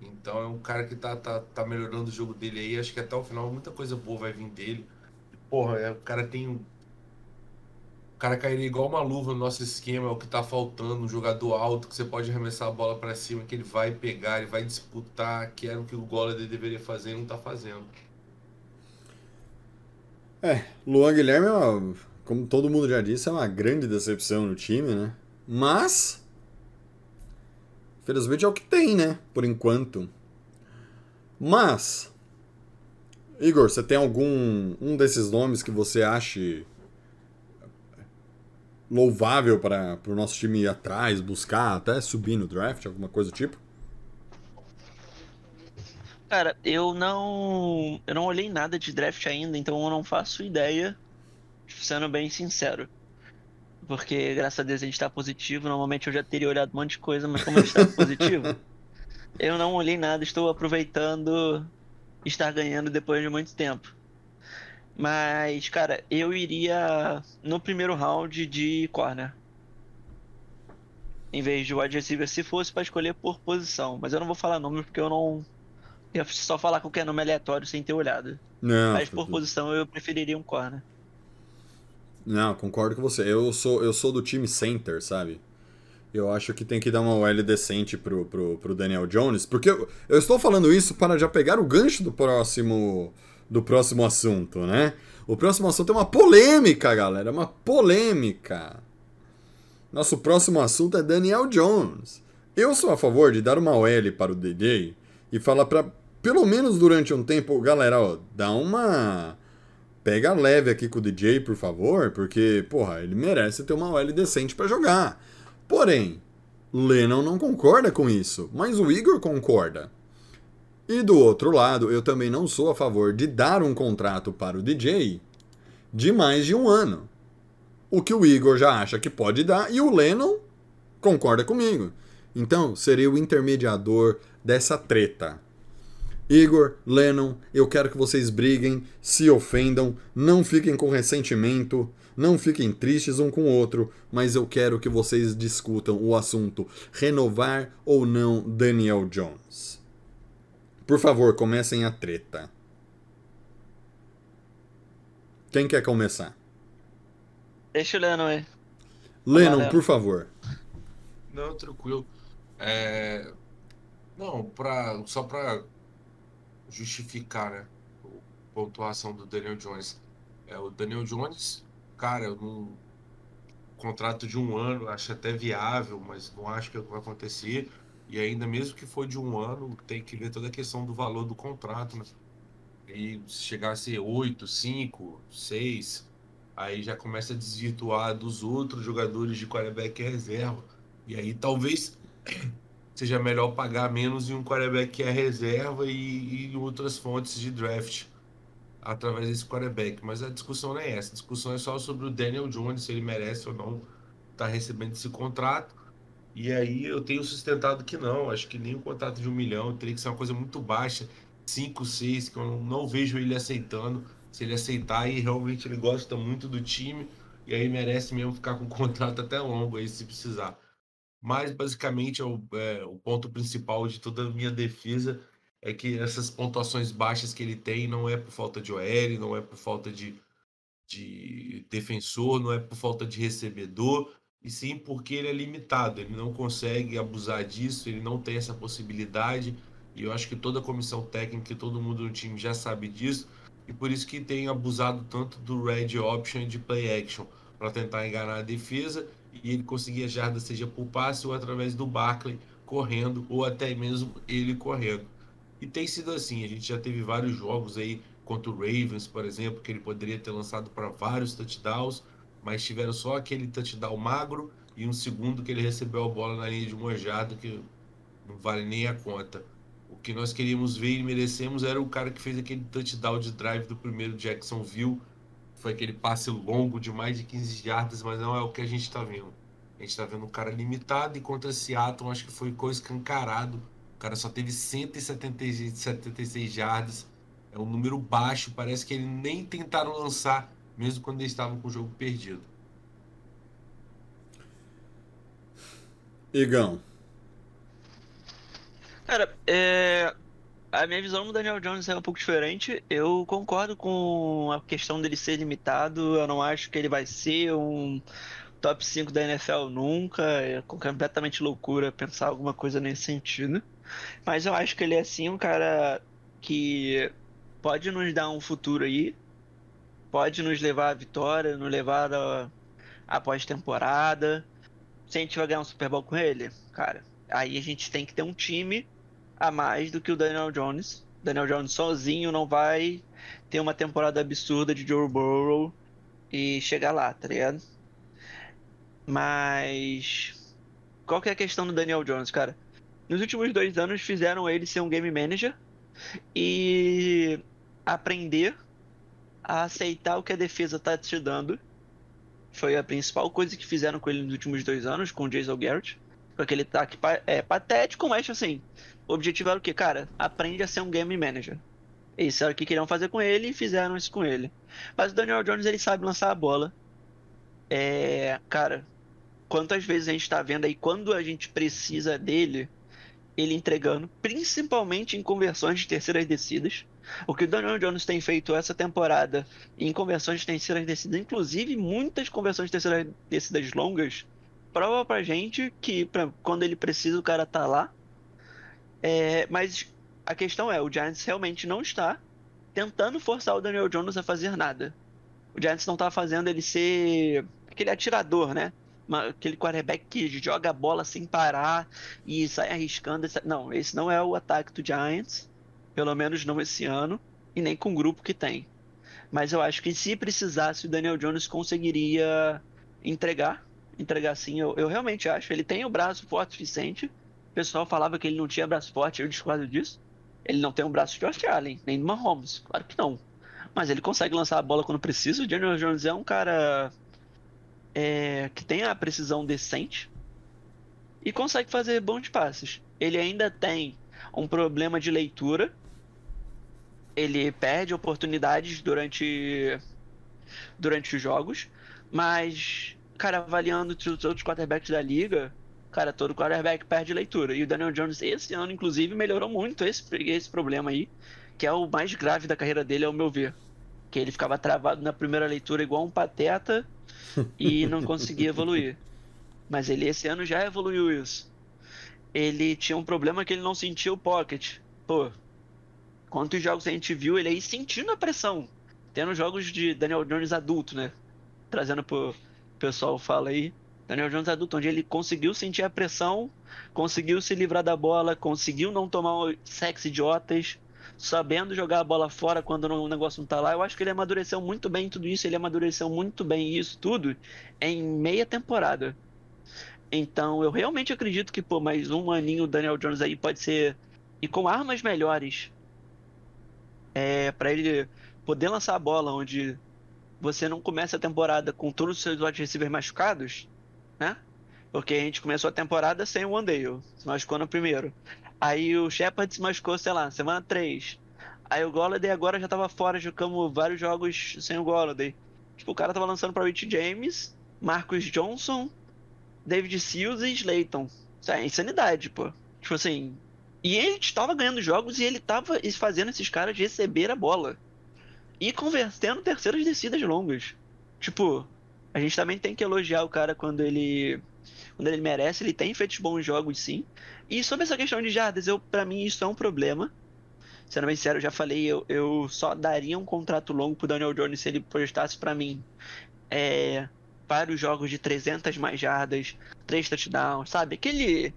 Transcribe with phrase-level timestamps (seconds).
[0.00, 2.78] Então é um cara que tá, tá, tá melhorando o jogo dele aí.
[2.78, 4.86] Acho que até o final muita coisa boa vai vir dele.
[5.48, 6.60] Porra, é, o cara tem
[8.20, 11.54] cara cairia igual uma luva no nosso esquema, é o que tá faltando, um jogador
[11.54, 14.62] alto que você pode arremessar a bola para cima, que ele vai pegar, ele vai
[14.62, 17.82] disputar, que era o que o Golladay deveria fazer e não tá fazendo.
[20.42, 24.94] É, Luan Guilherme, é como todo mundo já disse, é uma grande decepção no time,
[24.94, 25.12] né?
[25.48, 26.20] Mas
[28.10, 29.18] Infelizmente é o que tem, né?
[29.32, 30.08] Por enquanto.
[31.38, 32.10] Mas,
[33.38, 36.66] Igor, você tem algum um desses nomes que você ache
[38.90, 43.36] louvável para o nosso time ir atrás, buscar, até subir no draft, alguma coisa do
[43.36, 43.56] tipo?
[46.28, 48.00] Cara, eu não.
[48.06, 50.96] Eu não olhei nada de draft ainda, então eu não faço ideia,
[51.66, 52.88] sendo bem sincero.
[53.86, 55.68] Porque graças a Deus a gente tá positivo.
[55.68, 58.56] Normalmente eu já teria olhado um monte de coisa, mas como a gente tá positivo,
[59.38, 61.66] eu não olhei nada, estou aproveitando
[62.24, 63.92] estar ganhando depois de muito tempo.
[64.96, 69.34] Mas, cara, eu iria no primeiro round de corner.
[71.32, 73.98] Em vez de wide receiver, se fosse para escolher por posição.
[74.00, 75.44] Mas eu não vou falar nome porque eu não.
[76.12, 78.38] Eu só falar qualquer nome aleatório sem ter olhado.
[78.60, 78.94] Não.
[78.94, 80.82] Mas por posição eu preferiria um corner.
[82.26, 83.22] Não, concordo com você.
[83.22, 85.40] Eu sou, eu sou do time center, sabe?
[86.12, 89.70] Eu acho que tem que dar uma OL decente pro, pro, pro Daniel Jones, porque
[89.70, 93.14] eu, eu estou falando isso para já pegar o gancho do próximo
[93.50, 94.94] do próximo assunto, né?
[95.26, 98.76] O próximo assunto é uma polêmica, galera, uma polêmica.
[99.92, 102.22] Nosso próximo assunto é Daniel Jones.
[102.56, 104.94] Eu sou a favor de dar uma OL para o DJ
[105.32, 105.84] e falar para
[106.22, 109.36] pelo menos durante um tempo, galera, ó, dá uma
[110.04, 114.12] pega leve aqui com o DJ, por favor, porque, porra, ele merece ter uma OL
[114.12, 115.22] decente para jogar.
[115.66, 116.20] Porém,
[116.72, 119.90] Lennon não concorda com isso, mas o Igor concorda.
[120.92, 124.58] E do outro lado, eu também não sou a favor de dar um contrato para
[124.58, 125.20] o DJ
[125.94, 127.08] de mais de um ano.
[127.88, 130.38] O que o Igor já acha que pode dar e o Lennon
[131.00, 131.92] concorda comigo.
[132.34, 135.40] Então, serei o intermediador dessa treta.
[136.28, 142.72] Igor, Lennon, eu quero que vocês briguem, se ofendam, não fiquem com ressentimento, não fiquem
[142.72, 148.04] tristes um com o outro, mas eu quero que vocês discutam o assunto renovar ou
[148.04, 149.79] não Daniel Jones.
[150.90, 152.50] Por favor, comecem a treta.
[155.52, 156.36] Quem quer começar?
[157.72, 158.46] Deixa o Lennon aí.
[159.24, 160.26] Lennon, por favor.
[161.32, 162.04] Não, tranquilo.
[162.58, 163.32] É...
[164.18, 165.00] Não, pra...
[165.06, 165.62] só pra
[166.68, 167.66] justificar, né?
[168.04, 168.08] A
[168.52, 169.96] pontuação do Daniel Jones.
[170.48, 171.64] É, o Daniel Jones,
[171.96, 172.74] cara, num
[173.76, 177.70] contrato de um ano, acho até viável, mas não acho que o que vai acontecer.
[178.10, 180.92] E ainda mesmo que for de um ano, tem que ver toda a questão do
[180.92, 182.04] valor do contrato, né?
[182.88, 186.10] E se chegar a ser 8, 5, 6,
[186.56, 190.64] aí já começa a desvirtuar dos outros jogadores de quarterback reserva.
[191.06, 191.96] E aí talvez
[192.96, 197.52] seja melhor pagar menos em um quarterback que é reserva e, e outras fontes de
[197.52, 198.06] draft
[198.82, 200.04] através desse quarterback.
[200.04, 201.10] Mas a discussão não é essa.
[201.10, 203.80] A discussão é só sobre o Daniel Jones, se ele merece ou não
[204.32, 205.79] estar recebendo esse contrato.
[206.34, 208.30] E aí eu tenho sustentado que não.
[208.30, 211.08] Acho que nem um contrato de um milhão teria que ser uma coisa muito baixa.
[211.46, 214.04] 5, 6, que eu não, não vejo ele aceitando.
[214.32, 217.08] Se ele aceitar, aí realmente ele gosta muito do time.
[217.46, 220.58] E aí merece mesmo ficar com um contrato até longo aí, se precisar.
[221.20, 225.20] Mas basicamente é o, é, o ponto principal de toda a minha defesa
[225.62, 229.36] é que essas pontuações baixas que ele tem não é por falta de OL, não
[229.36, 230.14] é por falta de,
[230.86, 234.12] de defensor, não é por falta de recebedor,
[234.42, 238.54] e sim porque ele é limitado, ele não consegue abusar disso, ele não tem essa
[238.54, 239.56] possibilidade,
[239.94, 242.88] e eu acho que toda a comissão técnica e todo mundo no time já sabe
[242.88, 243.28] disso,
[243.68, 247.26] e por isso que tem abusado tanto do red option de play action,
[247.58, 251.74] para tentar enganar a defesa, e ele conseguir a jarda seja por passe ou através
[251.74, 255.04] do Barkley correndo, ou até mesmo ele correndo.
[255.60, 259.24] E tem sido assim, a gente já teve vários jogos aí contra o Ravens, por
[259.24, 262.02] exemplo, que ele poderia ter lançado para vários touchdowns
[262.42, 266.48] mas tiveram só aquele touchdown magro e um segundo que ele recebeu a bola na
[266.48, 267.60] linha de mojado que
[268.26, 269.44] não vale nem a conta.
[269.90, 273.32] O que nós queríamos ver e merecemos era o cara que fez aquele touchdown de
[273.32, 275.00] drive do primeiro Jacksonville.
[275.56, 278.66] Foi aquele passe longo de mais de 15 jardas, mas não é o que a
[278.66, 279.34] gente está vendo.
[279.78, 283.58] A gente está vendo um cara limitado e contra Seattle, acho que foi escancarado.
[283.96, 287.06] O cara só teve 176 jardas.
[287.52, 291.68] É um número baixo, parece que ele nem tentaram lançar, mesmo quando eles estavam com
[291.68, 292.40] o jogo perdido.
[296.32, 296.80] Igão.
[299.06, 300.14] Cara, é...
[300.72, 302.82] a minha visão do Daniel Jones é um pouco diferente.
[302.88, 306.16] Eu concordo com a questão dele ser limitado.
[306.16, 308.00] Eu não acho que ele vai ser um
[308.58, 310.22] top 5 da NFL nunca.
[310.22, 313.62] É completamente loucura pensar alguma coisa nesse sentido.
[314.24, 316.00] Mas eu acho que ele é sim um cara
[316.40, 317.12] que
[317.60, 319.14] pode nos dar um futuro aí.
[320.10, 322.50] Pode nos levar à vitória, nos levar a,
[323.06, 324.44] a pós-temporada.
[325.06, 328.04] Se a gente vai ganhar um Super Bowl com ele, cara, aí a gente tem
[328.04, 328.86] que ter um time
[329.38, 331.04] a mais do que o Daniel Jones.
[331.22, 333.02] Daniel Jones sozinho não vai
[333.48, 335.72] ter uma temporada absurda de Joe Burrow
[336.32, 337.62] e chegar lá, tá ligado?
[339.06, 340.54] Mas.
[341.06, 342.56] Qual que é a questão do Daniel Jones, cara?
[343.08, 345.54] Nos últimos dois anos fizeram ele ser um game manager
[346.34, 347.40] e
[347.84, 348.54] aprender
[349.50, 351.58] a aceitar o que a defesa tá te dando.
[352.52, 355.56] Foi a principal coisa que fizeram com ele nos últimos dois anos, com o Jason
[355.56, 355.98] Garrett.
[356.36, 356.96] Com aquele ataque
[357.26, 358.62] é, patético, mas assim,
[359.08, 359.74] o objetivo era o que?
[359.74, 361.58] Cara, aprende a ser um game manager.
[362.16, 364.52] Isso era o que queriam fazer com ele e fizeram isso com ele.
[364.96, 366.72] Mas o Daniel Jones, ele sabe lançar a bola.
[367.68, 368.86] É, cara,
[369.48, 372.68] quantas vezes a gente está vendo aí quando a gente precisa dele,
[373.36, 376.84] ele entregando, principalmente em conversões de terceiras descidas.
[377.26, 379.46] O que o Daniel Jones tem feito essa temporada
[379.78, 384.26] em conversões de terceiras descidas, inclusive muitas conversões de terceiras descidas longas,
[384.72, 387.92] prova pra gente que pra, quando ele precisa o cara tá lá.
[389.02, 389.92] É, mas
[390.26, 392.18] a questão é, o Giants realmente não está
[392.72, 394.94] tentando forçar o Daniel Jones a fazer nada.
[395.54, 398.72] O Giants não tá fazendo ele ser aquele atirador, né?
[399.18, 401.88] aquele quarterback que joga a bola sem parar
[402.24, 403.26] e sai arriscando.
[403.44, 405.49] Não, esse não é o ataque do Giants,
[405.94, 407.20] pelo menos não esse ano,
[407.54, 408.66] e nem com o grupo que tem.
[409.30, 412.60] Mas eu acho que se precisasse, o Daniel Jones conseguiria
[413.04, 413.64] entregar.
[413.98, 415.52] Entregar sim, eu, eu realmente acho.
[415.52, 417.06] Ele tem o braço forte o suficiente.
[417.06, 420.00] O pessoal falava que ele não tinha braço forte, eu discordo disso.
[420.44, 423.18] Ele não tem um braço de Josh Allen, nem de Mahomes, claro que não.
[423.74, 425.42] Mas ele consegue lançar a bola quando precisa.
[425.42, 426.90] O Daniel Jones é um cara
[427.94, 430.10] é, que tem a precisão decente
[431.24, 432.80] e consegue fazer bons passes.
[432.98, 433.96] Ele ainda tem
[434.34, 435.72] um problema de leitura.
[437.16, 439.78] Ele perde oportunidades durante
[440.78, 441.68] durante os jogos,
[442.10, 445.54] mas cara, avaliando os outros quarterbacks da liga,
[445.92, 447.54] cara, todo quarterback perde leitura.
[447.54, 451.08] E o Daniel Jones esse ano inclusive melhorou muito esse esse problema aí,
[451.58, 453.54] que é o mais grave da carreira dele ao meu ver,
[454.10, 456.86] que ele ficava travado na primeira leitura igual um pateta
[457.58, 458.96] e não conseguia evoluir.
[459.68, 461.49] Mas ele esse ano já evoluiu isso.
[462.32, 464.78] Ele tinha um problema que ele não sentia o pocket.
[465.06, 465.30] Pô,
[466.28, 468.68] quantos jogos a gente viu ele aí sentindo a pressão?
[469.12, 471.12] Tendo jogos de Daniel Jones adulto, né?
[471.70, 472.34] Trazendo pro
[472.78, 473.72] pessoal fala aí.
[474.06, 476.50] Daniel Jones adulto, onde ele conseguiu sentir a pressão,
[476.92, 480.78] conseguiu se livrar da bola, conseguiu não tomar sexo idiotas,
[481.16, 483.72] sabendo jogar a bola fora quando o negócio não tá lá.
[483.72, 487.36] Eu acho que ele amadureceu muito bem tudo isso, ele amadureceu muito bem isso tudo
[487.80, 489.16] em meia temporada.
[490.12, 493.96] Então eu realmente acredito que, pô, mais um aninho Daniel Jones aí pode ser.
[494.42, 495.70] E com armas melhores.
[497.14, 498.08] É, para ele
[498.44, 499.78] poder lançar a bola onde
[500.40, 503.68] você não começa a temporada com todos os seus wide receivers machucados,
[504.18, 504.36] né?
[504.90, 508.12] Porque a gente começou a temporada sem o Wandale, se machucou no primeiro.
[508.60, 511.18] Aí o Shepard se machucou, sei lá, semana 3.
[511.68, 515.34] Aí o Golladay agora já tava fora, jogamos vários jogos sem o Golladay.
[515.76, 518.90] Tipo, o cara tava lançando pra Rich James, Marcus Johnson,
[519.64, 521.08] David Seals e Slayton.
[521.40, 522.52] Isso é insanidade, pô.
[522.80, 523.36] Tipo assim.
[523.82, 527.78] E ele estava ganhando jogos e ele tava fazendo esses caras receber a bola.
[528.58, 530.74] E convertendo terceiras descidas longas.
[531.18, 531.66] Tipo,
[532.12, 534.40] a gente também tem que elogiar o cara quando ele.
[534.96, 537.04] Quando ele merece, ele tem feito bons jogos sim.
[537.48, 540.12] E sobre essa questão de jardas, eu para mim isso é um problema.
[540.90, 544.34] Sendo bem sincero, eu já falei, eu, eu só daria um contrato longo pro Daniel
[544.34, 545.82] Jones se ele prestasse para mim
[546.50, 547.08] é,
[547.50, 550.94] vários jogos de 300 mais jardas, 3 touchdowns, sabe?
[550.94, 551.52] Aquele.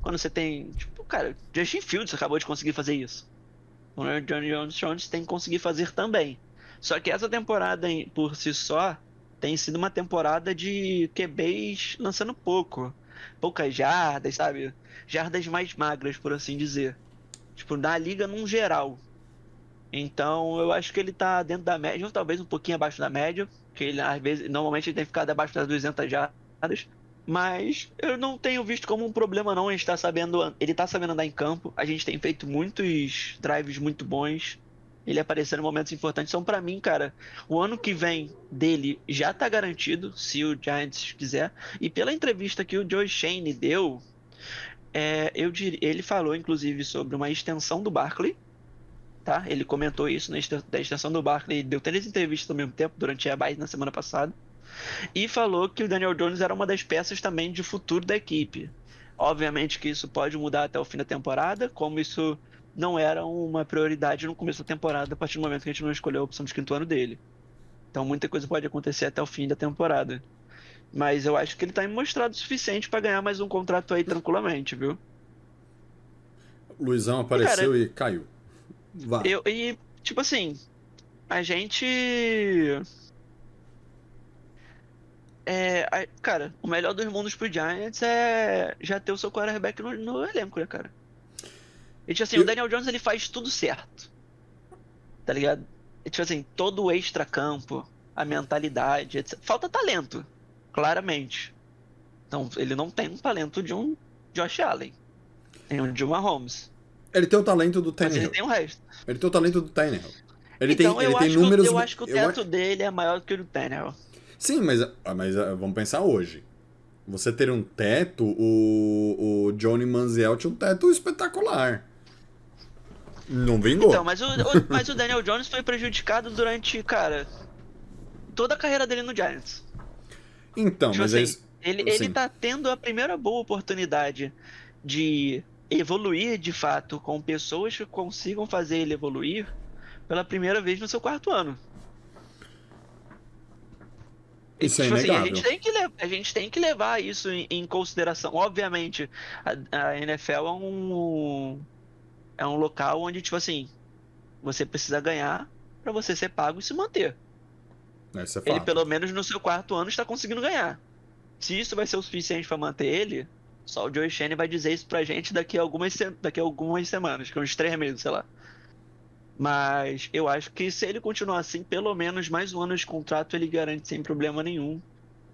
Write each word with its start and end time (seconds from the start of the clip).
Quando 0.00 0.16
você 0.16 0.30
tem. 0.30 0.70
Tipo, 0.70 1.02
cara, 1.02 1.36
Justin 1.52 1.80
Fields 1.80 2.14
acabou 2.14 2.38
de 2.38 2.46
conseguir 2.46 2.72
fazer 2.72 2.94
isso. 2.94 3.28
O 3.96 4.04
Daniel 4.20 4.68
Jones 4.68 5.08
tem 5.08 5.22
que 5.22 5.26
conseguir 5.26 5.58
fazer 5.58 5.90
também. 5.90 6.38
Só 6.80 7.00
que 7.00 7.10
essa 7.10 7.28
temporada 7.28 7.88
por 8.14 8.36
si 8.36 8.54
só, 8.54 8.96
tem 9.40 9.56
sido 9.56 9.76
uma 9.76 9.90
temporada 9.90 10.54
de 10.54 11.10
QBs 11.12 11.96
lançando 11.98 12.32
pouco. 12.32 12.94
Poucas 13.40 13.74
jardas, 13.74 14.36
sabe? 14.36 14.72
Jardas 15.08 15.46
mais 15.48 15.74
magras, 15.74 16.16
por 16.16 16.32
assim 16.32 16.56
dizer. 16.56 16.96
Tipo, 17.56 17.76
na 17.76 17.98
liga 17.98 18.28
num 18.28 18.46
geral. 18.46 18.96
Então, 19.92 20.58
eu 20.60 20.72
acho 20.72 20.92
que 20.92 21.00
ele 21.00 21.12
tá 21.12 21.42
dentro 21.42 21.64
da 21.64 21.78
média, 21.78 22.06
ou 22.06 22.12
talvez 22.12 22.40
um 22.40 22.44
pouquinho 22.44 22.76
abaixo 22.76 22.98
da 22.98 23.10
média, 23.10 23.48
que 23.74 23.84
ele 23.84 24.00
às 24.00 24.20
vezes, 24.20 24.48
normalmente 24.50 24.90
ele 24.90 24.96
tem 24.96 25.04
ficado 25.04 25.30
abaixo 25.30 25.54
das 25.54 25.66
200 25.66 26.10
jardas, 26.10 26.88
mas 27.26 27.90
eu 27.98 28.16
não 28.16 28.36
tenho 28.36 28.64
visto 28.64 28.86
como 28.86 29.06
um 29.06 29.12
problema 29.12 29.54
não, 29.54 29.68
a 29.68 29.72
gente 29.72 29.86
tá 29.86 29.96
sabendo, 29.96 30.54
ele 30.58 30.74
tá 30.74 30.86
sabendo 30.86 31.12
andar 31.12 31.24
em 31.24 31.30
campo, 31.30 31.72
a 31.76 31.84
gente 31.84 32.04
tem 32.04 32.18
feito 32.18 32.46
muitos 32.46 33.38
drives 33.40 33.78
muito 33.78 34.04
bons, 34.04 34.58
ele 35.06 35.20
aparecendo 35.20 35.60
em 35.60 35.62
momentos 35.62 35.92
importantes. 35.92 36.30
Então, 36.30 36.44
para 36.44 36.60
mim, 36.60 36.80
cara, 36.80 37.14
o 37.48 37.60
ano 37.60 37.76
que 37.76 37.92
vem 37.92 38.30
dele 38.50 39.00
já 39.08 39.32
tá 39.32 39.48
garantido, 39.48 40.16
se 40.16 40.44
o 40.44 40.56
Giants 40.60 41.12
quiser. 41.12 41.52
E 41.80 41.90
pela 41.90 42.12
entrevista 42.12 42.64
que 42.64 42.78
o 42.78 42.88
Joe 42.88 43.08
Shane 43.08 43.52
deu, 43.52 44.00
é, 44.92 45.32
eu 45.34 45.50
dir... 45.50 45.78
ele 45.82 46.02
falou, 46.02 46.34
inclusive, 46.34 46.84
sobre 46.84 47.16
uma 47.16 47.30
extensão 47.30 47.82
do 47.82 47.90
Barkley. 47.90 48.36
Tá? 49.24 49.44
Ele 49.46 49.64
comentou 49.64 50.08
isso 50.08 50.32
na 50.32 50.38
extensão 50.80 51.12
do 51.12 51.22
Barkley. 51.22 51.62
Deu 51.62 51.80
três 51.80 52.06
entrevistas 52.06 52.50
ao 52.50 52.56
mesmo 52.56 52.72
tempo 52.72 52.94
durante 52.98 53.28
a 53.28 53.36
base 53.36 53.58
na 53.58 53.66
semana 53.66 53.92
passada. 53.92 54.32
E 55.14 55.28
falou 55.28 55.68
que 55.68 55.84
o 55.84 55.88
Daniel 55.88 56.14
Jones 56.14 56.40
era 56.40 56.52
uma 56.52 56.66
das 56.66 56.82
peças 56.82 57.20
também 57.20 57.52
de 57.52 57.62
futuro 57.62 58.04
da 58.04 58.16
equipe. 58.16 58.68
Obviamente 59.16 59.78
que 59.78 59.88
isso 59.88 60.08
pode 60.08 60.36
mudar 60.36 60.64
até 60.64 60.78
o 60.78 60.84
fim 60.84 60.96
da 60.96 61.04
temporada, 61.04 61.68
como 61.68 62.00
isso 62.00 62.36
não 62.74 62.98
era 62.98 63.24
uma 63.24 63.64
prioridade 63.64 64.26
no 64.26 64.34
começo 64.34 64.62
da 64.62 64.66
temporada, 64.66 65.12
a 65.12 65.16
partir 65.16 65.38
do 65.38 65.42
momento 65.42 65.62
que 65.62 65.70
a 65.70 65.72
gente 65.72 65.84
não 65.84 65.92
escolheu 65.92 66.22
a 66.22 66.24
opção 66.24 66.44
de 66.44 66.52
quinto 66.52 66.74
ano 66.74 66.86
dele. 66.86 67.18
Então 67.90 68.04
muita 68.04 68.28
coisa 68.28 68.48
pode 68.48 68.66
acontecer 68.66 69.04
até 69.04 69.22
o 69.22 69.26
fim 69.26 69.46
da 69.46 69.54
temporada. 69.54 70.22
Mas 70.92 71.26
eu 71.26 71.36
acho 71.36 71.56
que 71.56 71.64
ele 71.64 71.72
tá 71.72 71.86
mostrado 71.86 72.34
o 72.34 72.36
suficiente 72.36 72.88
para 72.88 73.00
ganhar 73.00 73.22
mais 73.22 73.38
um 73.38 73.48
contrato 73.48 73.94
aí 73.94 74.02
tranquilamente, 74.02 74.74
viu? 74.74 74.98
Luizão 76.80 77.20
apareceu 77.20 77.70
Cara, 77.70 77.78
e 77.78 77.88
caiu. 77.88 78.31
Eu, 79.24 79.42
e, 79.46 79.78
tipo 80.02 80.20
assim, 80.20 80.58
a 81.28 81.42
gente. 81.42 81.86
É, 85.44 85.82
a, 85.90 86.06
cara, 86.20 86.54
o 86.62 86.68
melhor 86.68 86.92
dos 86.92 87.06
mundos 87.06 87.34
pro 87.34 87.52
Giants 87.52 88.02
é 88.02 88.76
já 88.80 89.00
ter 89.00 89.12
o 89.12 89.18
seu 89.18 89.30
quarterback 89.30 89.82
no, 89.82 89.92
no 89.94 90.24
elenco, 90.24 90.60
né, 90.60 90.66
cara? 90.66 90.92
E, 92.06 92.14
tipo 92.14 92.24
assim, 92.24 92.36
eu... 92.36 92.42
o 92.42 92.46
Daniel 92.46 92.68
Jones 92.68 92.86
ele 92.86 92.98
faz 92.98 93.28
tudo 93.28 93.50
certo. 93.50 94.10
Tá 95.24 95.32
ligado? 95.32 95.66
E, 96.04 96.10
tipo 96.10 96.22
assim, 96.22 96.44
todo 96.56 96.84
o 96.84 96.90
extra-campo, 96.90 97.88
a 98.14 98.24
mentalidade, 98.24 99.18
etc. 99.18 99.38
Falta 99.40 99.68
talento, 99.68 100.24
claramente. 100.72 101.54
Então, 102.26 102.48
ele 102.56 102.74
não 102.74 102.90
tem 102.90 103.08
um 103.08 103.16
talento 103.16 103.62
de 103.62 103.74
um 103.74 103.96
Josh 104.32 104.60
Allen. 104.60 104.92
Tem 105.68 105.80
um 105.80 105.92
de 105.92 106.04
uma 106.04 106.18
Holmes. 106.18 106.71
Ele 107.14 107.26
tem 107.26 107.38
o 107.38 107.42
talento 107.42 107.80
do 107.80 107.92
Tannehill. 107.92 108.22
Mas 108.22 108.24
ele 108.24 108.32
tem 108.32 108.42
o 108.42 108.46
resto. 108.46 108.80
Ele 109.06 109.18
tem 109.18 109.28
o 109.28 109.30
talento 109.30 109.60
do 109.60 109.68
Tannehill. 109.68 110.10
Ele 110.60 110.72
então, 110.74 110.94
tem, 110.96 111.06
ele 111.06 111.18
tem 111.18 111.28
números. 111.30 111.66
eu 111.66 111.78
acho 111.78 111.96
que 111.96 112.04
o 112.04 112.06
teto 112.06 112.40
eu... 112.40 112.44
dele 112.44 112.82
é 112.82 112.90
maior 112.90 113.18
do 113.18 113.26
que 113.26 113.34
o 113.34 113.38
do 113.38 113.44
Tannehill. 113.44 113.94
Sim, 114.38 114.60
mas, 114.60 114.80
mas 115.14 115.36
ah, 115.36 115.54
vamos 115.54 115.74
pensar 115.74 116.00
hoje. 116.00 116.42
Você 117.06 117.32
ter 117.32 117.50
um 117.50 117.62
teto, 117.62 118.24
o, 118.24 119.46
o 119.46 119.52
Johnny 119.52 119.84
Manziel 119.84 120.36
tinha 120.36 120.52
um 120.52 120.54
teto 120.54 120.90
espetacular. 120.90 121.84
Não 123.28 123.60
vingou. 123.60 123.88
Então, 123.88 124.04
mas 124.04 124.20
o, 124.20 124.26
o, 124.26 124.66
mas 124.68 124.88
o 124.88 124.94
Daniel 124.94 125.22
Jones 125.22 125.48
foi 125.48 125.62
prejudicado 125.62 126.30
durante, 126.30 126.82
cara, 126.82 127.26
toda 128.34 128.54
a 128.54 128.56
carreira 128.56 128.86
dele 128.86 129.02
no 129.02 129.14
Giants. 129.14 129.64
Então, 130.56 130.90
tipo 130.90 131.02
mas 131.02 131.14
assim, 131.14 131.38
é 131.60 131.70
ele, 131.70 131.88
ele 131.88 132.08
tá 132.08 132.28
tendo 132.28 132.70
a 132.70 132.76
primeira 132.76 133.16
boa 133.16 133.40
oportunidade 133.40 134.32
de 134.84 135.42
evoluir 135.78 136.38
de 136.38 136.52
fato 136.52 137.00
com 137.00 137.20
pessoas 137.20 137.76
que 137.76 137.86
consigam 137.86 138.46
fazer 138.46 138.78
ele 138.78 138.94
evoluir 138.94 139.46
pela 140.08 140.24
primeira 140.24 140.60
vez 140.60 140.80
no 140.80 140.88
seu 140.88 141.00
quarto 141.00 141.30
ano. 141.30 141.58
Isso 144.60 144.80
é 144.80 144.84
tipo 144.84 144.96
é 144.96 145.00
assim, 145.00 145.10
a, 145.10 145.24
gente 145.24 145.42
tem 145.42 145.58
que 145.58 145.70
a 145.98 146.06
gente 146.06 146.34
tem 146.34 146.50
que 146.50 146.60
levar 146.60 147.02
isso 147.02 147.30
em, 147.30 147.46
em 147.50 147.66
consideração. 147.66 148.34
Obviamente, 148.34 149.10
a, 149.44 149.88
a, 149.88 149.98
NFL 149.98 150.32
é 150.32 150.52
um, 150.52 151.60
é 152.38 152.46
um 152.46 152.56
local 152.56 153.02
onde, 153.02 153.20
tipo 153.20 153.36
assim, 153.36 153.68
você 154.42 154.64
precisa 154.64 155.00
ganhar 155.00 155.50
para 155.82 155.92
você 155.92 156.14
ser 156.14 156.28
pago 156.28 156.60
e 156.60 156.62
se 156.62 156.72
manter. 156.74 157.16
É 158.14 158.50
ele, 158.50 158.60
pelo 158.60 158.84
menos 158.84 159.10
no 159.10 159.24
seu 159.24 159.40
quarto 159.40 159.74
ano, 159.74 159.88
está 159.88 160.04
conseguindo 160.04 160.40
ganhar. 160.40 160.78
Se 161.40 161.58
isso 161.58 161.74
vai 161.74 161.86
ser 161.86 161.96
o 161.96 162.02
suficiente 162.02 162.46
para 162.46 162.56
manter 162.56 162.86
ele, 162.86 163.26
só 163.64 163.86
o 163.86 163.94
Joe 163.94 164.10
Shane 164.10 164.34
vai 164.34 164.48
dizer 164.48 164.72
isso 164.72 164.86
pra 164.86 165.04
gente 165.04 165.32
daqui 165.32 165.58
a 165.58 165.62
algumas, 165.62 165.96
daqui 166.20 166.40
a 166.40 166.42
algumas 166.42 166.88
semanas, 166.88 167.30
que 167.30 167.38
é 167.38 167.42
uns 167.42 167.56
três 167.56 167.76
meses, 167.76 168.00
sei 168.00 168.10
lá. 168.10 168.24
Mas 169.38 170.10
eu 170.12 170.28
acho 170.28 170.52
que 170.52 170.70
se 170.70 170.86
ele 170.86 171.00
continuar 171.00 171.38
assim, 171.38 171.62
pelo 171.62 171.94
menos 171.94 172.28
mais 172.28 172.52
um 172.52 172.62
ano 172.62 172.76
de 172.76 172.86
contrato 172.86 173.34
ele 173.34 173.46
garante 173.46 173.88
sem 173.88 174.02
problema 174.02 174.42
nenhum. 174.42 174.80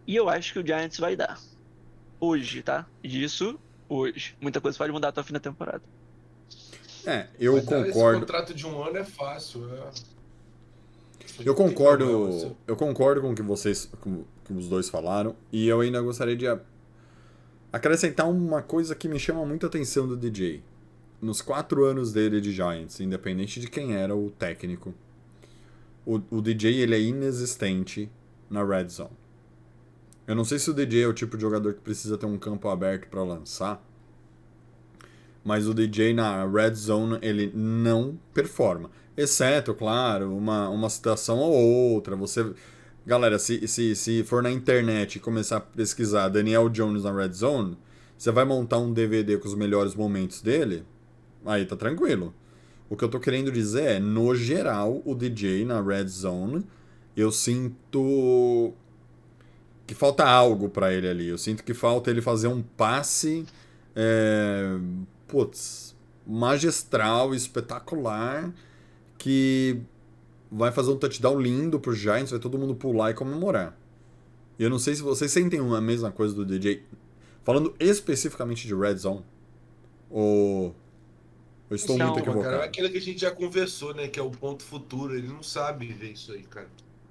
E 0.07 0.17
eu 0.17 0.29
acho 0.29 0.53
que 0.53 0.59
o 0.59 0.67
Giants 0.67 0.99
vai 0.99 1.17
dar. 1.17 1.39
Hoje, 2.21 2.63
tá? 2.63 2.87
Isso 3.03 3.59
hoje. 3.89 4.37
Muita 4.41 4.61
coisa 4.61 4.79
pode 4.79 4.93
mudar 4.93 5.09
até 5.09 5.21
o 5.21 5.25
fim 5.25 5.35
da 5.35 5.41
temporada. 5.41 5.83
É, 7.07 7.27
eu 7.39 7.55
Mas 7.55 7.65
concordo. 7.65 7.89
Esse 7.89 8.21
contrato 8.21 8.55
de 8.55 8.67
um 8.67 8.83
ano 8.83 8.99
é 8.99 9.05
fácil. 9.05 9.69
É... 9.75 9.91
Eu 11.45 11.55
concordo, 11.55 12.57
eu 12.67 12.77
concordo 12.77 13.21
com 13.21 13.31
o 13.31 13.35
que 13.35 13.43
vocês, 13.43 13.91
com, 14.01 14.25
que 14.45 14.53
os 14.53 14.69
dois 14.69 14.89
falaram, 14.89 15.37
e 15.53 15.69
eu 15.69 15.81
ainda 15.81 16.01
gostaria 16.01 16.37
de 16.37 16.47
acrescentar 17.73 18.29
uma 18.29 18.63
coisa 18.63 18.95
que 18.95 19.09
me 19.09 19.19
chama 19.19 19.45
muita 19.45 19.67
atenção 19.67 20.07
do 20.07 20.17
DJ. 20.17 20.63
Nos 21.21 21.43
quatro 21.43 21.85
anos 21.85 22.13
dele 22.13 22.41
de 22.41 22.53
Giants, 22.53 23.01
independente 23.01 23.61
de 23.61 23.69
quem 23.69 23.95
era 23.95 24.15
o 24.15 24.31
técnico, 24.31 24.95
o, 26.07 26.21
o 26.31 26.41
DJ 26.41 26.81
ele 26.81 26.95
é 26.95 27.01
inexistente 27.01 28.11
na 28.49 28.65
red 28.65 28.89
zone. 28.89 29.11
Eu 30.27 30.35
não 30.35 30.45
sei 30.45 30.59
se 30.59 30.71
o 30.71 30.75
DJ 30.75 31.03
é 31.03 31.07
o 31.07 31.13
tipo 31.13 31.37
de 31.37 31.43
jogador 31.43 31.75
que 31.75 31.81
precisa 31.81 32.17
ter 32.17 32.27
um 32.27 32.39
campo 32.39 32.69
aberto 32.69 33.09
para 33.09 33.23
lançar, 33.23 33.83
mas 35.45 35.67
o 35.67 35.75
DJ 35.75 36.13
na 36.13 36.47
red 36.47 36.75
zone 36.75 37.19
ele 37.23 37.51
não 37.55 38.19
performa. 38.33 38.91
Exceto, 39.17 39.75
claro, 39.75 40.37
uma, 40.37 40.69
uma 40.69 40.89
situação 40.89 41.39
ou 41.39 41.53
outra. 41.53 42.15
Você. 42.15 42.53
Galera, 43.07 43.39
se, 43.39 43.67
se, 43.67 43.97
se 43.97 44.23
for 44.23 44.43
na 44.43 44.51
internet 44.51 45.17
e 45.17 45.21
começar 45.21 45.57
a 45.57 45.61
pesquisar 45.61 46.29
Daniel 46.29 46.69
Jones 46.69 47.05
na 47.05 47.13
red 47.13 47.33
zone, 47.33 47.77
você 48.17 48.31
vai 48.31 48.45
montar 48.45 48.79
um 48.79 48.93
DVD 48.93 49.39
com 49.39 49.49
os 49.49 49.55
melhores 49.55 49.95
momentos 49.95 50.43
dele, 50.43 50.85
aí 51.45 51.65
tá 51.65 51.77
tranquilo. 51.77 52.35
O 52.91 52.97
que 52.97 53.05
eu 53.05 53.09
tô 53.09 53.21
querendo 53.21 53.53
dizer 53.53 53.85
é, 53.85 53.99
no 53.99 54.35
geral, 54.35 55.03
o 55.05 55.15
DJ 55.15 55.65
na 55.65 55.81
red 55.81 56.09
zone, 56.09 56.65
eu 57.17 57.31
sinto 57.31 58.73
que 59.87 59.95
falta 59.95 60.27
algo 60.27 60.69
para 60.69 60.93
ele 60.93 61.09
ali. 61.09 61.29
Eu 61.29 61.39
sinto 61.39 61.65
que 61.65 61.73
falta 61.73 62.11
ele 62.11 62.21
fazer 62.21 62.49
um 62.49 62.63
passe 62.63 63.47
é, 63.97 64.79
putz, 65.27 65.97
magistral, 66.27 67.35
espetacular, 67.35 68.53
que 69.17 69.81
vai 70.51 70.73
fazer 70.73 70.91
um 70.91 70.97
touchdown 70.97 71.41
lindo 71.41 71.79
pro 71.79 71.93
Giants, 71.95 72.31
vai 72.31 72.41
todo 72.41 72.59
mundo 72.59 72.75
pular 72.75 73.11
e 73.11 73.15
comemorar. 73.15 73.77
E 74.59 74.63
eu 74.63 74.71
não 74.71 74.79
sei 74.79 74.95
se 74.95 75.03
vocês 75.03 75.31
sentem 75.31 75.61
a 75.61 75.81
mesma 75.81 76.11
coisa 76.11 76.35
do 76.35 76.45
DJ, 76.45 76.83
falando 77.45 77.75
especificamente 77.79 78.67
de 78.67 78.75
Red 78.75 78.97
Zone, 78.97 79.25
ou 80.11 80.75
eu 81.71 81.77
estou 81.77 81.95
então, 81.95 82.09
muito 82.09 82.21
equivocado. 82.21 82.51
Cara, 82.51 82.65
é 82.65 82.67
aquilo 82.67 82.91
que 82.91 82.99
a 82.99 83.01
gente 83.01 83.21
já 83.21 83.31
conversou, 83.31 83.95
né, 83.95 84.09
que 84.09 84.19
é 84.19 84.23
o 84.23 84.31
ponto 84.31 84.63
futuro, 84.63 85.17
ele 85.17 85.29
não 85.29 85.43
sabe 85.43 85.87
ver 85.87 86.13
isso 86.13 86.33
aí, 86.33 86.43
cara. 86.43 86.69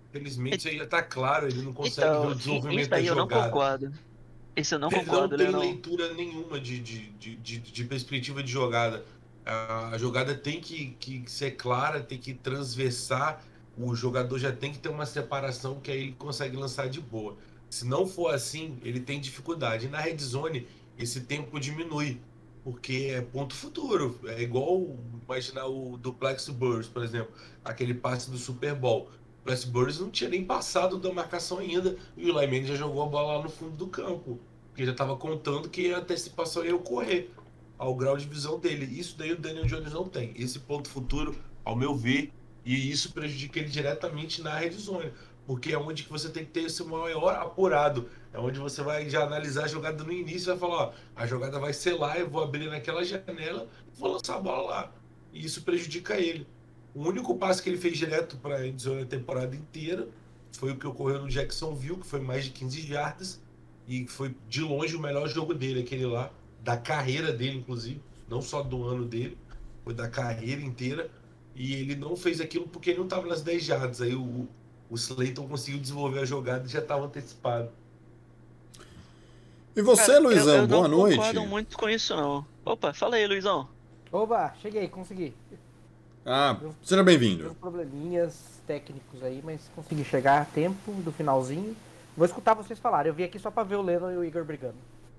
Infelizmente 0.09 0.57
isso 0.57 0.67
aí 0.67 0.77
já 0.77 0.87
tá 0.87 1.01
claro, 1.01 1.47
ele 1.47 1.61
não 1.61 1.73
consegue 1.73 2.07
então, 2.07 2.21
ver 2.21 2.27
o 2.27 2.35
desenvolvimento 2.35 2.85
isso 2.85 2.95
aí 2.95 3.05
da 3.05 3.07
jogada. 3.07 3.35
Eu 3.35 3.41
não 3.41 3.49
concordo. 3.49 3.93
Isso 4.55 4.73
eu 4.73 4.79
não 4.79 4.89
ele 4.89 4.99
concordo, 5.01 5.35
Ele 5.35 5.51
não 5.51 5.59
tem 5.59 5.69
leitura 5.69 6.13
nenhuma 6.13 6.59
de, 6.59 6.79
de, 6.79 7.09
de, 7.11 7.35
de, 7.35 7.59
de 7.59 7.83
perspectiva 7.83 8.41
de 8.41 8.51
jogada. 8.51 9.05
A 9.47 9.97
jogada 9.97 10.35
tem 10.35 10.59
que, 10.59 10.95
que 10.99 11.23
ser 11.31 11.51
clara, 11.51 12.01
tem 12.01 12.17
que 12.17 12.33
transversar. 12.33 13.43
O 13.77 13.95
jogador 13.95 14.37
já 14.37 14.51
tem 14.51 14.71
que 14.73 14.79
ter 14.79 14.89
uma 14.89 15.05
separação 15.05 15.79
que 15.79 15.89
aí 15.89 16.01
ele 16.01 16.11
consegue 16.13 16.57
lançar 16.57 16.89
de 16.89 16.99
boa. 16.99 17.37
Se 17.69 17.85
não 17.85 18.05
for 18.05 18.33
assim, 18.33 18.77
ele 18.83 18.99
tem 18.99 19.21
dificuldade. 19.21 19.85
E 19.85 19.89
na 19.89 19.99
red 19.99 20.17
zone, 20.17 20.67
esse 20.97 21.21
tempo 21.21 21.59
diminui, 21.59 22.19
porque 22.63 23.11
é 23.13 23.21
ponto 23.21 23.55
futuro. 23.55 24.19
É 24.25 24.41
igual 24.41 24.97
imaginar 25.23 25.67
o 25.67 25.97
duplex 25.97 26.49
Burst, 26.49 26.91
por 26.91 27.03
exemplo, 27.03 27.31
aquele 27.63 27.93
passe 27.93 28.29
do 28.29 28.37
Super 28.37 28.75
Bowl. 28.75 29.09
Wes 29.47 29.63
Burns 29.63 29.99
não 29.99 30.09
tinha 30.09 30.29
nem 30.29 30.43
passado 30.43 30.97
da 30.97 31.13
marcação 31.13 31.59
ainda 31.59 31.95
e 32.17 32.29
o 32.29 32.37
Lyman 32.37 32.65
já 32.65 32.75
jogou 32.75 33.01
a 33.03 33.05
bola 33.05 33.37
lá 33.37 33.43
no 33.43 33.49
fundo 33.49 33.77
do 33.77 33.87
campo. 33.87 34.39
Porque 34.67 34.85
já 34.85 34.91
estava 34.91 35.15
contando 35.15 35.69
que 35.69 35.93
a 35.93 35.99
antecipação 35.99 36.65
ia 36.65 36.75
ocorrer 36.75 37.29
ao 37.77 37.95
grau 37.95 38.17
de 38.17 38.27
visão 38.27 38.59
dele. 38.59 38.85
Isso 38.99 39.17
daí 39.17 39.31
o 39.31 39.37
Daniel 39.37 39.65
Jones 39.65 39.93
não 39.93 40.07
tem. 40.07 40.33
Esse 40.35 40.59
ponto 40.59 40.89
futuro, 40.89 41.35
ao 41.63 41.75
meu 41.75 41.95
ver, 41.95 42.31
e 42.65 42.91
isso 42.91 43.13
prejudica 43.13 43.59
ele 43.59 43.69
diretamente 43.69 44.41
na 44.41 44.57
red 44.57 44.71
zone. 44.71 45.11
porque 45.45 45.71
é 45.71 45.77
onde 45.77 46.03
que 46.03 46.09
você 46.09 46.27
tem 46.27 46.43
que 46.43 46.51
ter 46.51 46.63
esse 46.63 46.83
maior 46.83 47.35
apurado. 47.35 48.09
É 48.33 48.39
onde 48.39 48.59
você 48.59 48.83
vai 48.83 49.09
já 49.09 49.23
analisar 49.23 49.63
a 49.63 49.67
jogada 49.67 50.03
no 50.03 50.11
início 50.11 50.51
e 50.51 50.57
vai 50.57 50.57
falar, 50.57 50.87
ó, 50.87 50.93
a 51.15 51.25
jogada 51.25 51.57
vai 51.57 51.71
ser 51.71 51.93
lá, 51.93 52.19
eu 52.19 52.29
vou 52.29 52.43
abrir 52.43 52.69
naquela 52.69 53.01
janela 53.03 53.69
e 53.95 53.97
vou 53.97 54.11
lançar 54.11 54.35
a 54.35 54.39
bola 54.41 54.69
lá. 54.69 54.91
E 55.31 55.45
isso 55.45 55.61
prejudica 55.61 56.19
ele. 56.19 56.45
O 56.93 57.07
único 57.07 57.37
passe 57.37 57.63
que 57.63 57.69
ele 57.69 57.77
fez 57.77 57.97
direto 57.97 58.35
para 58.37 58.57
a 58.57 58.67
endzone 58.67 59.03
a 59.03 59.05
temporada 59.05 59.55
inteira 59.55 60.09
foi 60.51 60.71
o 60.71 60.75
que 60.75 60.87
ocorreu 60.87 61.21
no 61.21 61.29
Jacksonville, 61.29 61.97
que 61.97 62.07
foi 62.07 62.19
mais 62.19 62.43
de 62.43 62.51
15 62.51 62.81
jardas, 62.81 63.41
e 63.87 64.05
foi 64.07 64.35
de 64.49 64.61
longe 64.61 64.95
o 64.95 64.99
melhor 64.99 65.29
jogo 65.29 65.53
dele, 65.53 65.81
aquele 65.81 66.05
lá, 66.05 66.31
da 66.67 66.75
carreira 66.75 67.31
dele, 67.31 67.59
inclusive, 67.59 68.01
não 68.27 68.41
só 68.41 68.61
do 68.61 68.83
ano 68.83 69.05
dele, 69.05 69.37
foi 69.85 69.93
da 69.93 70.09
carreira 70.09 70.61
inteira. 70.61 71.09
E 71.55 71.73
ele 71.73 71.95
não 71.95 72.17
fez 72.17 72.41
aquilo 72.41 72.67
porque 72.67 72.89
ele 72.89 72.97
não 72.97 73.05
estava 73.05 73.25
nas 73.25 73.41
10 73.41 73.63
jardas. 73.63 74.01
Aí 74.01 74.13
o, 74.13 74.49
o 74.89 74.95
Slayton 74.95 75.47
conseguiu 75.47 75.79
desenvolver 75.79 76.19
a 76.19 76.25
jogada 76.25 76.65
e 76.65 76.69
já 76.69 76.79
estava 76.79 77.05
antecipado. 77.05 77.69
E 79.77 79.81
você, 79.81 80.07
Cara, 80.07 80.19
Luizão, 80.19 80.55
eu, 80.55 80.61
eu 80.63 80.67
boa 80.67 80.87
não 80.89 80.97
noite. 80.97 81.15
concordo 81.15 81.45
muito 81.45 81.77
com 81.77 81.87
isso, 81.89 82.13
não. 82.17 82.45
Opa, 82.65 82.93
fala 82.93 83.15
aí, 83.15 83.25
Luizão. 83.25 83.69
Oba, 84.11 84.53
cheguei, 84.61 84.89
consegui. 84.89 85.33
Ah, 86.25 86.57
seja 86.83 87.01
bem-vindo. 87.01 87.55
Probleminhas 87.61 88.61
técnicos 88.67 89.23
aí, 89.23 89.41
mas 89.41 89.61
consegui 89.73 90.03
chegar 90.03 90.41
a 90.41 90.45
tempo 90.45 90.91
do 90.91 91.13
finalzinho. 91.13 91.77
Vou 92.17 92.25
escutar 92.25 92.55
vocês 92.55 92.77
falarem. 92.77 93.09
Eu 93.09 93.15
vim 93.15 93.23
aqui 93.23 93.39
só 93.39 93.49
pra 93.49 93.63
ver 93.63 93.77
o 93.77 93.81
Lennon 93.81 94.11
e 94.11 94.17
o 94.17 94.23
Igor 94.25 94.43
brigando. 94.43 94.75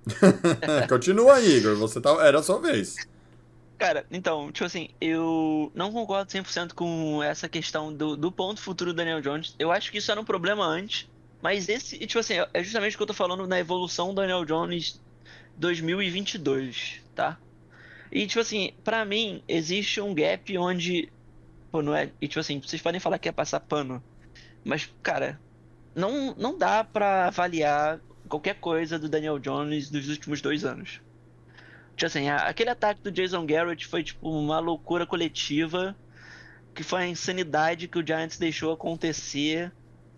Continua 0.88 1.34
aí, 1.34 1.57
Igor. 1.57 1.76
Você 1.76 2.01
tá... 2.01 2.11
Era 2.24 2.38
a 2.38 2.42
sua 2.42 2.61
vez. 2.61 2.96
Cara, 3.78 4.05
então, 4.11 4.51
tipo 4.51 4.64
assim, 4.64 4.88
eu 5.01 5.70
não 5.72 5.92
concordo 5.92 6.30
100% 6.30 6.72
com 6.74 7.22
essa 7.22 7.49
questão 7.49 7.92
do, 7.94 8.16
do 8.16 8.32
ponto 8.32 8.61
futuro 8.61 8.92
do 8.92 8.96
Daniel 8.96 9.20
Jones. 9.20 9.55
Eu 9.57 9.70
acho 9.70 9.92
que 9.92 9.99
isso 9.99 10.11
era 10.11 10.20
um 10.20 10.24
problema 10.24 10.64
antes, 10.66 11.09
mas 11.40 11.68
esse, 11.68 11.96
tipo 11.99 12.18
assim, 12.18 12.34
é 12.53 12.62
justamente 12.64 12.94
o 12.94 12.96
que 12.96 13.03
eu 13.05 13.07
tô 13.07 13.14
falando 13.14 13.46
na 13.46 13.61
evolução 13.61 14.09
do 14.09 14.20
Daniel 14.20 14.44
Jones 14.44 15.01
2022, 15.57 17.03
tá? 17.14 17.38
E, 18.11 18.26
tipo 18.26 18.40
assim, 18.40 18.72
pra 18.82 19.05
mim, 19.05 19.42
existe 19.46 20.01
um 20.01 20.12
gap 20.12 20.59
onde. 20.59 21.12
Pô, 21.70 21.80
não 21.80 21.94
é. 21.94 22.11
E, 22.20 22.26
tipo 22.26 22.40
assim, 22.40 22.61
vocês 22.61 22.82
podem 22.82 23.01
falar 23.01 23.18
que 23.18 23.28
é 23.28 23.32
passar 23.32 23.61
pano, 23.61 24.03
mas, 24.64 24.90
cara, 25.03 25.38
não, 25.94 26.34
não 26.36 26.57
dá 26.59 26.82
pra 26.82 27.28
avaliar 27.28 28.01
qualquer 28.29 28.55
coisa 28.61 28.99
do 28.99 29.09
Daniel 29.09 29.39
Jones 29.39 29.91
dos 29.91 30.09
últimos 30.09 30.41
dois 30.41 30.64
anos. 30.64 31.01
Tipo 31.97 32.07
assim, 32.07 32.29
a- 32.29 32.49
aquele 32.49 32.70
ataque 32.70 33.03
do 33.03 33.11
Jason 33.11 33.45
Garrett 33.47 33.87
foi 33.87 34.05
tipo 34.05 34.31
uma 34.31 34.59
loucura 34.61 35.07
coletiva, 35.07 35.97
que 36.74 36.83
foi 36.83 37.03
a 37.03 37.09
insanidade 37.09 37.89
que 37.89 37.99
o 37.99 38.07
Giants 38.07 38.39
deixou 38.39 38.72
acontecer, 38.72 39.72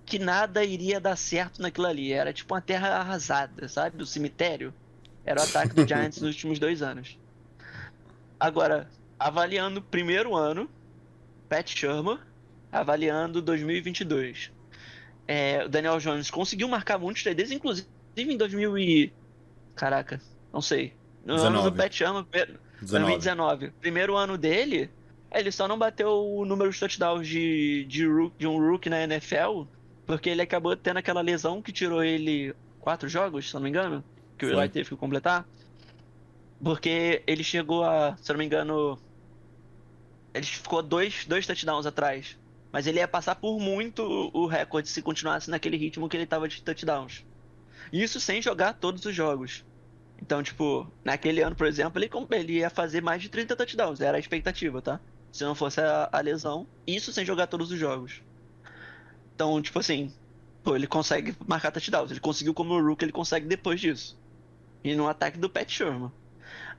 que 0.04 0.18
nada 0.18 0.64
iria 0.64 1.00
dar 1.00 1.16
certo 1.16 1.62
naquilo 1.62 1.86
ali. 1.86 2.12
Era 2.12 2.32
tipo 2.32 2.54
uma 2.54 2.60
terra 2.60 2.88
arrasada, 2.98 3.68
sabe? 3.68 3.96
Do 3.96 4.06
cemitério. 4.06 4.74
Era 5.24 5.40
o 5.40 5.44
ataque 5.44 5.74
do 5.74 5.86
Giants 5.86 6.20
nos 6.20 6.34
últimos 6.34 6.58
dois 6.58 6.82
anos. 6.82 7.18
Agora, 8.38 8.90
avaliando 9.18 9.80
o 9.80 9.82
primeiro 9.82 10.34
ano, 10.34 10.68
Pat 11.48 11.68
Shermer, 11.68 12.18
avaliando 12.72 13.42
2022. 13.42 14.50
É, 15.26 15.64
o 15.64 15.68
Daniel 15.68 15.98
Jones 15.98 16.30
conseguiu 16.30 16.68
marcar 16.68 16.98
muitos 16.98 17.22
TDs, 17.22 17.52
inclusive 17.52 17.88
em 18.16 18.36
2000 18.36 18.78
e... 18.78 19.12
Caraca, 19.74 20.20
não 20.52 20.60
sei. 20.60 20.92
No 21.24 21.34
ano 21.34 21.42
19. 21.62 21.70
do 21.70 21.76
Pat 21.76 21.92
Shermer, 21.94 22.24
primeiro- 22.24 22.52
19. 22.80 23.06
2019. 23.12 23.70
Primeiro 23.80 24.16
ano 24.16 24.38
dele, 24.38 24.90
ele 25.32 25.52
só 25.52 25.68
não 25.68 25.78
bateu 25.78 26.08
o 26.10 26.44
número 26.44 26.70
de 26.70 26.78
touchdowns 26.80 27.26
de, 27.28 27.84
de, 27.84 28.06
rook- 28.06 28.34
de 28.38 28.46
um 28.46 28.58
rookie 28.58 28.88
na 28.90 29.02
NFL, 29.02 29.64
porque 30.06 30.30
ele 30.30 30.42
acabou 30.42 30.74
tendo 30.76 30.96
aquela 30.96 31.20
lesão 31.20 31.60
que 31.62 31.72
tirou 31.72 32.02
ele 32.02 32.54
quatro 32.80 33.08
jogos, 33.08 33.48
se 33.48 33.54
eu 33.54 33.60
não 33.60 33.64
me 33.64 33.68
engano, 33.70 34.02
que 34.38 34.46
o 34.46 34.50
Foi. 34.50 34.58
Eli 34.64 34.68
teve 34.70 34.88
que 34.88 34.96
completar. 34.96 35.46
Porque 36.62 37.22
ele 37.26 37.44
chegou 37.44 37.84
a, 37.84 38.16
se 38.20 38.30
eu 38.30 38.34
não 38.34 38.38
me 38.40 38.44
engano, 38.46 38.98
ele 40.34 40.46
ficou 40.46 40.82
dois, 40.82 41.24
dois 41.26 41.46
touchdowns 41.46 41.86
atrás. 41.86 42.36
Mas 42.72 42.86
ele 42.86 42.98
ia 42.98 43.08
passar 43.08 43.34
por 43.34 43.58
muito 43.58 44.02
o 44.02 44.42
o 44.44 44.46
recorde 44.46 44.88
se 44.88 45.02
continuasse 45.02 45.50
naquele 45.50 45.76
ritmo 45.76 46.08
que 46.08 46.16
ele 46.16 46.26
tava 46.26 46.48
de 46.48 46.62
touchdowns. 46.62 47.24
Isso 47.92 48.20
sem 48.20 48.40
jogar 48.40 48.74
todos 48.74 49.04
os 49.04 49.14
jogos. 49.14 49.64
Então, 50.20 50.42
tipo, 50.42 50.86
naquele 51.04 51.42
ano, 51.42 51.56
por 51.56 51.66
exemplo, 51.66 52.00
ele, 52.00 52.10
ele 52.32 52.52
ia 52.58 52.70
fazer 52.70 53.00
mais 53.00 53.22
de 53.22 53.28
30 53.28 53.56
touchdowns. 53.56 54.00
Era 54.00 54.16
a 54.16 54.20
expectativa, 54.20 54.82
tá? 54.82 55.00
Se 55.32 55.44
não 55.44 55.54
fosse 55.54 55.80
a, 55.80 56.08
a 56.12 56.20
lesão. 56.20 56.66
Isso 56.86 57.12
sem 57.12 57.24
jogar 57.24 57.46
todos 57.46 57.70
os 57.70 57.78
jogos. 57.78 58.22
Então, 59.34 59.60
tipo 59.62 59.78
assim, 59.78 60.12
pô, 60.62 60.76
ele 60.76 60.86
consegue 60.86 61.34
marcar 61.46 61.70
touchdowns. 61.70 62.10
Ele 62.10 62.20
conseguiu 62.20 62.52
como 62.52 62.74
o 62.74 62.86
Rook, 62.86 63.02
ele 63.02 63.12
consegue 63.12 63.46
depois 63.46 63.80
disso. 63.80 64.18
E 64.84 64.94
no 64.94 65.08
ataque 65.08 65.38
do 65.38 65.48
Pat 65.48 65.70
Sherman. 65.70 66.12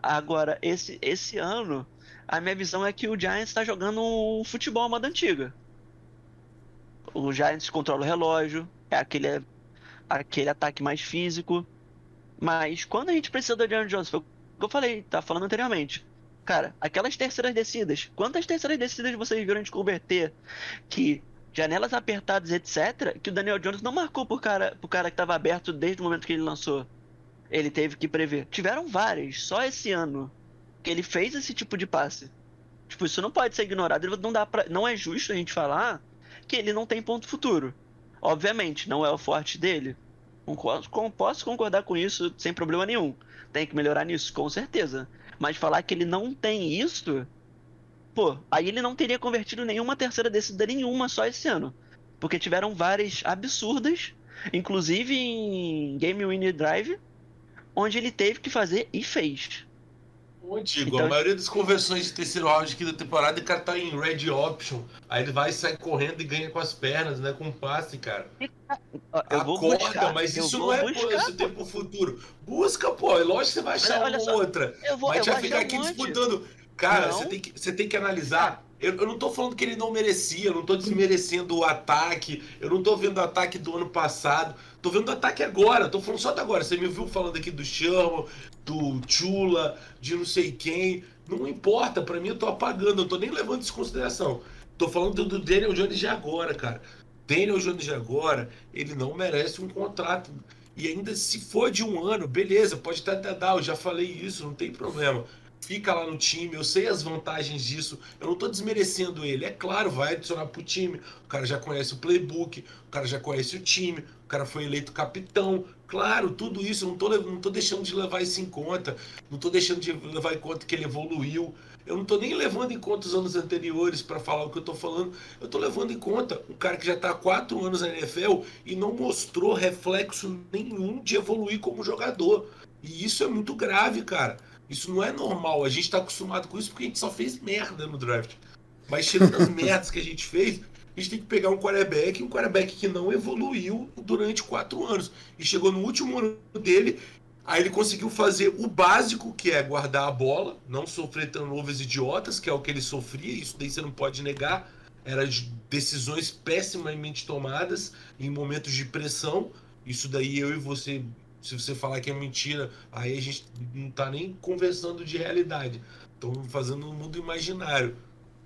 Agora, 0.01 0.57
esse, 0.61 0.97
esse 1.01 1.37
ano, 1.37 1.85
a 2.27 2.39
minha 2.39 2.55
visão 2.55 2.85
é 2.85 2.93
que 2.93 3.07
o 3.07 3.19
Giants 3.19 3.53
tá 3.53 3.63
jogando 3.63 4.01
um 4.01 4.43
futebol 4.43 4.83
à 4.83 4.89
moda 4.89 5.07
antiga. 5.07 5.53
O 7.13 7.31
Giants 7.31 7.69
controla 7.69 8.01
o 8.01 8.05
relógio, 8.05 8.67
é 8.89 8.97
aquele, 8.97 9.43
aquele 10.19 10.49
ataque 10.49 10.83
mais 10.83 11.01
físico. 11.01 11.65
Mas 12.39 12.85
quando 12.85 13.09
a 13.09 13.13
gente 13.13 13.31
precisa 13.31 13.55
do 13.55 13.67
Daniel 13.67 13.87
Jones, 13.87 14.09
foi 14.09 14.19
o 14.19 14.23
que 14.59 14.65
eu 14.65 14.69
falei, 14.69 15.03
tá 15.03 15.21
falando 15.21 15.43
anteriormente. 15.43 16.05
Cara, 16.43 16.75
aquelas 16.81 17.15
terceiras 17.15 17.53
descidas, 17.53 18.11
quantas 18.15 18.45
terceiras 18.45 18.77
descidas 18.77 19.13
vocês 19.13 19.45
viram 19.45 19.61
de 19.61 19.69
converter 19.69 20.33
que 20.89 21.21
janelas 21.53 21.93
apertadas, 21.93 22.51
etc., 22.51 23.19
que 23.21 23.29
o 23.29 23.33
Daniel 23.33 23.59
Jones 23.59 23.81
não 23.81 23.91
marcou 23.91 24.25
pro 24.25 24.39
cara, 24.39 24.75
pro 24.79 24.87
cara 24.87 25.11
que 25.11 25.17
tava 25.17 25.35
aberto 25.35 25.71
desde 25.71 26.01
o 26.01 26.05
momento 26.05 26.25
que 26.25 26.33
ele 26.33 26.41
lançou. 26.41 26.85
Ele 27.49 27.69
teve 27.69 27.97
que 27.97 28.07
prever. 28.07 28.47
Tiveram 28.49 28.87
várias, 28.87 29.43
só 29.43 29.63
esse 29.63 29.91
ano, 29.91 30.31
que 30.81 30.89
ele 30.89 31.03
fez 31.03 31.35
esse 31.35 31.53
tipo 31.53 31.77
de 31.77 31.85
passe. 31.85 32.31
Tipo, 32.87 33.05
isso 33.05 33.21
não 33.21 33.31
pode 33.31 33.55
ser 33.55 33.63
ignorado. 33.63 34.17
Não, 34.17 34.31
dá 34.31 34.45
pra, 34.45 34.65
não 34.69 34.87
é 34.87 34.95
justo 34.95 35.31
a 35.31 35.35
gente 35.35 35.53
falar 35.53 36.01
que 36.47 36.55
ele 36.55 36.73
não 36.73 36.85
tem 36.85 37.01
ponto 37.01 37.27
futuro. 37.27 37.73
Obviamente, 38.21 38.87
não 38.87 39.05
é 39.05 39.09
o 39.09 39.17
forte 39.17 39.57
dele. 39.57 39.95
Posso 41.17 41.45
concordar 41.45 41.83
com 41.83 41.97
isso 41.97 42.33
sem 42.37 42.53
problema 42.53 42.85
nenhum. 42.85 43.15
Tem 43.51 43.65
que 43.65 43.75
melhorar 43.75 44.05
nisso, 44.05 44.31
com 44.33 44.49
certeza. 44.49 45.09
Mas 45.39 45.57
falar 45.57 45.81
que 45.81 45.93
ele 45.93 46.05
não 46.05 46.33
tem 46.33 46.79
isso, 46.79 47.25
pô, 48.13 48.37
aí 48.49 48.67
ele 48.67 48.81
não 48.81 48.95
teria 48.95 49.17
convertido 49.17 49.65
nenhuma 49.65 49.95
terceira 49.95 50.29
descida 50.29 50.65
nenhuma 50.65 51.09
só 51.09 51.25
esse 51.25 51.47
ano. 51.47 51.73
Porque 52.19 52.37
tiveram 52.37 52.75
várias 52.75 53.23
absurdas, 53.25 54.13
inclusive 54.53 55.17
em 55.17 55.97
Game 55.97 56.23
Winner 56.23 56.53
Drive, 56.53 56.99
onde 57.75 57.97
ele 57.97 58.11
teve 58.11 58.39
que 58.39 58.49
fazer 58.49 58.87
e 58.93 59.03
fez. 59.03 59.65
Ô, 60.51 60.59
Digo, 60.59 60.95
Então- 60.95 61.05
a 61.05 61.07
maioria 61.07 61.33
das 61.33 61.47
conversões 61.47 62.07
de 62.07 62.11
terceiro 62.11 62.45
round 62.45 62.73
aqui 62.73 62.83
da 62.83 62.91
temporada, 62.91 63.39
o 63.39 63.43
cara 63.43 63.61
tá 63.61 63.77
em 63.79 63.97
red 63.97 64.29
option. 64.29 64.81
Aí 65.07 65.23
ele 65.23 65.31
vai 65.31 65.49
e 65.49 65.53
sai 65.53 65.77
correndo 65.77 66.19
e 66.19 66.25
ganha 66.25 66.49
com 66.49 66.59
as 66.59 66.73
pernas, 66.73 67.21
né? 67.21 67.31
Com 67.31 67.49
passe, 67.53 67.97
cara. 67.97 68.27
Eu 69.29 69.45
vou 69.45 69.55
Acorda, 69.55 69.77
buscar, 69.85 70.13
mas 70.13 70.35
eu 70.35 70.43
isso 70.43 70.57
vou 70.59 70.67
não 70.67 70.73
é 70.73 70.81
buscar, 70.83 71.07
pô, 71.07 71.11
esse 71.13 71.33
tempo 71.35 71.63
futuro. 71.63 72.21
Busca, 72.41 72.91
pô. 72.91 73.17
É 73.17 73.23
lógico 73.23 73.45
que 73.45 73.53
você 73.53 73.61
vai 73.61 73.75
achar 73.75 74.01
Olha 74.01 74.17
uma 74.17 74.25
só, 74.25 74.33
ou 74.33 74.39
outra. 74.41 74.75
Eu 74.83 74.97
vou, 74.97 75.07
Mas 75.07 75.19
eu 75.19 75.23
já 75.23 75.31
vou 75.31 75.41
ficar 75.41 75.59
aqui 75.61 75.77
um 75.77 75.81
disputando. 75.83 76.45
Cara, 76.75 77.07
Não. 77.07 77.13
você 77.13 77.25
tem, 77.27 77.39
que, 77.39 77.53
você 77.57 77.71
tem 77.71 77.87
que 77.87 77.95
analisar. 77.95 78.61
Eu, 78.81 78.95
eu 78.95 79.05
não 79.05 79.17
tô 79.17 79.29
falando 79.29 79.55
que 79.55 79.63
ele 79.63 79.75
não 79.75 79.91
merecia, 79.91 80.47
eu 80.47 80.55
não 80.55 80.65
tô 80.65 80.75
desmerecendo 80.75 81.55
o 81.55 81.63
ataque, 81.63 82.43
eu 82.59 82.69
não 82.69 82.81
tô 82.81 82.97
vendo 82.97 83.17
o 83.17 83.21
ataque 83.21 83.59
do 83.59 83.77
ano 83.77 83.89
passado, 83.89 84.55
tô 84.81 84.89
vendo 84.89 85.09
o 85.09 85.11
ataque 85.11 85.43
agora, 85.43 85.87
tô 85.87 86.01
falando 86.01 86.19
só 86.19 86.31
de 86.31 86.39
agora. 86.39 86.63
Você 86.63 86.77
me 86.77 86.87
viu 86.87 87.07
falando 87.07 87.37
aqui 87.37 87.51
do 87.51 87.63
Sherman, 87.63 88.25
do 88.65 88.99
Chula, 89.07 89.77
de 89.99 90.15
não 90.15 90.25
sei 90.25 90.51
quem. 90.51 91.03
Não 91.29 91.47
importa, 91.47 92.01
pra 92.01 92.19
mim 92.19 92.29
eu 92.29 92.37
tô 92.37 92.47
apagando, 92.47 93.03
eu 93.03 93.07
tô 93.07 93.17
nem 93.17 93.29
levando 93.29 93.61
isso 93.61 93.71
em 93.71 93.75
consideração. 93.75 94.41
Tô 94.77 94.89
falando 94.89 95.25
do 95.25 95.37
Daniel 95.37 95.73
Jones 95.73 95.99
de 95.99 96.07
agora, 96.07 96.55
cara. 96.55 96.81
Daniel 97.27 97.59
Jones 97.59 97.83
de 97.83 97.93
agora, 97.93 98.49
ele 98.73 98.95
não 98.95 99.13
merece 99.13 99.61
um 99.61 99.69
contrato. 99.69 100.31
E 100.75 100.87
ainda 100.87 101.15
se 101.15 101.39
for 101.39 101.69
de 101.69 101.83
um 101.83 102.03
ano, 102.03 102.27
beleza, 102.27 102.77
pode 102.77 103.03
até 103.07 103.33
dar, 103.33 103.57
eu 103.57 103.61
já 103.61 103.75
falei 103.75 104.07
isso, 104.07 104.43
não 104.43 104.55
tem 104.55 104.71
problema. 104.71 105.25
Fica 105.61 105.93
lá 105.93 106.05
no 106.09 106.17
time, 106.17 106.55
eu 106.55 106.63
sei 106.63 106.87
as 106.87 107.03
vantagens 107.03 107.63
disso, 107.63 107.99
eu 108.19 108.27
não 108.27 108.35
tô 108.35 108.47
desmerecendo 108.47 109.23
ele. 109.23 109.45
É 109.45 109.51
claro, 109.51 109.91
vai 109.91 110.13
adicionar 110.13 110.47
pro 110.47 110.63
time, 110.63 110.99
o 111.23 111.27
cara 111.29 111.45
já 111.45 111.57
conhece 111.57 111.93
o 111.93 111.97
playbook, 111.97 112.65
o 112.87 112.91
cara 112.91 113.05
já 113.07 113.19
conhece 113.19 113.55
o 113.55 113.59
time, 113.61 113.99
o 114.25 114.27
cara 114.27 114.45
foi 114.45 114.65
eleito 114.65 114.91
capitão. 114.91 115.63
Claro, 115.87 116.31
tudo 116.31 116.61
isso, 116.61 116.85
eu 116.85 116.97
não 116.97 117.07
lev- 117.07 117.25
não 117.25 117.39
tô 117.39 117.49
deixando 117.49 117.83
de 117.83 117.95
levar 117.95 118.21
isso 118.21 118.41
em 118.41 118.45
conta, 118.45 118.97
não 119.29 119.37
tô 119.37 119.49
deixando 119.49 119.79
de 119.79 119.93
levar 119.93 120.33
em 120.33 120.39
conta 120.39 120.65
que 120.65 120.73
ele 120.75 120.83
evoluiu. 120.83 121.53
Eu 121.85 121.95
não 121.97 122.05
tô 122.05 122.17
nem 122.17 122.33
levando 122.33 122.71
em 122.71 122.79
conta 122.79 123.07
os 123.07 123.13
anos 123.15 123.35
anteriores 123.35 124.01
para 124.01 124.19
falar 124.19 124.45
o 124.45 124.49
que 124.49 124.57
eu 124.57 124.63
tô 124.63 124.73
falando. 124.73 125.13
Eu 125.39 125.47
tô 125.47 125.57
levando 125.57 125.91
em 125.91 125.97
conta 125.99 126.41
um 126.49 126.53
cara 126.53 126.77
que 126.77 126.85
já 126.85 126.95
tá 126.95 127.11
há 127.11 127.13
quatro 127.13 127.63
anos 127.65 127.81
na 127.81 127.89
NFL 127.89 128.41
e 128.65 128.75
não 128.75 128.93
mostrou 128.93 129.53
reflexo 129.53 130.39
nenhum 130.51 130.99
de 131.03 131.15
evoluir 131.15 131.59
como 131.59 131.83
jogador. 131.83 132.47
E 132.83 133.03
isso 133.03 133.23
é 133.23 133.27
muito 133.27 133.55
grave, 133.55 134.03
cara. 134.03 134.37
Isso 134.71 134.89
não 134.89 135.03
é 135.03 135.11
normal. 135.11 135.65
A 135.65 135.69
gente 135.69 135.91
tá 135.91 135.97
acostumado 135.97 136.47
com 136.47 136.57
isso 136.57 136.69
porque 136.69 136.85
a 136.85 136.87
gente 136.87 136.97
só 136.97 137.11
fez 137.11 137.37
merda 137.41 137.85
no 137.85 137.97
draft. 137.97 138.31
Mas 138.89 139.05
tirando 139.05 139.35
as 139.35 139.49
merdas 139.51 139.91
que 139.91 139.99
a 139.99 140.03
gente 140.03 140.25
fez, 140.25 140.61
a 140.95 140.99
gente 140.99 141.09
tem 141.09 141.19
que 141.19 141.25
pegar 141.25 141.49
um 141.49 141.57
quarterback, 141.57 142.23
um 142.23 142.29
quarterback 142.29 142.73
que 142.73 142.87
não 142.87 143.11
evoluiu 143.11 143.89
durante 143.97 144.41
quatro 144.41 144.85
anos. 144.85 145.11
E 145.37 145.43
chegou 145.43 145.73
no 145.73 145.79
último 145.79 146.17
ano 146.17 146.37
dele, 146.53 147.01
aí 147.45 147.61
ele 147.61 147.69
conseguiu 147.69 148.09
fazer 148.09 148.55
o 148.57 148.65
básico, 148.65 149.33
que 149.33 149.51
é 149.51 149.61
guardar 149.61 150.07
a 150.07 150.11
bola, 150.11 150.57
não 150.69 150.87
sofrer 150.87 151.29
turnovers 151.29 151.81
idiotas, 151.81 152.39
que 152.39 152.49
é 152.49 152.53
o 152.53 152.61
que 152.61 152.71
ele 152.71 152.81
sofria, 152.81 153.33
isso 153.33 153.57
daí 153.59 153.69
você 153.69 153.81
não 153.81 153.91
pode 153.91 154.23
negar. 154.23 154.71
Eram 155.03 155.27
decisões 155.69 156.31
pessimamente 156.31 157.25
tomadas 157.25 157.91
em 158.17 158.29
momentos 158.29 158.71
de 158.71 158.85
pressão. 158.85 159.51
Isso 159.85 160.07
daí 160.07 160.39
eu 160.39 160.53
e 160.53 160.57
você, 160.57 161.03
se 161.41 161.57
você 161.57 161.73
falar 161.73 161.99
que 162.01 162.11
é 162.11 162.13
mentira, 162.13 162.71
aí 162.91 163.17
a 163.17 163.21
gente 163.21 163.45
não 163.73 163.89
tá 163.89 164.09
nem 164.09 164.33
conversando 164.33 165.03
de 165.03 165.17
realidade. 165.17 165.81
Estamos 166.13 166.51
fazendo 166.51 166.87
um 166.87 166.93
mundo 166.93 167.17
imaginário 167.17 167.95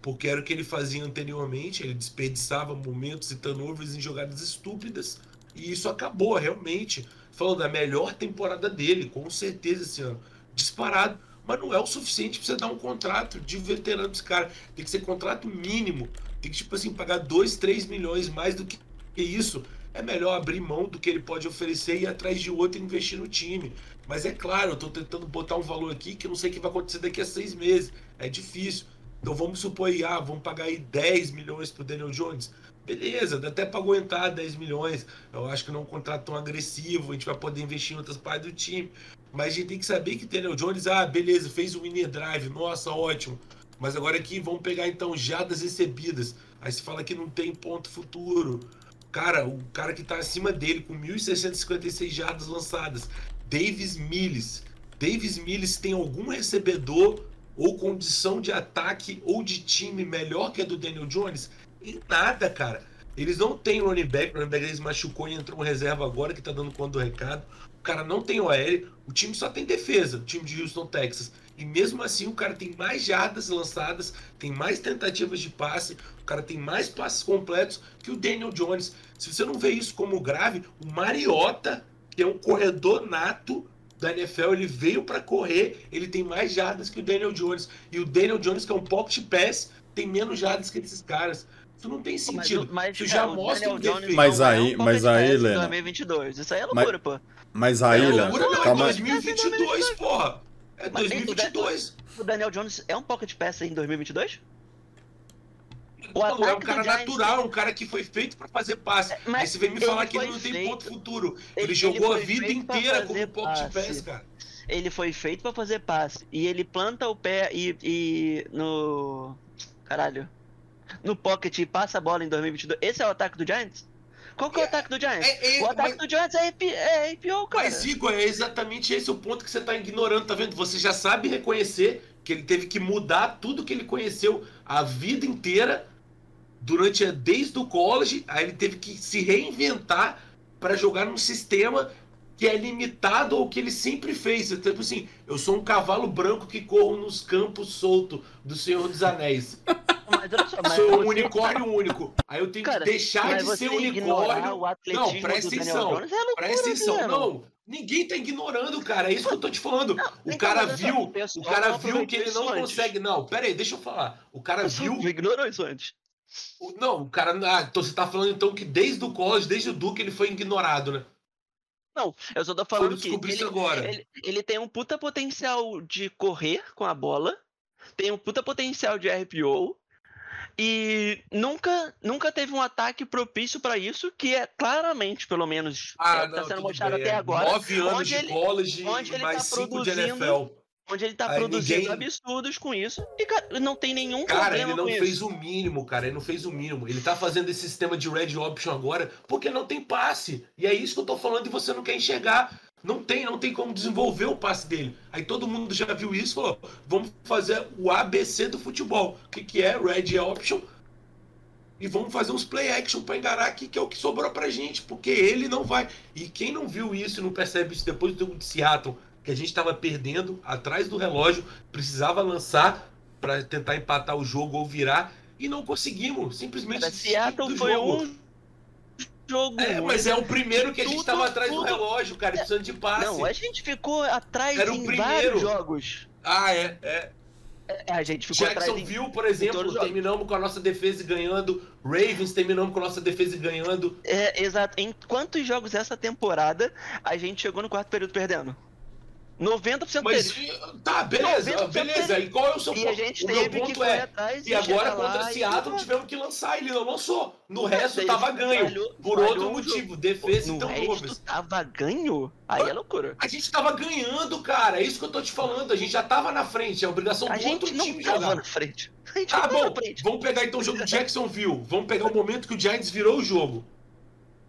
porque 0.06 0.28
era 0.28 0.40
o 0.40 0.44
que 0.44 0.54
ele 0.54 0.64
fazia 0.64 1.04
anteriormente, 1.04 1.82
ele 1.82 1.96
desperdiçava 1.96 2.76
momentos 2.76 3.32
e 3.32 3.38
turnovers 3.38 3.96
em 3.96 4.00
jogadas 4.00 4.40
estúpidas, 4.40 5.20
e 5.56 5.72
isso 5.72 5.90
acabou 5.90 6.36
realmente. 6.36 7.10
Falando 7.32 7.58
da 7.58 7.68
melhor 7.68 8.14
temporada 8.14 8.70
dele, 8.70 9.10
com 9.10 9.28
certeza 9.32 9.82
esse 9.82 10.04
ano, 10.04 10.22
disparado, 10.54 11.18
mas 11.48 11.60
não 11.60 11.74
é 11.74 11.80
o 11.80 11.88
suficiente 11.88 12.38
para 12.38 12.46
você 12.46 12.56
dar 12.56 12.68
um 12.68 12.78
contrato 12.78 13.40
de 13.40 13.58
veterano 13.58 14.08
desse 14.08 14.22
cara. 14.22 14.52
Tem 14.76 14.86
que 14.86 14.92
ser 14.92 15.02
contrato 15.02 15.48
mínimo, 15.48 16.08
tem 16.40 16.52
que, 16.52 16.58
tipo 16.58 16.76
assim, 16.76 16.94
pagar 16.94 17.18
2, 17.18 17.58
3 17.58 17.88
milhões 17.88 18.30
mais 18.30 18.54
do 18.54 18.64
que 18.64 18.78
isso. 19.18 19.64
É 19.96 20.02
melhor 20.02 20.36
abrir 20.36 20.60
mão 20.60 20.90
do 20.90 21.00
que 21.00 21.10
ele 21.10 21.22
pode 21.22 21.48
oferecer 21.48 21.96
e 21.96 22.02
ir 22.02 22.08
atrás 22.08 22.42
de 22.42 22.52
outro 22.52 22.78
e 22.78 22.84
investir 22.84 23.18
no 23.18 23.30
time. 23.30 23.72
Mas 24.06 24.26
é 24.26 24.32
claro, 24.34 24.72
eu 24.72 24.74
estou 24.74 24.90
tentando 24.90 25.26
botar 25.26 25.56
um 25.56 25.62
valor 25.62 25.90
aqui 25.90 26.16
que 26.16 26.28
eu 26.28 26.30
não 26.30 26.36
sei 26.36 26.50
o 26.50 26.54
que 26.54 26.60
vai 26.60 26.70
acontecer 26.70 27.00
daqui 27.00 27.22
a 27.22 27.26
seis 27.26 27.56
meses. 27.56 27.94
É 28.20 28.28
difícil. 28.28 28.88
Então 29.22 29.34
vamos 29.34 29.60
supor 29.60 29.90
ah, 30.06 30.20
vamos 30.20 30.44
pagar 30.44 30.66
aí 30.66 30.80
10 30.80 31.32
milhões 31.32 31.72
pro 31.72 31.82
Daniel 31.82 32.12
Jones. 32.12 32.54
Beleza, 32.86 33.40
dá 33.40 33.48
até 33.48 33.66
para 33.66 33.80
aguentar 33.80 34.36
10 34.36 34.58
milhões. 34.58 35.06
Eu 35.32 35.46
acho 35.46 35.64
que 35.64 35.72
não 35.72 35.80
é 35.80 35.84
um 35.84 35.86
contrato 35.86 36.26
tão 36.26 36.36
agressivo, 36.36 37.12
a 37.12 37.14
gente 37.14 37.26
vai 37.26 37.36
poder 37.36 37.62
investir 37.62 37.96
em 37.96 37.98
outras 37.98 38.18
partes 38.18 38.52
do 38.52 38.54
time. 38.54 38.92
Mas 39.32 39.54
a 39.54 39.56
gente 39.56 39.68
tem 39.68 39.80
que 39.80 39.86
saber 39.86 40.18
que 40.18 40.26
Daniel 40.26 40.56
Jones, 40.56 40.88
ah, 40.88 41.06
beleza, 41.06 41.50
fez 41.50 41.74
o 41.74 41.84
winner 41.84 42.10
drive, 42.10 42.50
nossa, 42.50 42.92
ótimo. 42.92 43.40
Mas 43.80 43.96
agora 43.96 44.18
aqui 44.18 44.42
vamos 44.42 44.60
pegar 44.62 44.90
então 44.90 45.16
jadas 45.16 45.62
recebidas. 45.62 46.36
Aí 46.60 46.70
se 46.70 46.82
fala 46.82 47.02
que 47.02 47.16
não 47.16 47.30
tem 47.30 47.56
ponto 47.56 47.90
futuro. 47.90 48.60
Cara, 49.16 49.48
o 49.48 49.64
cara 49.72 49.94
que 49.94 50.04
tá 50.04 50.18
acima 50.18 50.52
dele 50.52 50.82
com 50.82 50.94
1.656 50.94 52.10
jadas 52.10 52.48
lançadas, 52.48 53.10
Davis 53.50 53.96
Mills. 53.96 54.62
Davis 55.00 55.38
Mills 55.38 55.80
tem 55.80 55.94
algum 55.94 56.28
recebedor 56.28 57.24
ou 57.56 57.78
condição 57.78 58.42
de 58.42 58.52
ataque 58.52 59.24
ou 59.24 59.42
de 59.42 59.62
time 59.62 60.04
melhor 60.04 60.52
que 60.52 60.62
a 60.62 60.66
do 60.66 60.78
Daniel 60.78 61.06
Jones? 61.06 61.50
Em 61.82 61.98
nada, 62.10 62.50
cara. 62.50 62.84
Eles 63.16 63.38
não 63.38 63.58
têm 63.58 63.80
running 63.80 64.06
back, 64.06 64.36
o 64.36 64.40
running 64.40 64.50
back 64.50 64.66
eles 64.66 64.82
machucou 64.82 65.30
e 65.30 65.34
entrou 65.34 65.62
um 65.62 65.64
reserva 65.64 66.06
agora 66.06 66.34
que 66.34 66.42
tá 66.42 66.52
dando 66.52 66.74
conta 66.74 67.00
do 67.00 67.00
recado. 67.00 67.46
O 67.80 67.82
cara 67.82 68.04
não 68.04 68.22
tem 68.22 68.42
OL, 68.42 68.90
o 69.08 69.14
time 69.14 69.34
só 69.34 69.48
tem 69.48 69.64
defesa, 69.64 70.18
o 70.18 70.26
time 70.26 70.44
de 70.44 70.62
Houston, 70.62 70.88
Texas. 70.88 71.32
E 71.58 71.64
mesmo 71.64 72.04
assim 72.04 72.28
o 72.28 72.34
cara 72.34 72.54
tem 72.54 72.76
mais 72.78 73.06
jardas 73.06 73.48
lançadas, 73.48 74.14
tem 74.38 74.52
mais 74.52 74.80
tentativas 74.80 75.40
de 75.40 75.50
passe, 75.50 75.96
o 76.22 76.26
cara 76.26 76.42
tem 76.42 76.58
mais 76.58 76.90
passes 76.90 77.24
completos 77.24 77.82
que 78.04 78.12
o 78.12 78.18
Daniel 78.18 78.52
Jones. 78.52 78.94
Se 79.18 79.34
você 79.34 79.46
não 79.46 79.56
vê 79.56 79.70
isso 79.70 79.94
como 79.94 80.20
grave, 80.20 80.64
o 80.84 80.92
Mariota, 80.92 81.86
que 82.10 82.22
é 82.22 82.28
um 82.28 82.38
corredor 82.38 83.08
nato, 83.08 83.68
da 84.00 84.12
NFL, 84.12 84.54
ele 84.54 84.68
veio 84.68 85.04
para 85.04 85.22
correr, 85.22 85.88
ele 85.92 86.08
tem 86.08 86.24
mais 86.24 86.52
jardas 86.54 86.90
que 86.90 87.00
o 87.00 87.04
Daniel 87.04 87.32
Jones. 87.32 87.70
E 87.92 88.00
o 88.00 88.06
Daniel 88.06 88.38
Jones, 88.38 88.66
que 88.66 88.72
é 88.72 88.76
um 88.76 88.84
pocket 88.84 89.26
pass, 89.28 89.72
tem 89.94 90.08
menos 90.08 90.40
jardas 90.40 90.70
que 90.70 90.80
esses 90.80 91.02
caras. 91.02 91.48
Isso 91.78 91.90
não 91.90 92.02
tem 92.02 92.18
sentido. 92.18 92.68
Mas, 92.72 92.88
mas, 92.88 93.00
Isso 93.00 93.06
já 93.08 93.28
mostra 93.28 93.74
um 93.74 93.80
defeito. 93.80 94.16
Mas 94.16 94.40
aí, 94.42 94.74
é 94.74 94.78
um 94.78 94.84
mas 94.84 95.06
aí, 95.06 95.38
Lena. 95.38 95.60
2022. 95.60 96.38
Isso 96.38 96.54
aí 96.54 96.62
é 96.62 96.66
loucura, 96.66 96.92
mas, 96.92 97.02
pô. 97.02 97.20
Mas 97.54 97.84
aí, 97.84 98.02
é 98.02 98.08
Lena. 98.08 98.30
Loucura, 98.30 98.62
calma. 98.62 98.90
É 98.90 98.94
2022, 98.94 99.90
porra. 99.92 100.42
É 100.78 100.90
2022. 100.90 101.96
O 102.18 102.24
Daniel 102.24 102.52
Jones 102.52 102.84
é 102.88 102.96
um 102.96 103.02
pocket 103.02 103.34
pass 103.36 103.62
em 103.62 103.74
2022? 103.74 104.40
O 106.16 106.20
não, 106.20 106.48
é 106.48 106.54
um 106.56 106.60
cara 106.62 106.82
natural, 106.82 107.46
um 107.46 107.50
cara 107.50 107.74
que 107.74 107.86
foi 107.86 108.02
feito 108.02 108.38
para 108.38 108.48
fazer 108.48 108.78
passe. 108.78 109.12
É, 109.12 109.20
mas 109.26 109.42
Aí 109.42 109.48
você 109.48 109.58
vem 109.58 109.72
me 109.72 109.82
falar 109.82 110.06
que 110.06 110.18
ele 110.18 110.32
não 110.32 110.40
tem 110.40 110.66
ponto 110.66 110.86
futuro. 110.86 111.38
Ele, 111.58 111.66
ele 111.66 111.76
jogou 111.76 112.16
ele 112.16 112.24
a 112.24 112.26
vida 112.26 112.52
inteira 112.54 113.06
como 113.06 113.28
pocket 113.28 113.74
pass, 113.74 114.00
cara. 114.00 114.26
Ele 114.70 114.90
foi 114.90 115.12
feito 115.12 115.42
para 115.42 115.52
fazer 115.52 115.80
passe. 115.80 116.26
E 116.32 116.48
ele 116.48 116.64
planta 116.64 117.06
o 117.10 117.16
pé 117.18 117.50
e, 117.52 117.76
e 117.84 118.48
no. 118.54 119.36
Caralho. 119.84 120.28
No 121.04 121.18
pocket 121.18 121.58
e 121.60 121.66
passa 121.66 121.98
a 121.98 122.02
bola 122.02 122.24
em 122.24 122.30
2022. 122.30 122.80
Esse 122.82 123.04
é 123.04 123.08
o 123.08 123.10
ataque 123.10 123.38
do 123.38 123.46
Giants? 123.46 123.86
Qual 124.38 124.50
que 124.50 124.60
é, 124.60 124.64
é 124.64 124.66
o 124.66 124.68
ataque 124.70 124.90
do 124.90 124.98
Giants? 124.98 125.28
É, 125.28 125.58
é, 125.58 125.62
o 125.62 125.66
ataque 125.66 125.90
mas... 125.90 125.98
do 125.98 126.10
Giants 126.10 126.36
é, 126.36 126.48
IP, 126.48 126.66
é 126.66 127.12
IPO, 127.12 127.48
cara. 127.48 127.66
Mas, 127.66 127.84
Igor, 127.84 128.14
é 128.14 128.24
exatamente 128.24 128.94
esse 128.94 129.12
o 129.12 129.16
ponto 129.16 129.44
que 129.44 129.52
você 129.52 129.60
tá 129.60 129.76
ignorando, 129.76 130.26
tá 130.26 130.34
vendo? 130.34 130.56
Você 130.56 130.80
já 130.80 130.94
sabe 130.94 131.28
reconhecer 131.28 132.18
que 132.24 132.32
ele 132.32 132.44
teve 132.44 132.68
que 132.68 132.80
mudar 132.80 133.38
tudo 133.42 133.66
que 133.66 133.74
ele 133.74 133.84
conheceu 133.84 134.46
a 134.66 134.82
vida 134.82 135.26
inteira 135.26 135.88
durante 136.62 137.10
desde 137.12 137.58
o 137.60 137.66
college, 137.66 138.24
aí 138.28 138.46
ele 138.46 138.54
teve 138.54 138.78
que 138.78 138.98
se 138.98 139.22
reinventar 139.22 140.22
para 140.60 140.76
jogar 140.76 141.06
num 141.06 141.18
sistema 141.18 141.92
que 142.38 142.48
é 142.48 142.58
limitado 142.58 143.36
ao 143.36 143.48
que 143.48 143.60
ele 143.60 143.72
sempre 143.72 144.14
fez. 144.14 144.52
Então, 144.52 144.72
tipo 144.72 144.82
assim, 144.82 145.08
eu 145.26 145.38
sou 145.38 145.58
um 145.58 145.64
cavalo 145.64 146.08
branco 146.08 146.48
que 146.48 146.62
corro 146.62 146.98
nos 146.98 147.22
campos 147.22 147.70
solto 147.74 148.24
do 148.44 148.56
Senhor 148.56 148.88
dos 148.88 149.04
Anéis. 149.04 149.62
Só, 150.50 150.76
sou 150.76 151.04
um 151.04 151.08
unicórnio 151.08 151.66
único. 151.66 152.14
Aí 152.28 152.40
eu 152.40 152.52
tenho 152.52 152.66
Cara, 152.66 152.80
que 152.80 152.92
deixar 152.92 153.38
de 153.38 153.58
ser 153.58 153.70
unicórnio. 153.70 154.62
Não, 154.88 155.22
presta 155.22 155.48
atenção. 155.48 156.00
É 156.00 156.08
presta 156.36 156.68
atenção. 156.68 157.08
Não, 157.08 157.44
ninguém 157.66 158.08
tá 158.08 158.16
ignorando, 158.16 158.82
cara. 158.82 159.12
É 159.12 159.14
isso 159.14 159.28
que 159.28 159.34
eu 159.34 159.40
tô 159.40 159.50
te 159.50 159.60
falando. 159.60 159.96
Não, 159.96 160.12
o 160.26 160.38
cara 160.38 160.66
viu, 160.66 161.12
o 161.38 161.44
cara 161.44 161.78
viu 161.78 162.06
que 162.06 162.16
ele 162.16 162.32
não 162.32 162.48
consegue. 162.48 163.00
Não, 163.00 163.26
pera 163.26 163.46
aí, 163.46 163.54
deixa 163.54 163.76
eu 163.76 163.80
falar. 163.80 164.28
O 164.32 164.42
cara 164.42 164.68
viu. 164.68 164.94
Ignorou 165.02 165.48
isso 165.48 165.64
antes. 165.64 165.94
Não, 166.78 167.04
o 167.04 167.10
cara. 167.10 167.32
Ah, 167.32 167.62
então 167.62 167.84
você 167.84 167.94
tá 167.94 168.08
falando 168.08 168.32
então 168.32 168.54
que 168.54 168.66
desde 168.66 169.04
o 169.04 169.14
college, 169.14 169.48
desde 169.48 169.70
o 169.70 169.74
Duke, 169.74 170.02
ele 170.02 170.12
foi 170.12 170.30
ignorado, 170.30 170.92
né? 170.92 171.06
Não, 171.96 172.14
eu 172.36 172.44
só 172.44 172.54
tô 172.54 172.66
falando 172.66 172.98
que 172.98 173.08
ele, 173.08 173.44
agora. 173.44 173.88
Ele, 173.88 174.06
ele 174.24 174.44
tem 174.44 174.60
um 174.60 174.68
puta 174.68 174.98
potencial 174.98 175.80
de 175.82 176.10
correr 176.10 176.62
com 176.76 176.84
a 176.84 176.94
bola, 176.94 177.38
tem 177.96 178.12
um 178.12 178.18
puta 178.18 178.44
potencial 178.44 179.00
de 179.00 179.08
RPO, 179.08 179.78
e 180.58 181.24
nunca, 181.32 181.94
nunca 182.02 182.32
teve 182.32 182.54
um 182.54 182.62
ataque 182.62 183.06
propício 183.06 183.62
para 183.62 183.78
isso, 183.78 184.12
que 184.18 184.36
é 184.36 184.46
claramente, 184.46 185.26
pelo 185.26 185.46
menos, 185.46 185.94
ah, 185.98 186.24
é, 186.24 186.28
não, 186.28 186.36
tá 186.36 186.44
sendo 186.44 186.62
mostrado 186.62 186.96
até 186.96 187.16
agora. 187.16 187.52
Nove 187.52 187.76
anos 187.80 188.08
de 188.08 188.28
college 188.28 188.82
e 188.82 189.18
mais 189.20 189.50
tá 189.50 189.56
cinco 189.56 189.84
de 189.84 189.92
NFL 189.92 190.48
onde 190.92 191.06
ele 191.06 191.14
tá 191.14 191.30
Aí 191.30 191.40
produzindo 191.40 191.80
ninguém... 191.80 191.94
absurdos 191.94 192.58
com 192.58 192.74
isso 192.74 193.06
e 193.18 193.26
cara, 193.26 193.60
não 193.60 193.76
tem 193.76 193.94
nenhum 193.94 194.26
cara, 194.26 194.46
problema 194.46 194.72
ele 194.72 194.78
não 194.78 194.88
fez 194.88 195.16
isso. 195.16 195.28
o 195.28 195.38
mínimo, 195.38 195.86
cara, 195.86 196.06
ele 196.06 196.14
não 196.14 196.22
fez 196.22 196.46
o 196.46 196.52
mínimo. 196.52 196.88
Ele 196.88 197.02
tá 197.02 197.16
fazendo 197.16 197.50
esse 197.50 197.62
sistema 197.62 197.98
de 197.98 198.10
red 198.10 198.38
option 198.38 198.72
agora 198.72 199.12
porque 199.28 199.50
não 199.50 199.66
tem 199.66 199.82
passe. 199.82 200.46
E 200.58 200.66
é 200.66 200.74
isso 200.74 200.94
que 200.94 201.00
eu 201.02 201.06
tô 201.06 201.18
falando 201.18 201.48
e 201.48 201.50
você 201.50 201.74
não 201.74 201.84
quer 201.84 201.96
enxergar. 201.96 202.60
Não 202.84 203.04
tem, 203.04 203.26
não 203.26 203.40
tem 203.40 203.52
como 203.52 203.74
desenvolver 203.74 204.26
o 204.26 204.36
passe 204.36 204.68
dele. 204.68 204.96
Aí 205.12 205.26
todo 205.26 205.48
mundo 205.48 205.74
já 205.74 205.92
viu 205.94 206.14
isso 206.14 206.34
e 206.34 206.36
falou: 206.36 206.60
vamos 206.88 207.12
fazer 207.24 207.68
o 207.80 207.90
ABC 207.90 208.48
do 208.48 208.60
futebol. 208.60 209.18
O 209.26 209.30
que, 209.30 209.44
que 209.44 209.62
é 209.62 209.76
red 209.76 210.20
option? 210.20 210.62
E 211.80 211.88
vamos 211.88 212.14
fazer 212.14 212.32
uns 212.32 212.46
play 212.46 212.72
action 212.72 213.02
para 213.02 213.18
enganar 213.18 213.46
aqui, 213.48 213.68
que 213.68 213.78
é 213.78 213.82
o 213.82 213.88
que 213.88 213.98
sobrou 213.98 214.30
pra 214.32 214.50
gente, 214.50 214.82
porque 214.84 215.10
ele 215.10 215.50
não 215.50 215.64
vai. 215.64 215.90
E 216.16 216.30
quem 216.30 216.52
não 216.54 216.68
viu 216.68 216.96
isso 216.96 217.20
e 217.20 217.24
não 217.24 217.34
percebe 217.34 217.74
isso 217.74 217.86
depois 217.86 218.16
do 218.16 218.38
Seattle, 218.40 218.98
que 219.26 219.32
a 219.32 219.36
gente 219.36 219.48
estava 219.48 219.74
perdendo 219.74 220.40
atrás 220.46 220.88
do 220.88 220.98
relógio, 220.98 221.44
precisava 221.72 222.22
lançar 222.22 222.92
para 223.20 223.44
tentar 223.44 223.76
empatar 223.76 224.16
o 224.16 224.24
jogo 224.24 224.58
ou 224.58 224.66
virar 224.66 225.12
e 225.40 225.50
não 225.50 225.66
conseguimos. 225.66 226.38
Simplesmente. 226.38 226.82
Cara, 226.82 226.94
Seattle 226.94 227.58
foi 227.58 227.74
jogo. 227.74 228.04
um 228.04 228.16
jogo. 229.28 229.60
É, 229.60 229.82
mas 229.82 230.06
é 230.06 230.16
o 230.16 230.24
primeiro 230.24 230.72
que 230.72 230.82
a 230.82 230.86
gente 230.86 231.00
estava 231.00 231.26
atrás 231.26 231.50
tudo. 231.50 231.62
do 231.62 231.66
relógio, 231.66 232.16
cara, 232.16 232.34
precisando 232.34 232.62
de 232.62 232.74
passe. 232.74 233.06
Não, 233.06 233.26
a 233.26 233.34
gente 233.34 233.64
ficou 233.64 234.04
atrás 234.04 234.60
Era 234.60 234.72
em 234.72 234.96
vários 234.96 235.42
jogos. 235.42 236.08
Ah, 236.24 236.54
é, 236.54 236.78
é. 236.84 237.10
É, 237.68 237.94
a 237.94 238.04
gente 238.04 238.28
ficou 238.28 238.48
Jacksonville, 238.48 239.10
por 239.10 239.26
exemplo, 239.26 239.74
terminamos 239.80 240.28
com 240.28 240.36
a 240.36 240.40
nossa 240.40 240.60
defesa 240.60 241.04
ganhando. 241.04 241.64
Ravens 241.84 242.32
terminamos 242.32 242.72
com 242.72 242.80
a 242.80 242.84
nossa 242.84 243.02
defesa 243.02 243.36
ganhando. 243.38 243.98
É, 244.04 244.44
exato. 244.44 244.80
Em 244.80 244.94
quantos 245.08 245.48
jogos 245.48 245.74
essa 245.74 245.98
temporada 245.98 246.72
a 247.04 247.18
gente 247.18 247.42
chegou 247.42 247.64
no 247.64 247.70
quarto 247.70 247.88
período 247.88 248.14
perdendo? 248.14 248.56
90% 249.40 250.02
Mas, 250.02 250.32
deles. 250.32 250.60
Tá, 250.82 251.04
beleza, 251.04 251.68
beleza. 251.68 252.20
E 252.20 252.30
qual 252.30 252.48
é 252.48 252.56
o 252.56 252.60
seu 252.60 252.74
ponto? 252.74 252.88
o 252.88 253.28
meu 253.28 253.50
ponto 253.50 253.84
é. 253.84 254.10
E 254.46 254.56
agora 254.56 254.92
contra 254.94 255.24
Seattle 255.32 255.78
tivemos 255.78 256.06
que 256.06 256.16
lançar, 256.16 256.58
ele 256.58 256.72
não 256.72 256.86
lançou. 256.86 257.36
No 257.50 257.66
resto 257.66 258.06
tava 258.06 258.32
ganho. 258.32 258.66
Falhou, 258.66 258.94
por 258.94 259.20
falhou 259.20 259.30
outro 259.30 259.52
motivo, 259.52 259.98
defesa 259.98 260.48
no 260.48 260.56
então 260.56 260.70
resto 260.70 261.20
tava 261.20 261.64
ganho? 261.64 262.32
Aí 262.48 262.70
é 262.70 262.74
loucura. 262.74 263.16
A 263.20 263.28
gente 263.28 263.52
tava 263.52 263.74
ganhando, 263.74 264.40
cara. 264.42 264.80
É 264.80 264.84
isso 264.84 265.00
que 265.00 265.06
eu 265.06 265.12
tô 265.12 265.22
te 265.22 265.32
falando. 265.32 265.72
A 265.72 265.76
gente 265.76 265.92
já 265.92 266.02
tava 266.02 266.32
na 266.32 266.46
frente. 266.46 266.86
É 266.86 266.88
obrigação 266.88 267.30
a 267.30 267.38
do 267.38 267.48
outro 267.48 267.68
time 267.68 268.02
jogar. 268.02 268.36
na 268.36 268.44
frente. 268.44 268.92
A 269.16 269.20
gente 269.20 269.32
vai 269.32 269.48
bom, 269.48 269.74
vamos 270.04 270.20
pegar 270.20 270.44
então 270.44 270.60
o 270.60 270.64
jogo 270.64 270.80
do 270.80 270.86
Jacksonville. 270.86 271.64
Vamos 271.68 271.86
pegar 271.86 272.06
o 272.06 272.14
momento 272.14 272.50
que 272.50 272.54
o 272.54 272.60
Giants 272.60 272.90
virou 272.90 273.20
o 273.20 273.24
jogo. 273.24 273.64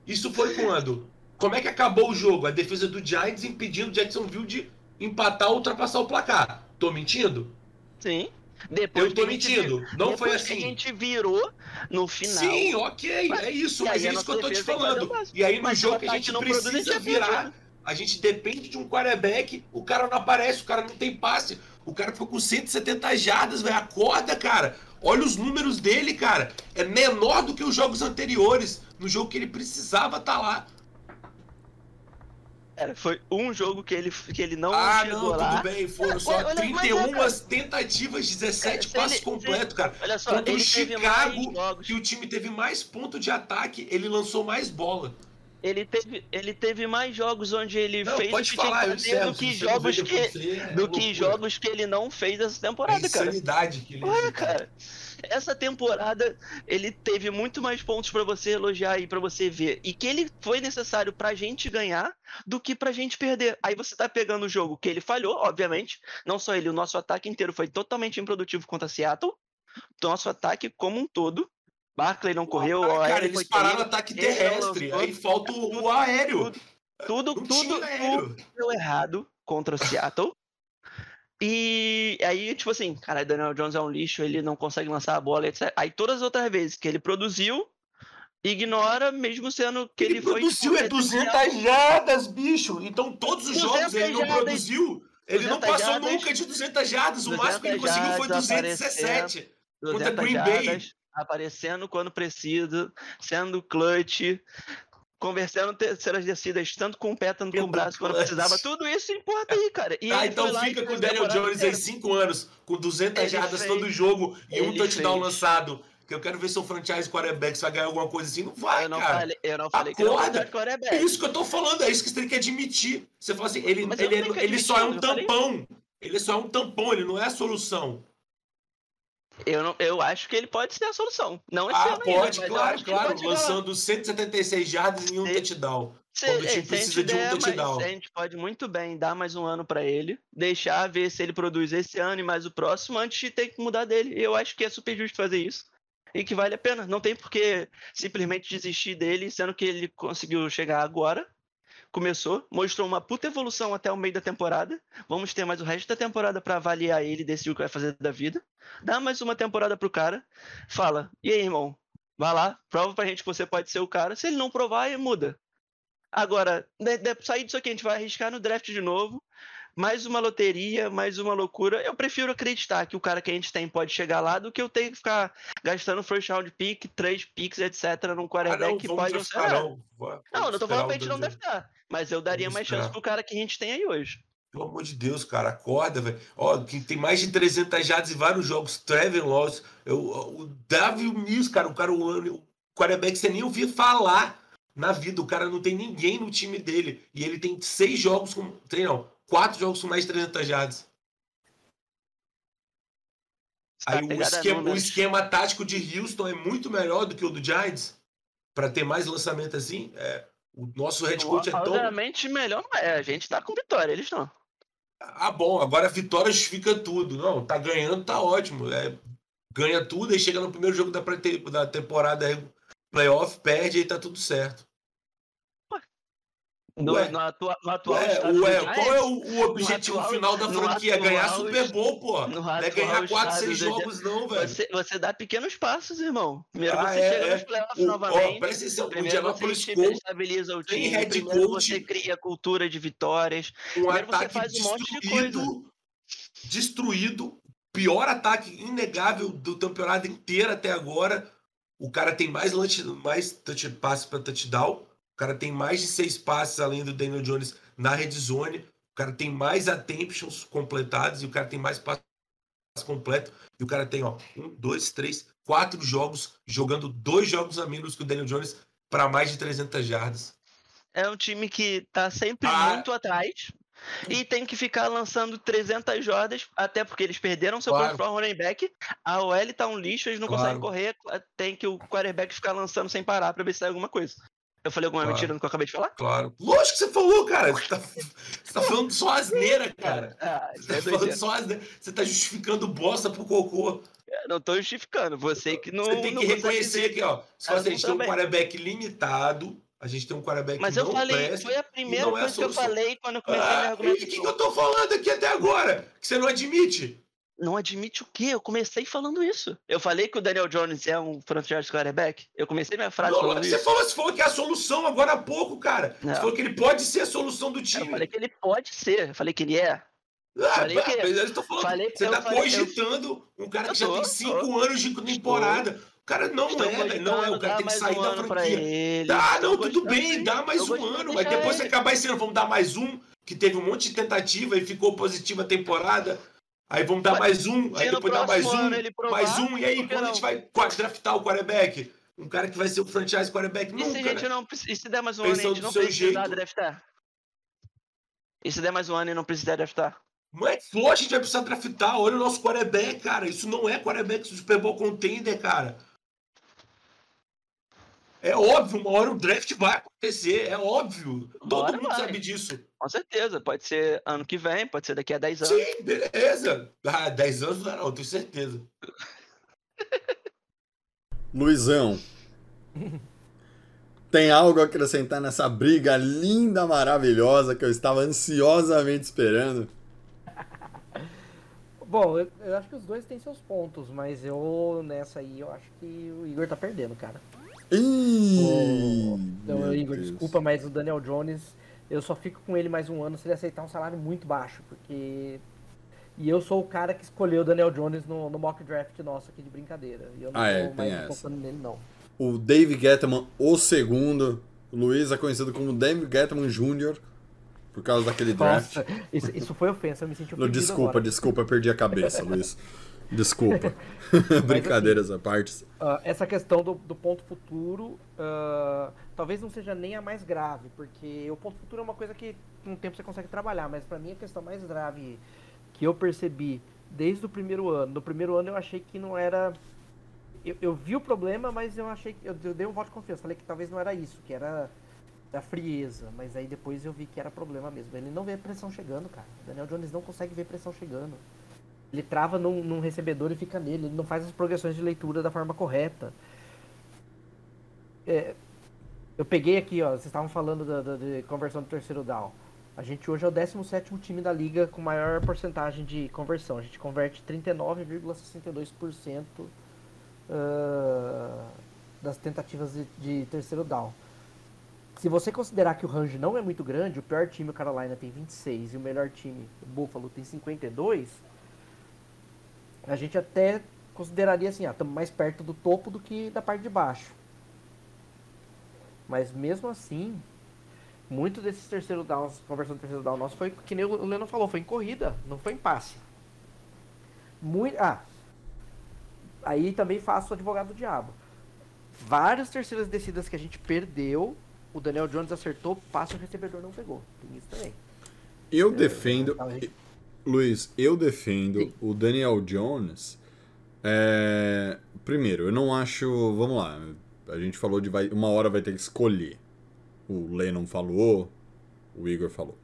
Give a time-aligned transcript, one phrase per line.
[0.05, 1.09] Isso foi quando?
[1.39, 2.47] Como é que acabou o jogo?
[2.47, 4.71] A defesa do Giants impedindo o Jacksonville de
[5.01, 6.63] empatar ou ultrapassar o placar.
[6.79, 7.55] Tô mentindo?
[7.99, 8.29] Sim.
[8.71, 9.81] Depois Eu tô mentindo.
[9.81, 10.55] vir- Não depois foi assim.
[10.57, 11.51] a gente virou
[11.91, 12.37] no final.
[12.39, 15.11] Sim, ok, é isso, mas é isso que eu tô te falando.
[15.35, 17.53] E aí no Mas jogo que a gente não produz, a gente precisa perdeu, virar,
[17.85, 21.59] a gente depende de um quarterback, o cara não aparece, o cara não tem passe,
[21.85, 24.77] o cara ficou com 170 jardas, velho, acorda, cara.
[25.03, 26.51] Olha os números dele, cara.
[26.75, 30.67] É menor do que os jogos anteriores, no jogo que ele precisava estar lá.
[32.77, 35.63] Cara, foi um jogo que ele, que ele não ah, chegou não, lá.
[35.63, 37.31] tudo bem, foram só Olha, é, 31 cara.
[37.33, 39.95] tentativas, 17 Se passes ele- completos, cara.
[40.03, 44.45] Olha só, Contra o Chicago, que o time teve mais ponto de ataque, ele lançou
[44.45, 45.15] mais bola.
[45.63, 48.97] Ele teve, ele teve mais jogos onde ele Não, fez o pode que falar, tinha
[48.97, 49.33] que fazer encerro.
[49.33, 51.15] do que não jogos que, você é do que loucura.
[51.15, 53.25] jogos que ele não fez essa A temporada, cara.
[53.31, 54.69] insanidade que ele Olha, cara,
[55.23, 59.81] essa temporada ele teve muito mais pontos pra você elogiar e pra você ver.
[59.85, 62.13] E que ele foi necessário pra gente ganhar
[62.47, 63.59] do que pra gente perder.
[63.63, 65.99] Aí você tá pegando o jogo que ele falhou, obviamente.
[66.27, 69.33] Não só ele, o nosso ataque inteiro foi totalmente improdutivo contra Seattle.
[70.03, 71.51] O nosso ataque como um todo.
[71.97, 74.93] Barkley não correu, o Ah, OL cara, eles pararam o terrível, ataque terrestre.
[74.93, 76.53] Aí falta o, o aéreo.
[77.07, 78.37] tudo, Não tudo, tinha aéreo.
[78.55, 80.36] deu errado contra o Seattle.
[81.41, 85.21] E aí, tipo assim, cara, Daniel Jones é um lixo, ele não consegue lançar a
[85.21, 85.73] bola, etc.
[85.77, 87.67] Aí todas as outras vezes que ele produziu,
[88.43, 90.41] ignora, mesmo sendo que ele, Ele, foi.
[90.41, 92.81] produziu é 200 jardas, bicho.
[92.83, 95.05] Então todos os 200 jogos ele não produziu.
[95.27, 97.27] Ele não 200 passou nunca de 200 jardas.
[97.27, 99.53] O máximo que ele 200 conseguiu foi jardas 217.
[99.83, 100.65] contra 200 Green Bay.
[100.65, 104.39] jardas, aparecendo quando precisa, sendo clutch,
[105.27, 108.57] conversando terceiras descidas, tanto com o pé, tanto com o braço, quando precisava.
[108.59, 109.99] Tudo isso importa aí, cara.
[110.01, 111.75] E ele então fica com o Daniel Jones aí.
[111.75, 113.73] 5 anos, com 200 Ele jardas fez.
[113.73, 115.25] todo jogo e um Ele touchdown fez.
[115.25, 115.83] lançado.
[116.07, 118.45] Que eu quero ver se o franchise quarterback vai ganhar alguma coisa assim.
[118.45, 119.19] Não vai, eu não cara.
[119.19, 120.39] falei, eu não falei que não Acorda.
[120.39, 120.95] vai quarterback.
[120.95, 123.09] É isso que eu tô falando, é isso que você tem que admitir.
[123.19, 125.67] Você fala assim, ele, Mas ele, que ele só é um tampão.
[126.01, 128.05] Ele só é um tampão, ele não é a solução.
[129.45, 131.41] Eu, não, eu acho que ele pode ser a solução.
[131.53, 133.09] Não esse Ah, ainda, pode, eu claro, claro.
[133.09, 133.27] pode.
[133.27, 135.95] Lançando 176 jardas em um Se- touchdown.
[136.15, 137.81] Se, quando o é, time precisa de um der mais- touchdown.
[137.81, 141.33] a gente pode muito bem dar mais um ano pra ele, deixar ver se ele
[141.35, 144.15] produz esse ano e mais o próximo antes de ter que mudar dele.
[144.17, 145.65] Eu acho que é super justo fazer isso.
[146.15, 146.87] E que vale a pena.
[146.87, 151.27] Não tem por que simplesmente desistir dele, sendo que ele conseguiu chegar agora.
[151.97, 154.79] Começou, mostrou uma puta evolução até o meio da temporada.
[155.09, 157.71] Vamos ter mais o resto da temporada pra avaliar ele e decidir o que vai
[157.71, 158.45] fazer da vida.
[158.83, 160.23] Dá mais uma temporada pro cara.
[160.69, 161.75] Fala, e aí, irmão?
[162.19, 164.15] Vai lá, prova pra gente que você pode ser o cara.
[164.15, 165.41] Se ele não provar, muda.
[166.13, 169.25] Agora, de, de, sair disso aqui, a gente vai arriscar no draft de novo.
[169.77, 171.83] Mais uma loteria, mais uma loucura.
[171.83, 174.63] Eu prefiro acreditar que o cara que a gente tem pode chegar lá do que
[174.63, 175.31] eu ter que ficar
[175.63, 177.85] gastando first round pick, três picks, etc.
[178.17, 179.23] num Ah, quarterback não, que pode não
[179.53, 179.83] não.
[180.33, 181.39] Não, tô falando o pra gente não Daniel.
[181.39, 181.71] draftar.
[181.91, 182.93] Mas eu daria Vamos mais chance esperar.
[182.93, 184.25] pro cara que a gente tem aí hoje.
[184.51, 186.19] Pelo amor de Deus, cara, acorda, velho.
[186.35, 191.05] Ó, quem tem mais de 300 jardas em vários jogos, Trevor Lawrence, eu, o Davi
[191.05, 192.43] Mills, cara, o cara, o, o
[192.75, 194.43] quarterback, você nem ouvia falar
[194.75, 195.21] na vida.
[195.21, 197.07] O cara não tem ninguém no time dele.
[197.15, 198.51] E ele tem seis jogos com.
[198.69, 200.89] Tem não, quatro jogos com mais de 300 jardas.
[203.85, 207.15] Tá Aí o pegado a esquema, o esquema tático de Houston é muito melhor do
[207.15, 207.97] que o do Giants.
[208.55, 209.93] Pra ter mais lançamento assim.
[209.97, 211.75] É, o nosso head coach é tão.
[211.75, 212.95] Obviamente, melhor não é.
[212.95, 214.31] A gente tá com vitória, eles não.
[214.99, 217.19] Ah, bom, agora a vitória justifica tudo.
[217.19, 218.73] Não, tá ganhando, tá ótimo.
[218.73, 218.97] É,
[219.53, 221.01] ganha tudo, aí chega no primeiro jogo da,
[221.51, 222.43] da temporada, aí,
[222.91, 224.67] playoff, perde, aí tá tudo certo.
[226.79, 227.09] No, Ué.
[227.09, 230.99] no, atua- no atual Ué, ué, qual é o, o objetivo atual- final da franquia?
[230.99, 232.27] Ganhar atual- Super Bowl, pô.
[232.29, 234.47] Não é ganhar 4, estado 6 do jogos, não, velho.
[234.47, 236.45] Você, você dá pequenos passos, irmão.
[236.53, 237.35] Primeiro Ah, você é, chega é.
[237.35, 238.41] nos playoffs O- ó, novamente.
[238.41, 240.89] presta atenção, o você Indianapolis Colts estabiliza o time.
[240.89, 241.67] head Primeiro coach.
[241.67, 243.53] você cria cultura de vitórias.
[243.71, 245.73] um Primeiro você ataque faz um monte de destruído,
[246.45, 247.39] destruído,
[247.73, 251.33] pior ataque inegável do temporada inteira até agora.
[251.79, 254.86] O cara tem mais lance, mais touch, passe para touchdown.
[255.17, 258.59] O cara tem mais de seis passes além do Daniel Jones na red zone.
[258.59, 262.03] O cara tem mais attemptions completados e o cara tem mais passes
[262.85, 263.33] completo.
[263.59, 267.95] E o cara tem, ó, um, dois, três, quatro jogos, jogando dois jogos a menos
[267.95, 268.59] que o Daniel Jones
[268.91, 270.35] para mais de 300 jardas.
[270.93, 272.75] É um time que tá sempre Ah.
[272.75, 273.51] muito atrás.
[274.11, 277.87] E tem que ficar lançando 300 jardas, até porque eles perderam seu Claro.
[277.97, 278.71] principal running back.
[279.03, 280.43] A OL tá um lixo, eles não Claro.
[280.43, 280.97] conseguem correr.
[281.39, 284.15] Tem que o quarterback ficar lançando sem parar pra ver se sai alguma coisa.
[284.67, 285.15] Eu falei alguma Claro.
[285.15, 285.91] mentira no que eu acabei de falar?
[285.91, 286.35] Claro.
[286.41, 287.53] Lógico que você falou, cara.
[287.53, 290.17] Você tá, você tá falando só asneira, cara.
[290.21, 291.17] Ah, Você é tá falando doideira.
[291.17, 291.63] só asneira.
[291.81, 293.81] Você tá justificando bosta pro cocô.
[294.09, 295.17] Eu não tô justificando.
[295.19, 295.85] Você que não.
[295.85, 300.07] Você tem que reconhecer que, ó, Ah, a gente tem um quarterback limitado, a gente
[300.07, 302.53] tem um quarterback Mas eu falei, presta, foi a primeira é a coisa que eu
[302.53, 305.29] falei quando eu comecei minha Ah, e o que, que eu tô falando aqui até
[305.29, 305.87] agora?
[306.01, 307.01] Que você não admite?
[307.39, 308.27] Não admite o quê?
[308.31, 309.59] Eu comecei falando isso.
[309.69, 312.27] Eu falei que o Daniel Jones é um franchise quarterback.
[312.35, 313.65] Eu comecei minha frase Não, falando você isso.
[313.65, 315.97] falou, você falou que é a solução agora há pouco, cara.
[316.03, 316.15] Não.
[316.15, 317.91] Você falou que ele pode ser a solução do Eu time.
[317.91, 319.11] falei que ele pode ser.
[319.11, 319.83] Eu falei que ele é.
[320.39, 323.49] Ah, falei que- mas eu tô falando, falei- você eu tá falei- eu- cogitando um
[323.51, 324.09] cara Eu que já tô, tem tô.
[324.09, 325.81] cinco anos de temporada.
[326.03, 327.03] O cara não Estou é, velho.
[327.03, 327.31] Não é.
[327.31, 328.61] O cara tem que sair um da franquia.
[328.61, 329.09] ele.
[329.09, 331.13] Não, Eu tudo bem, dá mais Eu um ano.
[331.15, 331.69] Mas depois ele.
[331.69, 334.95] acabar esse ano, vamos dar mais um, que teve um monte de tentativa e ficou
[334.95, 336.19] positiva a temporada.
[336.69, 339.65] Aí vamos dar mais um, aí depois dá mais um, ano provar, mais um, e
[339.65, 341.93] aí quando a gente vai draftar o quarterback?
[342.19, 343.73] Um cara que vai ser o franchise quarterback?
[343.73, 344.29] E se a Nunca, gente né?
[344.29, 346.31] não e se der mais um ano e a Pensando gente não jeito.
[346.31, 346.83] draftar?
[348.45, 350.01] E se der mais um ano e não precisar draftar?
[350.33, 352.01] Não é flor, a gente vai precisar draftar.
[352.01, 353.29] Olha o nosso quarterback, cara.
[353.29, 355.79] Isso não é quarterback do Super Bowl contender, cara.
[358.21, 360.49] É óbvio, uma hora o draft vai acontecer.
[360.49, 361.31] É óbvio.
[361.39, 362.01] Todo hora mundo vai.
[362.01, 362.59] sabe disso.
[362.79, 363.41] Com certeza.
[363.41, 365.55] Pode ser ano que vem, pode ser daqui a 10 anos.
[365.55, 366.71] Sim, beleza.
[366.87, 368.61] Ah, 10 anos não, não, tenho certeza.
[371.35, 371.99] Luizão.
[374.11, 379.69] Tem algo a acrescentar nessa briga linda, maravilhosa que eu estava ansiosamente esperando?
[381.87, 385.51] Bom, eu, eu acho que os dois têm seus pontos, mas eu nessa aí eu
[385.53, 385.87] acho que
[386.21, 387.21] o Igor tá perdendo, cara.
[387.71, 390.09] Ih, Então, meu Igor, Deus.
[390.11, 391.43] desculpa, mas o Daniel Jones,
[391.91, 394.63] eu só fico com ele mais um ano se ele aceitar um salário muito baixo,
[394.69, 395.39] porque.
[396.19, 399.31] E eu sou o cara que escolheu o Daniel Jones no, no mock draft nosso
[399.31, 400.11] aqui de brincadeira.
[400.19, 401.29] E eu não Ah, é, mais essa.
[401.29, 401.79] nele, não.
[402.19, 404.43] O Dave Gettman, o segundo.
[404.73, 406.97] O Luiz é conhecido como Dave Gettman Jr.
[407.75, 408.77] Por causa daquele draft.
[408.77, 411.05] Nossa, isso, isso foi ofensa, eu me senti ofendido desculpa, agora.
[411.05, 412.57] desculpa, eu perdi a cabeça, Luiz.
[413.11, 413.73] Desculpa.
[414.47, 415.67] Brincadeiras à parte.
[415.81, 420.69] Ah, essa questão do, do ponto futuro ah, talvez não seja nem a mais grave,
[420.77, 423.85] porque o ponto futuro é uma coisa que com o tempo você consegue trabalhar, mas
[423.85, 425.19] pra mim a questão mais grave
[425.75, 429.53] que eu percebi desde o primeiro ano, no primeiro ano eu achei que não era.
[430.45, 432.27] Eu, eu vi o problema, mas eu achei que.
[432.27, 434.71] Eu, eu dei um voto de confiança, falei que talvez não era isso, que era
[435.33, 437.97] da frieza, mas aí depois eu vi que era problema mesmo.
[437.97, 439.27] Ele não vê pressão chegando, cara.
[439.43, 441.15] O Daniel Jones não consegue ver pressão chegando.
[441.97, 443.87] Ele trava num, num recebedor e fica nele.
[443.87, 446.13] Ele não faz as progressões de leitura da forma correta.
[448.07, 448.35] É,
[449.19, 449.91] eu peguei aqui, ó.
[449.91, 452.31] Vocês estavam falando da, da- de conversão do terceiro down.
[452.77, 456.59] A gente hoje é o 17 time da liga com maior porcentagem de conversão.
[456.59, 459.25] A gente converte 39,62%
[460.31, 461.49] ah,
[462.03, 463.93] das tentativas de, de terceiro down.
[464.99, 467.95] Se você considerar que o range não é muito grande, o pior time, o Carolina,
[467.97, 471.11] tem 26 e o melhor time, o Buffalo, tem 52,
[472.87, 473.63] a gente até
[473.95, 477.13] consideraria assim, ah, estamos mais perto do topo do que da parte de baixo.
[479.09, 480.21] Mas mesmo assim,
[481.09, 484.49] muito desses terceiro downs, conversão de terceiro down nosso foi, que nem o Leno falou,
[484.49, 485.97] foi em corrida, não foi em passe.
[487.41, 488.03] Muito, ah,
[489.43, 491.13] aí também faço o advogado do diabo.
[492.07, 494.37] Várias terceiras descidas que a gente perdeu,
[494.75, 497.01] o Daniel Jones acertou, passe e o recebedor não pegou.
[497.21, 497.73] Tem isso também.
[498.51, 499.37] Eu defendo.
[499.51, 499.73] Gente.
[500.27, 501.73] Luiz, eu defendo Sim.
[501.81, 503.19] o Daniel Jones.
[503.85, 506.09] é, Primeiro, eu não acho.
[506.35, 506.81] Vamos lá.
[507.29, 508.09] A gente falou de vai...
[508.09, 509.39] uma hora vai ter que escolher.
[510.09, 511.31] O Lennon falou,
[511.95, 512.59] o Igor falou.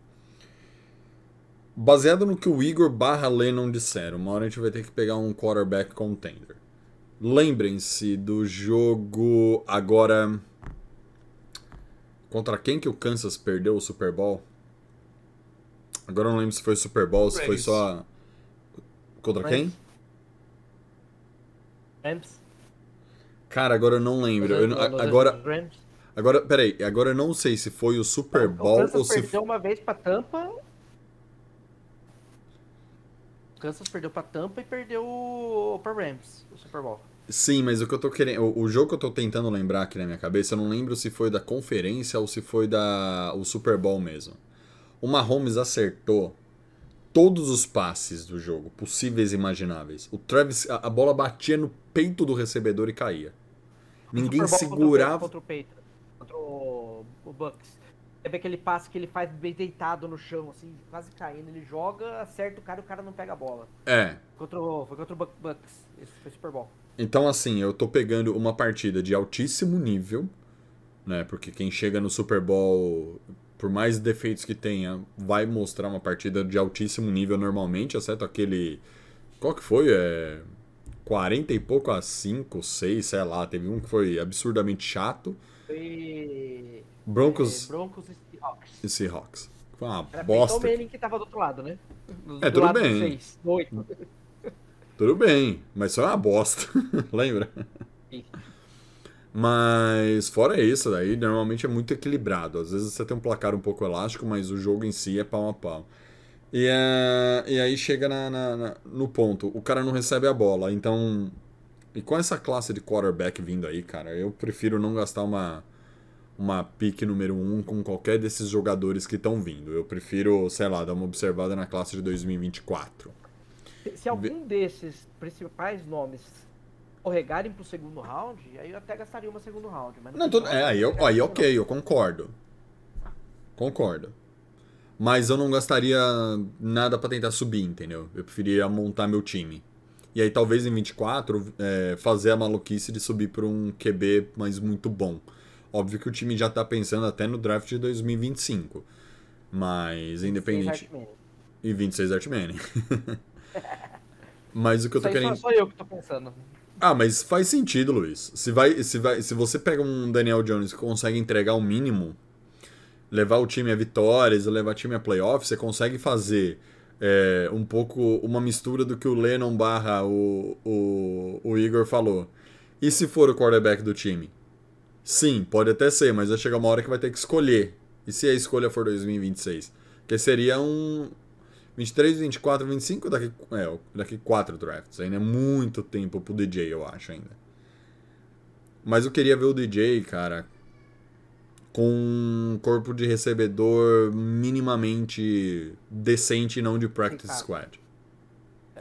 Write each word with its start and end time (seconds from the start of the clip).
Baseado 1.75 2.27
no 2.27 2.37
que 2.37 2.49
o 2.49 2.63
Igor 2.63 2.91
barra 2.91 3.29
Lennon 3.29 3.71
disseram, 3.71 4.19
uma 4.19 4.33
hora 4.33 4.45
a 4.45 4.49
gente 4.49 4.61
vai 4.61 4.71
ter 4.71 4.85
que 4.85 4.91
pegar 4.91 5.17
um 5.17 5.33
quarterback 5.33 5.95
contender. 5.95 6.57
Lembrem-se 7.21 8.17
do 8.17 8.45
jogo 8.45 9.65
agora. 9.67 10.41
Contra 12.29 12.59
quem 12.59 12.81
que 12.81 12.89
o 12.89 12.95
Kansas 12.95 13.37
perdeu 13.37 13.77
o 13.77 13.81
Super 13.81 14.11
Bowl? 14.11 14.43
Agora 16.07 16.29
eu 16.29 16.33
não 16.33 16.39
lembro 16.39 16.53
se 16.55 16.63
foi 16.63 16.77
Super 16.77 17.07
Bowl, 17.07 17.31
se 17.31 17.39
foi 17.39 17.57
Rams. 17.57 17.65
só. 17.65 18.05
Contra 19.23 19.45
quem? 19.45 19.73
Rams. 22.05 22.41
Cara, 23.49 23.75
agora 23.75 23.97
eu 23.97 24.01
não 24.01 24.21
lembro. 24.21 24.55
Eu 24.55 24.67
não- 24.69 24.81
agora, 24.81 25.41
agora, 26.17 26.41
peraí, 26.41 26.77
agora 26.83 27.11
eu 27.11 27.15
não 27.15 27.33
sei 27.35 27.57
se 27.57 27.71
foi 27.71 27.99
o 27.99 28.05
Super 28.05 28.49
Bowl 28.49 28.85
o 28.87 28.97
ou 28.99 29.05
se. 29.05 29.21
perdeu 29.21 29.43
uma 29.43 29.59
vez 29.59 29.79
pra 29.79 29.95
Tampa. 29.95 30.51
O 33.57 33.61
Kansas 33.61 33.89
perdeu 33.89 34.11
pra 34.11 34.23
Tampa 34.23 34.61
e 34.61 34.65
perdeu 34.65 35.81
pra 35.83 35.93
Rams, 35.93 36.45
o 36.53 36.59
Super 36.59 36.83
Bowl. 36.83 37.01
Sim, 37.29 37.63
mas 37.63 37.81
o 37.81 37.87
que 37.87 37.95
eu 37.95 37.99
tô 37.99 38.11
querendo. 38.11 38.43
O, 38.43 38.63
o 38.63 38.69
jogo 38.69 38.89
que 38.89 38.95
eu 38.95 38.99
tô 38.99 39.11
tentando 39.11 39.49
lembrar 39.49 39.83
aqui 39.83 39.97
na 39.97 40.05
minha 40.05 40.19
cabeça, 40.19 40.55
eu 40.55 40.59
não 40.59 40.69
lembro 40.69 40.97
se 40.97 41.09
foi 41.11 41.31
da 41.31 41.39
conferência 41.39 42.19
ou 42.19 42.27
se 42.27 42.43
foi 42.43 42.67
da. 42.67 43.33
o 43.37 43.45
Super 43.45 43.79
Bowl 43.79 44.01
mesmo. 44.01 44.35
O 45.03 45.07
Mahomes 45.09 45.59
acertou 45.59 46.35
todos 47.13 47.51
os 47.51 47.67
passes 47.67 48.25
do 48.25 48.39
jogo, 48.39 48.71
possíveis 48.71 49.33
e 49.33 49.35
imagináveis. 49.35 50.09
O 50.11 50.17
Travis. 50.17 50.71
A, 50.71 50.87
a 50.87 50.89
bola 50.89 51.13
batia 51.13 51.59
no 51.59 51.71
peito 51.93 52.25
do 52.25 52.33
recebedor 52.33 52.89
e 52.89 52.95
caía. 52.95 53.35
Ninguém 54.13 54.47
segurava. 54.47 55.19
Contra 55.19 55.39
o 55.39 55.43
Patriots, 55.43 55.85
contra 56.19 56.37
o, 56.37 57.05
o 57.27 57.33
Bucks. 57.33 57.83
Teve 58.23 58.37
aquele 58.37 58.57
passe 58.57 58.89
que 58.89 58.97
ele 58.97 59.09
faz 59.09 59.29
bem 59.33 59.53
deitado 59.53 60.07
no 60.07 60.17
chão, 60.17 60.51
assim, 60.51 60.73
quase 60.91 61.11
caindo. 61.11 61.49
Ele 61.49 61.65
joga, 61.69 62.21
acerta 62.21 62.61
o 62.61 62.63
cara 62.63 62.81
e 62.81 62.85
o 62.85 62.87
cara 62.87 63.03
não 63.03 63.13
pega 63.13 63.33
a 63.33 63.37
bola. 63.37 63.67
É. 63.85 64.17
Contra 64.39 64.61
o, 64.61 64.87
foi 64.87 64.97
contra 64.97 65.13
o 65.13 65.17
Buc- 65.17 65.35
Bucks. 65.43 65.85
Esse 66.01 66.13
foi 66.23 66.31
Super 66.31 66.53
Bowl. 66.53 66.69
Então, 66.97 67.27
assim, 67.27 67.59
eu 67.61 67.73
tô 67.73 67.89
pegando 67.89 68.37
uma 68.37 68.55
partida 68.55 69.03
de 69.03 69.13
altíssimo 69.13 69.77
nível, 69.77 70.29
né? 71.05 71.25
Porque 71.25 71.51
quem 71.51 71.69
chega 71.71 72.01
no 72.01 72.09
Super 72.09 72.41
Bowl, 72.41 73.21
por 73.63 73.71
mais 73.71 73.97
defeitos 74.01 74.45
que 74.45 74.57
tenha, 74.57 75.01
vai 75.17 75.47
mostrar 75.47 75.87
uma 75.87 76.01
partida 76.01 76.43
de 76.43 76.59
altíssimo 76.59 77.09
nível 77.13 77.39
normalmente, 77.39 77.97
exceto 77.97 78.25
aquele. 78.25 78.81
Qual 79.39 79.55
que 79.55 79.63
foi? 79.63 79.87
É. 79.89 80.41
40 81.05 81.53
e 81.53 81.61
pouco 81.61 81.93
a 81.93 82.03
5, 82.03 82.61
6, 82.61 83.07
sei 83.07 83.23
lá. 83.23 83.47
Teve 83.47 83.69
um 83.69 83.79
que 83.79 83.89
foi 83.89 84.19
absurdamente 84.19 84.85
chato. 84.85 85.37
Foi. 85.69 86.83
Broncos 87.07 87.67
é, 87.67 87.69
Broncos 87.69 88.05
e 88.09 88.17
Seahawks. 88.33 88.71
e 88.83 88.89
Seahawks. 88.89 89.51
Foi 89.79 89.87
uma 89.87 90.09
Era 90.13 90.25
bosta. 90.25 90.59
Peyton 90.59 90.77
Manning 90.77 90.89
que 90.89 90.99
tava 90.99 91.17
do 91.19 91.21
outro 91.23 91.39
lado, 91.39 91.63
né? 91.63 91.79
Do, 92.27 92.39
É, 92.45 92.51
do 92.51 92.55
tudo 92.55 92.65
lado 92.65 92.81
do 92.81 92.83
bem. 92.83 92.99
seis, 92.99 93.39
do 93.45 93.51
oito. 93.53 93.87
Tudo 94.99 95.15
bem, 95.15 95.63
mas 95.73 95.95
foi 95.95 96.03
uma 96.03 96.17
bosta. 96.17 96.67
Lembra? 97.15 97.49
Sim. 98.11 98.25
Mas 99.35 100.29
fora 100.29 100.61
isso, 100.61 100.91
daí 100.91 101.17
normalmente 101.17 101.65
é 101.65 101.69
muito 101.69 101.93
equilibrado. 101.95 102.59
Às 102.59 102.71
vezes 102.73 102.93
você 102.93 103.05
tem 103.05 103.17
um 103.17 103.21
placar 103.21 103.55
um 103.55 103.61
pouco 103.61 103.85
elástico, 103.85 104.27
mas 104.27 104.51
o 104.51 104.57
jogo 104.59 104.85
em 104.85 104.93
si 104.93 105.19
é 105.19 105.25
pau 105.25 105.49
a 105.49 105.55
pau. 105.55 105.87
E, 106.53 106.67
é, 106.69 107.45
e 107.49 107.61
aí 107.61 107.77
chega 107.79 108.09
na- 108.09 108.31
na- 108.31 108.57
na- 108.57 108.77
no 108.85 109.09
ponto, 109.09 109.49
o 109.57 109.63
cara 109.63 109.83
não 109.85 109.93
recebe 109.93 110.27
a 110.29 110.35
bola, 110.35 110.73
então. 110.73 111.31
E 111.95 112.03
com 112.03 112.17
essa 112.19 112.39
classe 112.39 112.73
de 112.75 112.81
quarterback 112.81 113.43
vindo 113.43 113.67
aí, 113.67 113.83
cara, 113.83 114.15
eu 114.17 114.31
prefiro 114.33 114.79
não 114.81 114.95
gastar 114.95 115.23
uma, 115.25 115.65
uma 116.39 116.65
pique 116.65 117.07
número 117.07 117.35
um 117.37 117.63
com 117.63 117.83
qualquer 117.83 118.19
desses 118.19 118.49
jogadores 118.49 119.07
que 119.07 119.17
estão 119.17 119.41
vindo. 119.43 119.73
Eu 119.73 119.85
prefiro, 119.85 120.49
sei 120.51 120.69
lá, 120.69 120.85
dar 120.85 120.95
uma 120.95 121.05
observada 121.05 121.57
na 121.57 121.67
classe 121.67 121.97
de 121.97 122.03
2024. 122.03 123.13
Se, 123.83 123.97
se 123.97 124.09
algum 124.09 124.47
desses 124.47 125.09
principais 125.19 125.85
nomes 125.87 126.23
escorregarem 127.03 127.51
pro 127.53 127.65
segundo 127.65 128.01
round, 128.01 128.41
aí 128.59 128.71
eu 128.71 128.79
até 128.79 128.97
gastaria 128.97 129.29
uma 129.29 129.41
segundo 129.41 129.69
round. 129.69 129.99
Mas 130.03 130.15
Não, 130.15 130.31
tudo, 130.31 130.45
primeiro 130.45 130.67
é, 130.67 130.71
aí, 130.71 130.81
eu 130.81 130.95
não 130.95 131.07
aí 131.07 131.17
gastaria, 131.17 131.25
ok, 131.25 131.59
eu 131.59 131.67
concordo. 131.67 132.31
Concordo. 133.57 134.15
Mas 134.99 135.29
eu 135.29 135.37
não 135.37 135.51
gastaria 135.51 135.99
nada 136.61 136.97
pra 136.97 137.11
tentar 137.11 137.33
subir, 137.33 137.63
entendeu? 137.63 138.09
Eu 138.15 138.23
preferia 138.23 138.69
montar 138.69 139.09
meu 139.09 139.21
time. 139.21 139.63
E 140.15 140.23
aí 140.23 140.31
talvez 140.31 140.65
em 140.65 140.73
24 140.73 141.53
é, 141.59 141.97
fazer 141.97 142.31
a 142.31 142.37
maluquice 142.37 142.93
de 142.93 143.01
subir 143.01 143.29
pra 143.29 143.45
um 143.45 143.73
QB 143.73 144.29
mais 144.37 144.61
muito 144.61 144.89
bom. 144.89 145.19
Óbvio 145.73 145.99
que 145.99 146.09
o 146.09 146.13
time 146.13 146.37
já 146.37 146.49
tá 146.49 146.65
pensando 146.65 147.07
até 147.07 147.27
no 147.27 147.37
draft 147.37 147.69
de 147.69 147.79
2025. 147.79 148.85
Mas 149.51 150.23
não. 150.23 150.29
independente. 150.29 150.89
E 151.65 151.73
26 151.73 152.13
Art 152.13 152.27
Manning. 152.27 152.59
Mas 154.53 154.85
o 154.85 154.91
que 154.91 154.97
eu 154.97 155.01
Isso 155.01 155.09
tô 155.09 155.09
aí 155.09 155.15
querendo. 155.15 155.37
só, 155.37 155.49
só 155.49 155.51
eu 155.51 155.67
que 155.67 155.75
tô 155.75 155.85
pensando. 155.85 156.33
Ah, 156.85 156.97
mas 156.97 157.23
faz 157.23 157.47
sentido, 157.47 157.93
Luiz. 157.93 158.33
Se, 158.35 158.51
vai, 158.51 158.83
se, 158.83 158.99
vai, 158.99 159.23
se 159.23 159.35
você 159.35 159.57
pega 159.57 159.81
um 159.81 160.11
Daniel 160.11 160.43
Jones 160.43 160.73
que 160.73 160.79
consegue 160.81 161.17
entregar 161.17 161.55
o 161.55 161.61
mínimo, 161.61 162.17
levar 163.09 163.39
o 163.39 163.47
time 163.47 163.71
a 163.71 163.77
vitórias, 163.77 164.47
levar 164.47 164.73
o 164.73 164.75
time 164.75 164.97
a 164.97 164.99
playoffs, 164.99 165.47
você 165.47 165.57
consegue 165.57 165.97
fazer 165.97 166.59
é, 167.01 167.49
um 167.53 167.65
pouco 167.65 168.17
uma 168.17 168.41
mistura 168.41 168.85
do 168.85 168.97
que 168.97 169.07
o 169.07 169.15
Lennon 169.15 169.57
barra 169.57 170.03
o, 170.03 170.59
o, 170.65 171.41
o 171.45 171.57
Igor 171.57 171.87
falou. 171.87 172.29
E 172.81 172.91
se 172.91 173.07
for 173.07 173.31
o 173.31 173.35
quarterback 173.37 173.81
do 173.81 173.95
time? 173.95 174.29
Sim, 175.05 175.47
pode 175.49 175.71
até 175.71 175.89
ser, 175.89 176.13
mas 176.13 176.31
vai 176.31 176.39
chegar 176.39 176.57
uma 176.57 176.67
hora 176.67 176.83
que 176.83 176.91
vai 176.91 176.99
ter 176.99 177.13
que 177.13 177.19
escolher. 177.19 177.77
E 178.09 178.13
se 178.13 178.27
a 178.27 178.35
escolha 178.35 178.69
for 178.69 178.85
2026? 178.87 179.73
Que 180.05 180.19
seria 180.19 180.59
um 180.59 181.13
23, 181.77 182.19
24, 182.19 182.67
25, 182.67 183.09
daqui, 183.11 183.33
é, 183.53 183.79
daqui 183.95 184.19
quatro 184.19 184.59
drafts. 184.59 185.01
Ainda 185.01 185.17
é 185.17 185.19
muito 185.19 185.83
tempo 185.83 186.21
pro 186.21 186.35
DJ, 186.35 186.73
eu 186.73 186.87
acho 186.87 187.13
ainda. 187.13 187.31
Mas 188.85 189.05
eu 189.07 189.11
queria 189.13 189.37
ver 189.37 189.45
o 189.45 189.55
DJ, 189.55 190.03
cara, 190.03 190.47
com 191.73 191.89
um 191.89 192.59
corpo 192.61 192.93
de 192.93 193.07
recebedor 193.07 194.13
minimamente 194.15 195.75
decente 195.91 196.59
e 196.59 196.63
não 196.63 196.79
de 196.79 196.89
practice 196.89 197.27
Claro. 197.27 197.41
squad. 197.41 197.81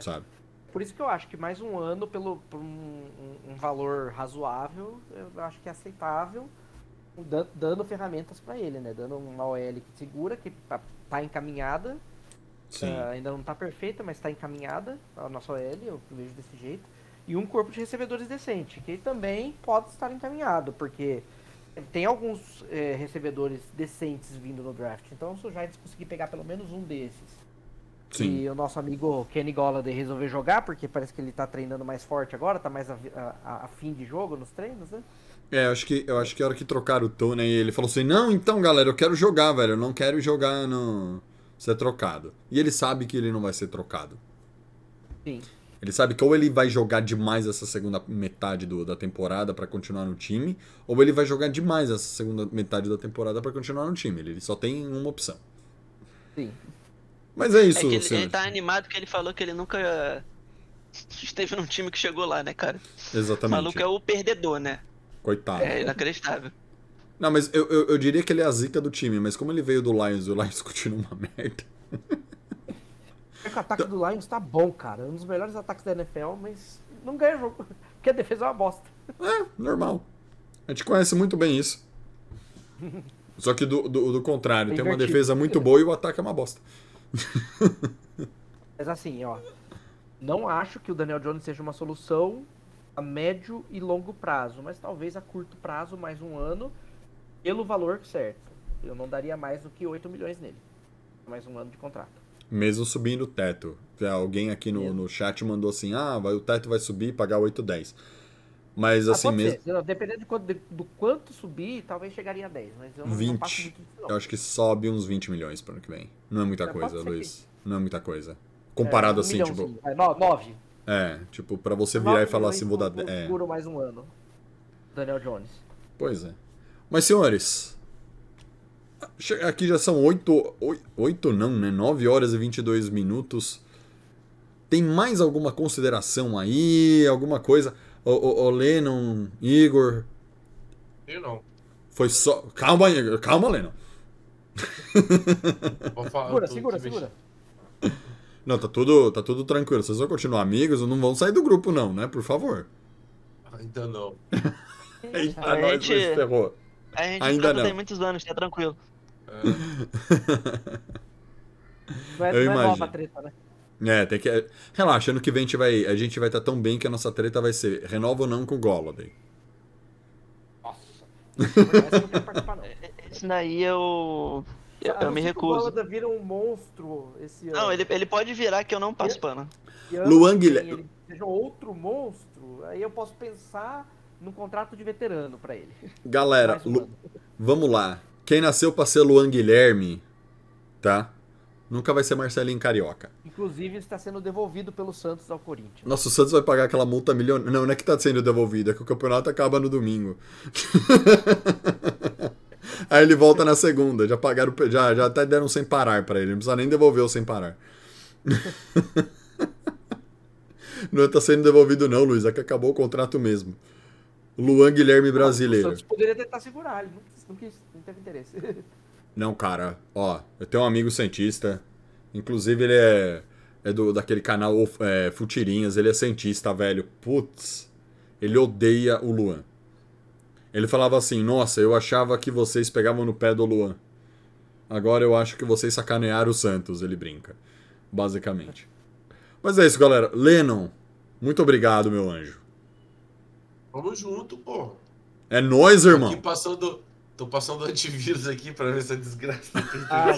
Sabe? 0.00 0.26
Por 0.72 0.82
isso 0.82 0.94
que 0.94 1.00
eu 1.00 1.08
acho 1.08 1.28
que 1.28 1.36
mais 1.36 1.60
um 1.60 1.78
ano, 1.78 2.06
pelo, 2.06 2.38
por 2.50 2.58
um, 2.58 3.04
um- 3.48 3.54
valor 3.56 4.10
razoável, 4.12 4.98
eu 5.14 5.42
acho 5.44 5.60
que 5.60 5.68
é 5.68 5.72
aceitável, 5.72 6.48
dan- 7.16 7.46
dando 7.54 7.84
ferramentas 7.84 8.40
pra 8.40 8.58
ele, 8.58 8.80
né? 8.80 8.92
Dando 8.94 9.16
uma 9.16 9.46
OL 9.46 9.74
que 9.74 9.82
segura, 9.94 10.36
que 10.36 10.50
tá, 10.68 10.80
tá 11.08 11.22
encaminhada, 11.22 11.96
Ah, 12.82 13.10
ainda 13.10 13.30
não 13.30 13.42
tá 13.42 13.54
perfeita, 13.54 14.02
mas 14.02 14.18
tá 14.18 14.30
encaminhada 14.30 14.98
a 15.16 15.28
nossa 15.28 15.52
OL, 15.52 15.58
eu 15.82 16.00
vejo 16.10 16.30
desse 16.30 16.56
jeito. 16.60 16.82
E 17.26 17.36
um 17.36 17.46
corpo 17.46 17.70
de 17.70 17.78
recebedores 17.80 18.26
decente, 18.26 18.80
que 18.80 18.96
também 18.98 19.54
pode 19.62 19.90
estar 19.90 20.10
encaminhado, 20.10 20.72
porque 20.72 21.22
tem 21.92 22.04
alguns 22.04 22.64
eh, 22.70 22.96
recebedores 22.98 23.60
decentes 23.74 24.36
vindo 24.36 24.62
no 24.62 24.72
draft. 24.72 25.04
Então, 25.12 25.36
se 25.36 25.46
o 25.46 25.50
Giants 25.50 25.76
conseguir 25.76 26.06
pegar 26.06 26.26
pelo 26.26 26.44
menos 26.44 26.72
um 26.72 26.82
desses, 26.82 27.42
Sim. 28.10 28.42
e 28.42 28.48
o 28.50 28.54
nosso 28.54 28.78
amigo 28.78 29.26
Kenny 29.32 29.52
Golladay 29.52 29.94
resolver 29.94 30.28
jogar, 30.28 30.62
porque 30.62 30.86
parece 30.88 31.14
que 31.14 31.20
ele 31.20 31.32
tá 31.32 31.46
treinando 31.46 31.84
mais 31.84 32.04
forte 32.04 32.34
agora, 32.34 32.58
tá 32.58 32.68
mais 32.68 32.90
a, 32.90 32.96
a- 33.44 33.64
a 33.64 33.68
fim 33.68 33.92
de 33.94 34.04
jogo 34.04 34.36
nos 34.36 34.50
treinos, 34.50 34.90
né? 34.90 35.02
É, 35.50 35.66
eu 35.66 35.72
acho 35.72 35.86
que 35.86 36.04
eu 36.06 36.18
acho 36.18 36.34
que 36.34 36.42
a 36.42 36.46
hora 36.46 36.54
que 36.54 36.64
trocaram 36.64 37.06
o 37.06 37.10
Tony, 37.10 37.42
ele 37.42 37.72
falou 37.72 37.88
assim: 37.90 38.02
"Não, 38.04 38.30
então, 38.32 38.60
galera, 38.60 38.88
eu 38.88 38.94
quero 38.94 39.14
jogar, 39.14 39.52
velho. 39.52 39.72
Eu 39.72 39.76
não 39.76 39.92
quero 39.92 40.20
jogar 40.20 40.66
no 40.66 41.22
ser 41.64 41.76
trocado". 41.76 42.32
E 42.50 42.58
ele 42.58 42.70
sabe 42.70 43.06
que 43.06 43.16
ele 43.16 43.30
não 43.32 43.40
vai 43.42 43.52
ser 43.52 43.68
trocado. 43.68 44.18
Sim. 45.24 45.40
Ele 45.80 45.90
sabe 45.92 46.14
que 46.14 46.22
ou 46.22 46.34
ele 46.34 46.48
vai 46.48 46.68
jogar 46.68 47.00
demais 47.00 47.46
essa 47.46 47.66
segunda 47.66 48.00
metade 48.06 48.66
do- 48.66 48.84
da 48.84 48.94
temporada 48.94 49.52
pra 49.52 49.66
continuar 49.66 50.04
no 50.04 50.14
time, 50.14 50.56
ou 50.86 51.00
ele 51.02 51.10
vai 51.12 51.26
jogar 51.26 51.48
demais 51.48 51.90
essa 51.90 52.04
segunda 52.04 52.46
metade 52.52 52.88
da 52.88 52.96
temporada 52.96 53.42
pra 53.42 53.50
continuar 53.50 53.86
no 53.86 53.94
time. 53.94 54.20
Ele 54.20 54.40
só 54.40 54.54
tem 54.54 54.86
uma 54.86 55.08
opção. 55.08 55.36
Sim. 56.36 56.52
Mas 57.34 57.54
é 57.54 57.60
É 57.60 57.64
isso, 57.64 57.80
que 57.80 57.86
ele, 57.86 58.22
ele 58.22 58.28
tá 58.30 58.42
animado 58.44 58.88
que 58.88 58.96
ele 58.96 59.06
falou 59.06 59.34
que 59.34 59.42
ele 59.42 59.52
nunca 59.52 60.24
esteve 61.22 61.56
num 61.56 61.66
time 61.66 61.90
que 61.90 61.98
chegou 61.98 62.26
lá, 62.26 62.42
né, 62.44 62.54
cara? 62.54 62.80
O 63.12 63.16
Exatamente. 63.18 63.50
maluco 63.56 63.80
é 63.80 63.86
o 63.86 63.98
perdedor, 63.98 64.60
né? 64.60 64.80
Coitado. 65.22 65.64
É 65.64 65.80
inacreditável. 65.82 66.52
Não, 67.22 67.30
mas 67.30 67.54
eu, 67.54 67.68
eu, 67.68 67.86
eu 67.86 67.98
diria 67.98 68.20
que 68.20 68.32
ele 68.32 68.40
é 68.40 68.44
a 68.44 68.50
zica 68.50 68.80
do 68.80 68.90
time, 68.90 69.20
mas 69.20 69.36
como 69.36 69.52
ele 69.52 69.62
veio 69.62 69.80
do 69.80 69.92
Lions 69.92 70.26
e 70.26 70.30
o 70.32 70.34
Lions 70.34 70.60
continua 70.60 70.98
uma 70.98 71.20
merda. 71.36 71.62
É 73.44 73.48
que 73.48 73.54
o 73.54 73.60
ataque 73.60 73.84
do 73.84 73.94
Lions 73.94 74.26
tá 74.26 74.40
bom, 74.40 74.72
cara. 74.72 75.04
Um 75.04 75.14
dos 75.14 75.24
melhores 75.24 75.54
ataques 75.54 75.84
da 75.84 75.92
NFL, 75.92 76.32
mas 76.40 76.82
não 77.04 77.16
ganha 77.16 77.38
jogo. 77.38 77.64
Porque 77.94 78.10
a 78.10 78.12
defesa 78.12 78.44
é 78.44 78.48
uma 78.48 78.54
bosta. 78.54 78.90
É, 79.20 79.46
normal. 79.56 80.04
A 80.66 80.72
gente 80.72 80.84
conhece 80.84 81.14
muito 81.14 81.36
bem 81.36 81.56
isso. 81.56 81.86
Só 83.38 83.54
que 83.54 83.64
do, 83.64 83.88
do, 83.88 84.14
do 84.14 84.20
contrário, 84.20 84.72
É 84.72 84.74
tem 84.74 84.84
uma 84.84 84.96
defesa 84.96 85.32
muito 85.32 85.60
boa 85.60 85.78
e 85.78 85.84
o 85.84 85.92
ataque 85.92 86.18
é 86.18 86.22
uma 86.22 86.34
bosta. 86.34 86.60
Mas 88.76 88.88
assim, 88.88 89.24
ó. 89.24 89.38
Não 90.20 90.48
acho 90.48 90.80
que 90.80 90.90
o 90.90 90.94
Daniel 90.94 91.20
Jones 91.20 91.44
seja 91.44 91.62
uma 91.62 91.72
solução 91.72 92.44
a 92.96 93.00
médio 93.00 93.64
e 93.70 93.78
longo 93.78 94.12
prazo, 94.12 94.60
mas 94.60 94.76
talvez 94.76 95.16
a 95.16 95.20
curto 95.20 95.56
prazo, 95.56 95.96
mais 95.96 96.20
um 96.20 96.36
ano, 96.36 96.70
pelo 97.42 97.64
valor 97.64 98.00
certo. 98.04 98.40
Eu 98.82 98.94
não 98.94 99.08
daria 99.08 99.36
mais 99.36 99.62
do 99.62 99.70
que 99.70 99.86
8 99.86 100.08
milhões 100.08 100.38
nele. 100.38 100.56
Mais 101.26 101.46
um 101.46 101.56
ano 101.58 101.70
de 101.70 101.76
contrato. 101.76 102.10
Mesmo 102.50 102.84
subindo 102.84 103.22
o 103.22 103.26
teto. 103.26 103.76
Alguém 104.10 104.50
aqui 104.50 104.72
no, 104.72 104.92
no 104.92 105.08
chat 105.08 105.44
mandou 105.44 105.70
assim: 105.70 105.94
ah, 105.94 106.18
vai, 106.18 106.32
o 106.34 106.40
teto 106.40 106.68
vai 106.68 106.78
subir 106.80 107.08
e 107.08 107.12
pagar 107.12 107.38
8, 107.38 107.62
10. 107.62 107.94
Mas 108.74 109.06
assim 109.08 109.28
ah, 109.28 109.30
pode 109.30 109.42
mesmo. 109.44 109.62
ser. 109.62 109.82
Dependendo 109.82 110.18
de 110.20 110.24
quanto, 110.26 110.44
de- 110.46 110.60
do 110.70 110.84
quanto 110.96 111.32
subir, 111.32 111.82
talvez 111.86 112.12
chegaria 112.12 112.46
a 112.46 112.48
10. 112.48 112.72
Mas 112.78 112.90
eu 112.98 113.06
não, 113.06 113.14
não 113.16 113.36
passo 113.36 113.56
20. 113.56 113.64
muito 113.64 113.76
disso, 113.76 114.00
não. 114.02 114.08
Eu 114.10 114.16
acho 114.16 114.28
que 114.28 114.36
sobe 114.36 114.90
uns 114.90 115.04
20 115.04 115.30
milhões 115.30 115.60
para 115.60 115.74
ano 115.74 115.80
que 115.82 115.90
vem. 115.90 116.10
Não 116.30 116.42
é 116.42 116.44
muita 116.44 116.64
É, 116.64 116.66
coisa, 116.68 116.96
que- 116.98 117.08
Luiz. 117.08 117.46
Não 117.64 117.76
é 117.76 117.78
muita 117.78 118.00
coisa. 118.00 118.36
Comparado 118.74 119.18
É, 119.20 119.22
um 119.22 119.26
assim, 119.26 119.36
tipo. 119.42 119.50
milhãozinho. 119.52 119.78
Vai, 119.82 119.94
no- 119.94 120.18
nove. 120.18 120.56
É, 120.86 121.20
tipo, 121.30 121.56
pra 121.56 121.74
você 121.76 122.00
virar 122.00 122.22
e 122.22 122.26
falar 122.26 122.48
assim, 122.48 122.64
vou 122.64 122.76
dar. 122.76 122.90
por- 122.90 123.04
por 123.04 123.10
É, 123.10 123.22
seguro 123.22 123.46
mais 123.46 123.66
um 123.66 123.78
ano. 123.78 124.04
Daniel 124.96 125.20
Jones. 125.20 125.48
pois 125.96 126.24
é. 126.24 126.34
Mas 126.92 127.06
senhores. 127.06 127.74
Aqui 129.44 129.66
já 129.66 129.78
são 129.78 130.04
8. 130.04 130.54
8 130.94 131.32
não, 131.32 131.48
né? 131.50 131.70
9 131.70 132.06
horas 132.06 132.34
e 132.34 132.36
22 132.38 132.90
minutos. 132.90 133.62
Tem 134.68 134.82
mais 134.82 135.18
alguma 135.18 135.50
consideração 135.50 136.38
aí? 136.38 137.06
Alguma 137.06 137.40
coisa? 137.40 137.72
Ô, 138.04 138.10
ô, 138.12 138.44
ô 138.44 138.50
Lennon, 138.50 139.28
Igor. 139.40 140.04
Eu 141.08 141.22
não. 141.22 141.40
Foi 141.90 142.10
só. 142.10 142.42
Calma, 142.54 142.90
Igor. 142.90 143.18
Calma, 143.20 143.48
Lennon. 143.48 143.70
Vou 145.94 146.04
falar, 146.10 146.26
Segura, 146.26 146.46
segura, 146.46 146.78
segura. 146.78 147.12
Não, 148.44 148.58
tá 148.58 148.66
tudo, 148.66 149.10
tá 149.12 149.22
tudo 149.22 149.44
tranquilo. 149.44 149.82
Vocês 149.84 149.98
vão 149.98 150.08
continuar 150.08 150.42
amigos, 150.42 150.80
não 150.80 151.00
vão 151.00 151.14
sair 151.14 151.30
do 151.30 151.44
grupo, 151.44 151.70
não, 151.70 151.92
né? 151.94 152.08
Por 152.08 152.24
favor. 152.24 152.66
Ainda 153.52 153.86
não. 153.86 154.16
Eita, 155.14 155.40
A 155.40 155.60
nós 155.60 155.84
gente- 155.84 156.06
nos 156.08 156.16
ferrou. 156.16 156.56
A 156.94 157.02
gente 157.04 157.22
Ainda 157.22 157.52
não. 157.54 157.62
tem 157.62 157.72
muitos 157.72 158.00
anos, 158.00 158.22
tá 158.24 158.34
tranquilo. 158.34 158.76
É, 159.28 159.32
Não 162.18 162.26
é, 162.26 162.36
Eu 162.36 162.44
não 162.46 162.60
é 162.60 162.64
nova 162.64 162.84
a 162.84 162.88
treta, 162.88 163.22
né? 163.22 163.32
É, 163.84 164.06
tem 164.06 164.18
que. 164.18 164.46
Relaxa, 164.72 165.10
ano 165.10 165.20
que 165.20 165.30
vem 165.32 165.40
a 165.40 165.46
gente 165.46 165.56
vai 165.56 165.84
a 165.86 165.96
gente 165.96 166.18
vai 166.20 166.28
estar 166.28 166.40
tão 166.40 166.60
bem 166.60 166.78
que 166.78 166.86
a 166.86 166.90
nossa 166.90 167.10
treta 167.10 167.40
vai 167.40 167.52
ser 167.52 167.84
renova 167.84 168.22
ou 168.22 168.28
não 168.28 168.46
com 168.46 168.54
o 168.54 168.58
Golladay. 168.58 169.12
Nossa. 170.62 171.04
Esse 173.10 173.26
daí 173.26 173.62
eu. 173.62 174.44
Eu, 174.80 174.94
eu 174.94 175.10
me 175.12 175.20
que 175.20 175.26
O 175.26 175.28
recuso. 175.28 175.58
Golladay 175.58 175.84
vira 175.86 176.08
um 176.08 176.20
monstro 176.22 177.14
esse 177.20 177.48
ano. 177.48 177.56
Não, 177.56 177.72
ele, 177.72 177.84
ele 177.90 178.06
pode 178.06 178.32
virar 178.34 178.62
que 178.64 178.74
eu 178.74 178.80
não 178.80 178.94
passo 178.94 179.18
pano. 179.18 179.48
ano 179.92 180.08
Luan 180.08 180.38
Guilherme. 180.38 180.70
ele 180.72 180.86
seja 181.08 181.24
outro 181.24 181.74
monstro, 181.74 182.64
aí 182.64 182.80
eu 182.80 182.90
posso 182.90 183.12
pensar 183.14 183.86
num 184.22 184.32
contrato 184.32 184.76
de 184.76 184.84
veterano 184.84 185.38
pra 185.38 185.56
ele. 185.56 185.72
Galera, 186.04 186.60
um 186.64 186.86
vamos 187.38 187.68
lá. 187.68 188.00
Quem 188.24 188.40
nasceu 188.40 188.72
pra 188.72 188.86
ser 188.86 189.00
Luan 189.00 189.28
Guilherme, 189.28 190.00
tá? 190.80 191.12
Nunca 191.68 191.92
vai 191.92 192.04
ser 192.04 192.14
Marcelinho 192.14 192.58
Carioca. 192.58 193.10
Inclusive, 193.24 193.78
está 193.78 193.98
sendo 193.98 194.20
devolvido 194.20 194.70
pelo 194.70 194.92
Santos 194.92 195.30
ao 195.30 195.38
Corinthians. 195.38 195.84
Nossa, 195.84 196.08
o 196.08 196.10
Santos 196.10 196.32
vai 196.32 196.42
pagar 196.42 196.64
aquela 196.64 196.84
multa 196.84 197.14
milionária. 197.14 197.50
Não, 197.50 197.64
não 197.64 197.72
é 197.72 197.74
que 197.74 197.82
tá 197.82 197.98
sendo 197.98 198.22
devolvido, 198.22 198.70
é 198.70 198.74
que 198.74 198.82
o 198.82 198.84
campeonato 198.84 199.30
acaba 199.30 199.58
no 199.58 199.70
domingo. 199.70 200.18
Aí 202.90 203.02
ele 203.02 203.14
volta 203.14 203.44
na 203.44 203.56
segunda. 203.56 204.06
Já 204.06 204.18
pagaram, 204.18 204.54
já, 204.68 204.94
já 204.94 205.06
até 205.06 205.24
deram 205.24 205.48
sem 205.48 205.64
parar 205.64 206.04
pra 206.04 206.20
ele. 206.20 206.32
Não 206.32 206.36
precisa 206.36 206.56
nem 206.56 206.68
devolver 206.68 207.02
o 207.02 207.08
sem 207.08 207.24
parar. 207.24 207.56
Não 210.90 211.08
tá 211.08 211.20
sendo 211.20 211.44
devolvido, 211.44 211.88
não, 211.88 212.02
Luiz. 212.02 212.24
É 212.24 212.32
que 212.32 212.40
acabou 212.40 212.70
o 212.70 212.74
contrato 212.74 213.18
mesmo. 213.18 213.54
Luan 214.38 214.72
Guilherme 214.72 215.10
O 215.10 215.12
brasileiro. 215.12 215.68
Santos 215.68 215.82
poderia 215.82 216.14
tentar 216.14 216.40
segurar, 216.40 216.82
ele 216.82 216.92
não, 216.94 217.02
não, 217.28 217.36
quis, 217.36 217.60
não 217.74 217.82
teve 217.82 218.00
interesse. 218.00 218.36
Não, 219.14 219.34
cara, 219.34 219.78
ó, 219.94 220.22
eu 220.40 220.46
tenho 220.46 220.62
um 220.62 220.66
amigo 220.66 220.90
cientista, 220.90 221.62
inclusive 222.14 222.64
ele 222.64 222.72
é, 222.72 223.22
é 223.62 223.70
do, 223.70 223.92
daquele 223.92 224.22
canal 224.22 224.54
é, 224.80 225.10
Futirinhas, 225.10 225.76
ele 225.76 225.90
é 225.90 225.92
cientista, 225.92 226.54
velho. 226.54 226.88
Putz, 226.98 227.70
ele 228.22 228.38
odeia 228.38 228.98
o 229.04 229.12
Luan. 229.12 229.44
Ele 230.52 230.66
falava 230.66 230.96
assim, 230.96 231.22
nossa, 231.22 231.60
eu 231.60 231.74
achava 231.74 232.16
que 232.16 232.30
vocês 232.30 232.70
pegavam 232.70 233.04
no 233.04 233.12
pé 233.12 233.34
do 233.34 233.44
Luan. 233.44 233.76
Agora 234.68 235.04
eu 235.04 235.14
acho 235.14 235.36
que 235.36 235.44
vocês 235.44 235.74
sacanearam 235.74 236.30
o 236.30 236.34
Santos, 236.34 236.80
ele 236.80 236.96
brinca. 236.96 237.36
Basicamente. 237.92 238.66
Mas 239.42 239.58
é 239.58 239.66
isso, 239.66 239.78
galera. 239.78 240.10
Lennon, 240.14 240.70
muito 241.20 241.42
obrigado, 241.42 241.90
meu 241.90 242.10
anjo. 242.10 242.41
Vamos 243.72 243.98
junto, 243.98 244.36
pô. 244.36 244.72
É 245.30 245.40
nóis, 245.40 245.86
Aqui 245.86 245.94
irmão. 245.94 246.20
passando. 246.20 246.80
Tô 247.16 247.26
passando 247.26 247.64
antivírus 247.64 248.26
aqui 248.26 248.52
pra 248.52 248.70
ver 248.70 248.78
essa 248.78 248.96
desgraça 248.96 249.50
Ah, 249.90 250.12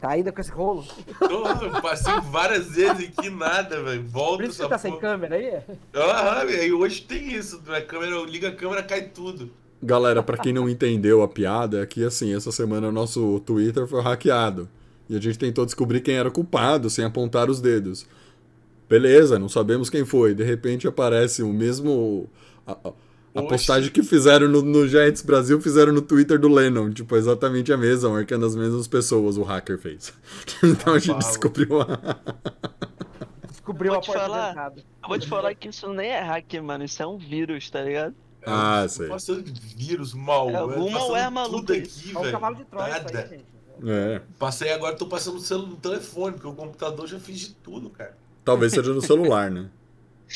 tá 0.00 0.10
ainda 0.10 0.30
com 0.30 0.40
esse 0.40 0.50
rolo? 0.50 0.84
Tô, 1.18 1.80
passei 1.80 2.12
várias 2.30 2.72
vezes 2.72 3.08
aqui, 3.08 3.30
nada, 3.30 3.82
velho. 3.82 4.04
Volta 4.08 4.36
Por 4.42 4.44
isso 4.44 4.62
que 4.62 4.68
tá 4.68 4.78
sem 4.78 4.90
porra. 4.92 5.00
câmera 5.00 5.34
aí? 5.36 5.60
Aham, 5.94 6.44
e 6.50 6.72
hoje 6.72 7.02
tem 7.02 7.32
isso. 7.34 7.62
A 7.68 7.80
câmera, 7.80 8.12
eu 8.12 8.24
ligo 8.24 8.46
a 8.46 8.52
câmera, 8.52 8.82
cai 8.82 9.02
tudo. 9.08 9.50
Galera, 9.82 10.22
pra 10.22 10.36
quem 10.36 10.52
não 10.52 10.68
entendeu 10.68 11.22
a 11.22 11.28
piada, 11.28 11.82
é 11.82 11.86
que 11.86 12.04
assim, 12.04 12.34
essa 12.34 12.52
semana 12.52 12.88
o 12.88 12.92
nosso 12.92 13.40
Twitter 13.40 13.86
foi 13.88 14.00
hackeado. 14.02 14.68
E 15.08 15.16
a 15.16 15.20
gente 15.20 15.38
tentou 15.38 15.64
descobrir 15.64 16.00
quem 16.02 16.14
era 16.14 16.28
o 16.28 16.32
culpado, 16.32 16.88
sem 16.88 17.04
apontar 17.04 17.50
os 17.50 17.60
dedos. 17.60 18.06
Beleza, 18.92 19.38
não 19.38 19.48
sabemos 19.48 19.88
quem 19.88 20.04
foi. 20.04 20.34
De 20.34 20.44
repente 20.44 20.86
aparece 20.86 21.42
o 21.42 21.52
mesmo. 21.52 22.28
A, 22.66 22.72
a- 22.72 22.92
a 23.34 23.42
postagem 23.44 23.90
que 23.90 24.02
fizeram 24.02 24.46
no, 24.46 24.60
no 24.60 24.86
Giants 24.86 25.22
Brasil 25.22 25.58
fizeram 25.58 25.90
no 25.90 26.02
Twitter 26.02 26.38
do 26.38 26.48
Lennon. 26.48 26.90
Tipo, 26.90 27.16
exatamente 27.16 27.72
a 27.72 27.78
mesma, 27.78 28.10
marcando 28.10 28.44
as 28.44 28.54
mesmas 28.54 28.86
pessoas 28.86 29.38
o 29.38 29.42
hacker 29.42 29.78
fez. 29.78 30.12
então 30.62 30.92
a 30.92 30.98
gente 30.98 31.16
descobriu 31.16 31.80
a. 31.80 31.86
Descobriu 33.48 33.92
Vou 33.92 34.00
a 34.00 34.02
falar. 34.02 34.72
Eu 34.76 35.08
vou 35.08 35.18
te 35.18 35.26
falar 35.26 35.54
que 35.54 35.68
isso 35.68 35.90
nem 35.94 36.10
é 36.10 36.20
hack, 36.20 36.52
mano. 36.62 36.84
Isso 36.84 37.02
é 37.02 37.06
um 37.06 37.16
vírus, 37.16 37.70
tá 37.70 37.80
ligado? 37.82 38.14
É, 38.42 38.50
Ah, 38.50 38.82
tô 38.82 38.88
sei. 38.90 39.08
Passando 39.08 39.42
de 39.42 39.60
vírus, 39.76 40.12
mal. 40.12 40.50
É, 40.50 40.56
algum 40.56 40.74
passando 40.74 40.92
malware 40.92 41.30
maluco 41.30 41.72
aqui, 41.72 42.12
É 42.14 42.18
um 42.18 42.20
velho. 42.20 42.32
cavalo 42.32 42.56
de 42.56 42.64
Troia 42.64 42.90
isso 42.98 43.04
Nada. 43.04 43.18
aí, 43.18 43.28
gente. 43.30 43.44
É. 43.84 44.20
Passei 44.38 44.70
agora, 44.72 44.94
tô 44.94 45.06
passando 45.06 45.40
no, 45.66 45.76
telefone, 45.76 46.34
porque 46.34 46.46
o 46.48 46.54
computador 46.54 47.06
já 47.06 47.18
fiz 47.18 47.40
de 47.40 47.54
tudo, 47.54 47.88
cara. 47.88 48.14
Talvez 48.44 48.72
seja 48.72 48.92
no 48.92 49.00
celular, 49.00 49.50
né? 49.50 49.70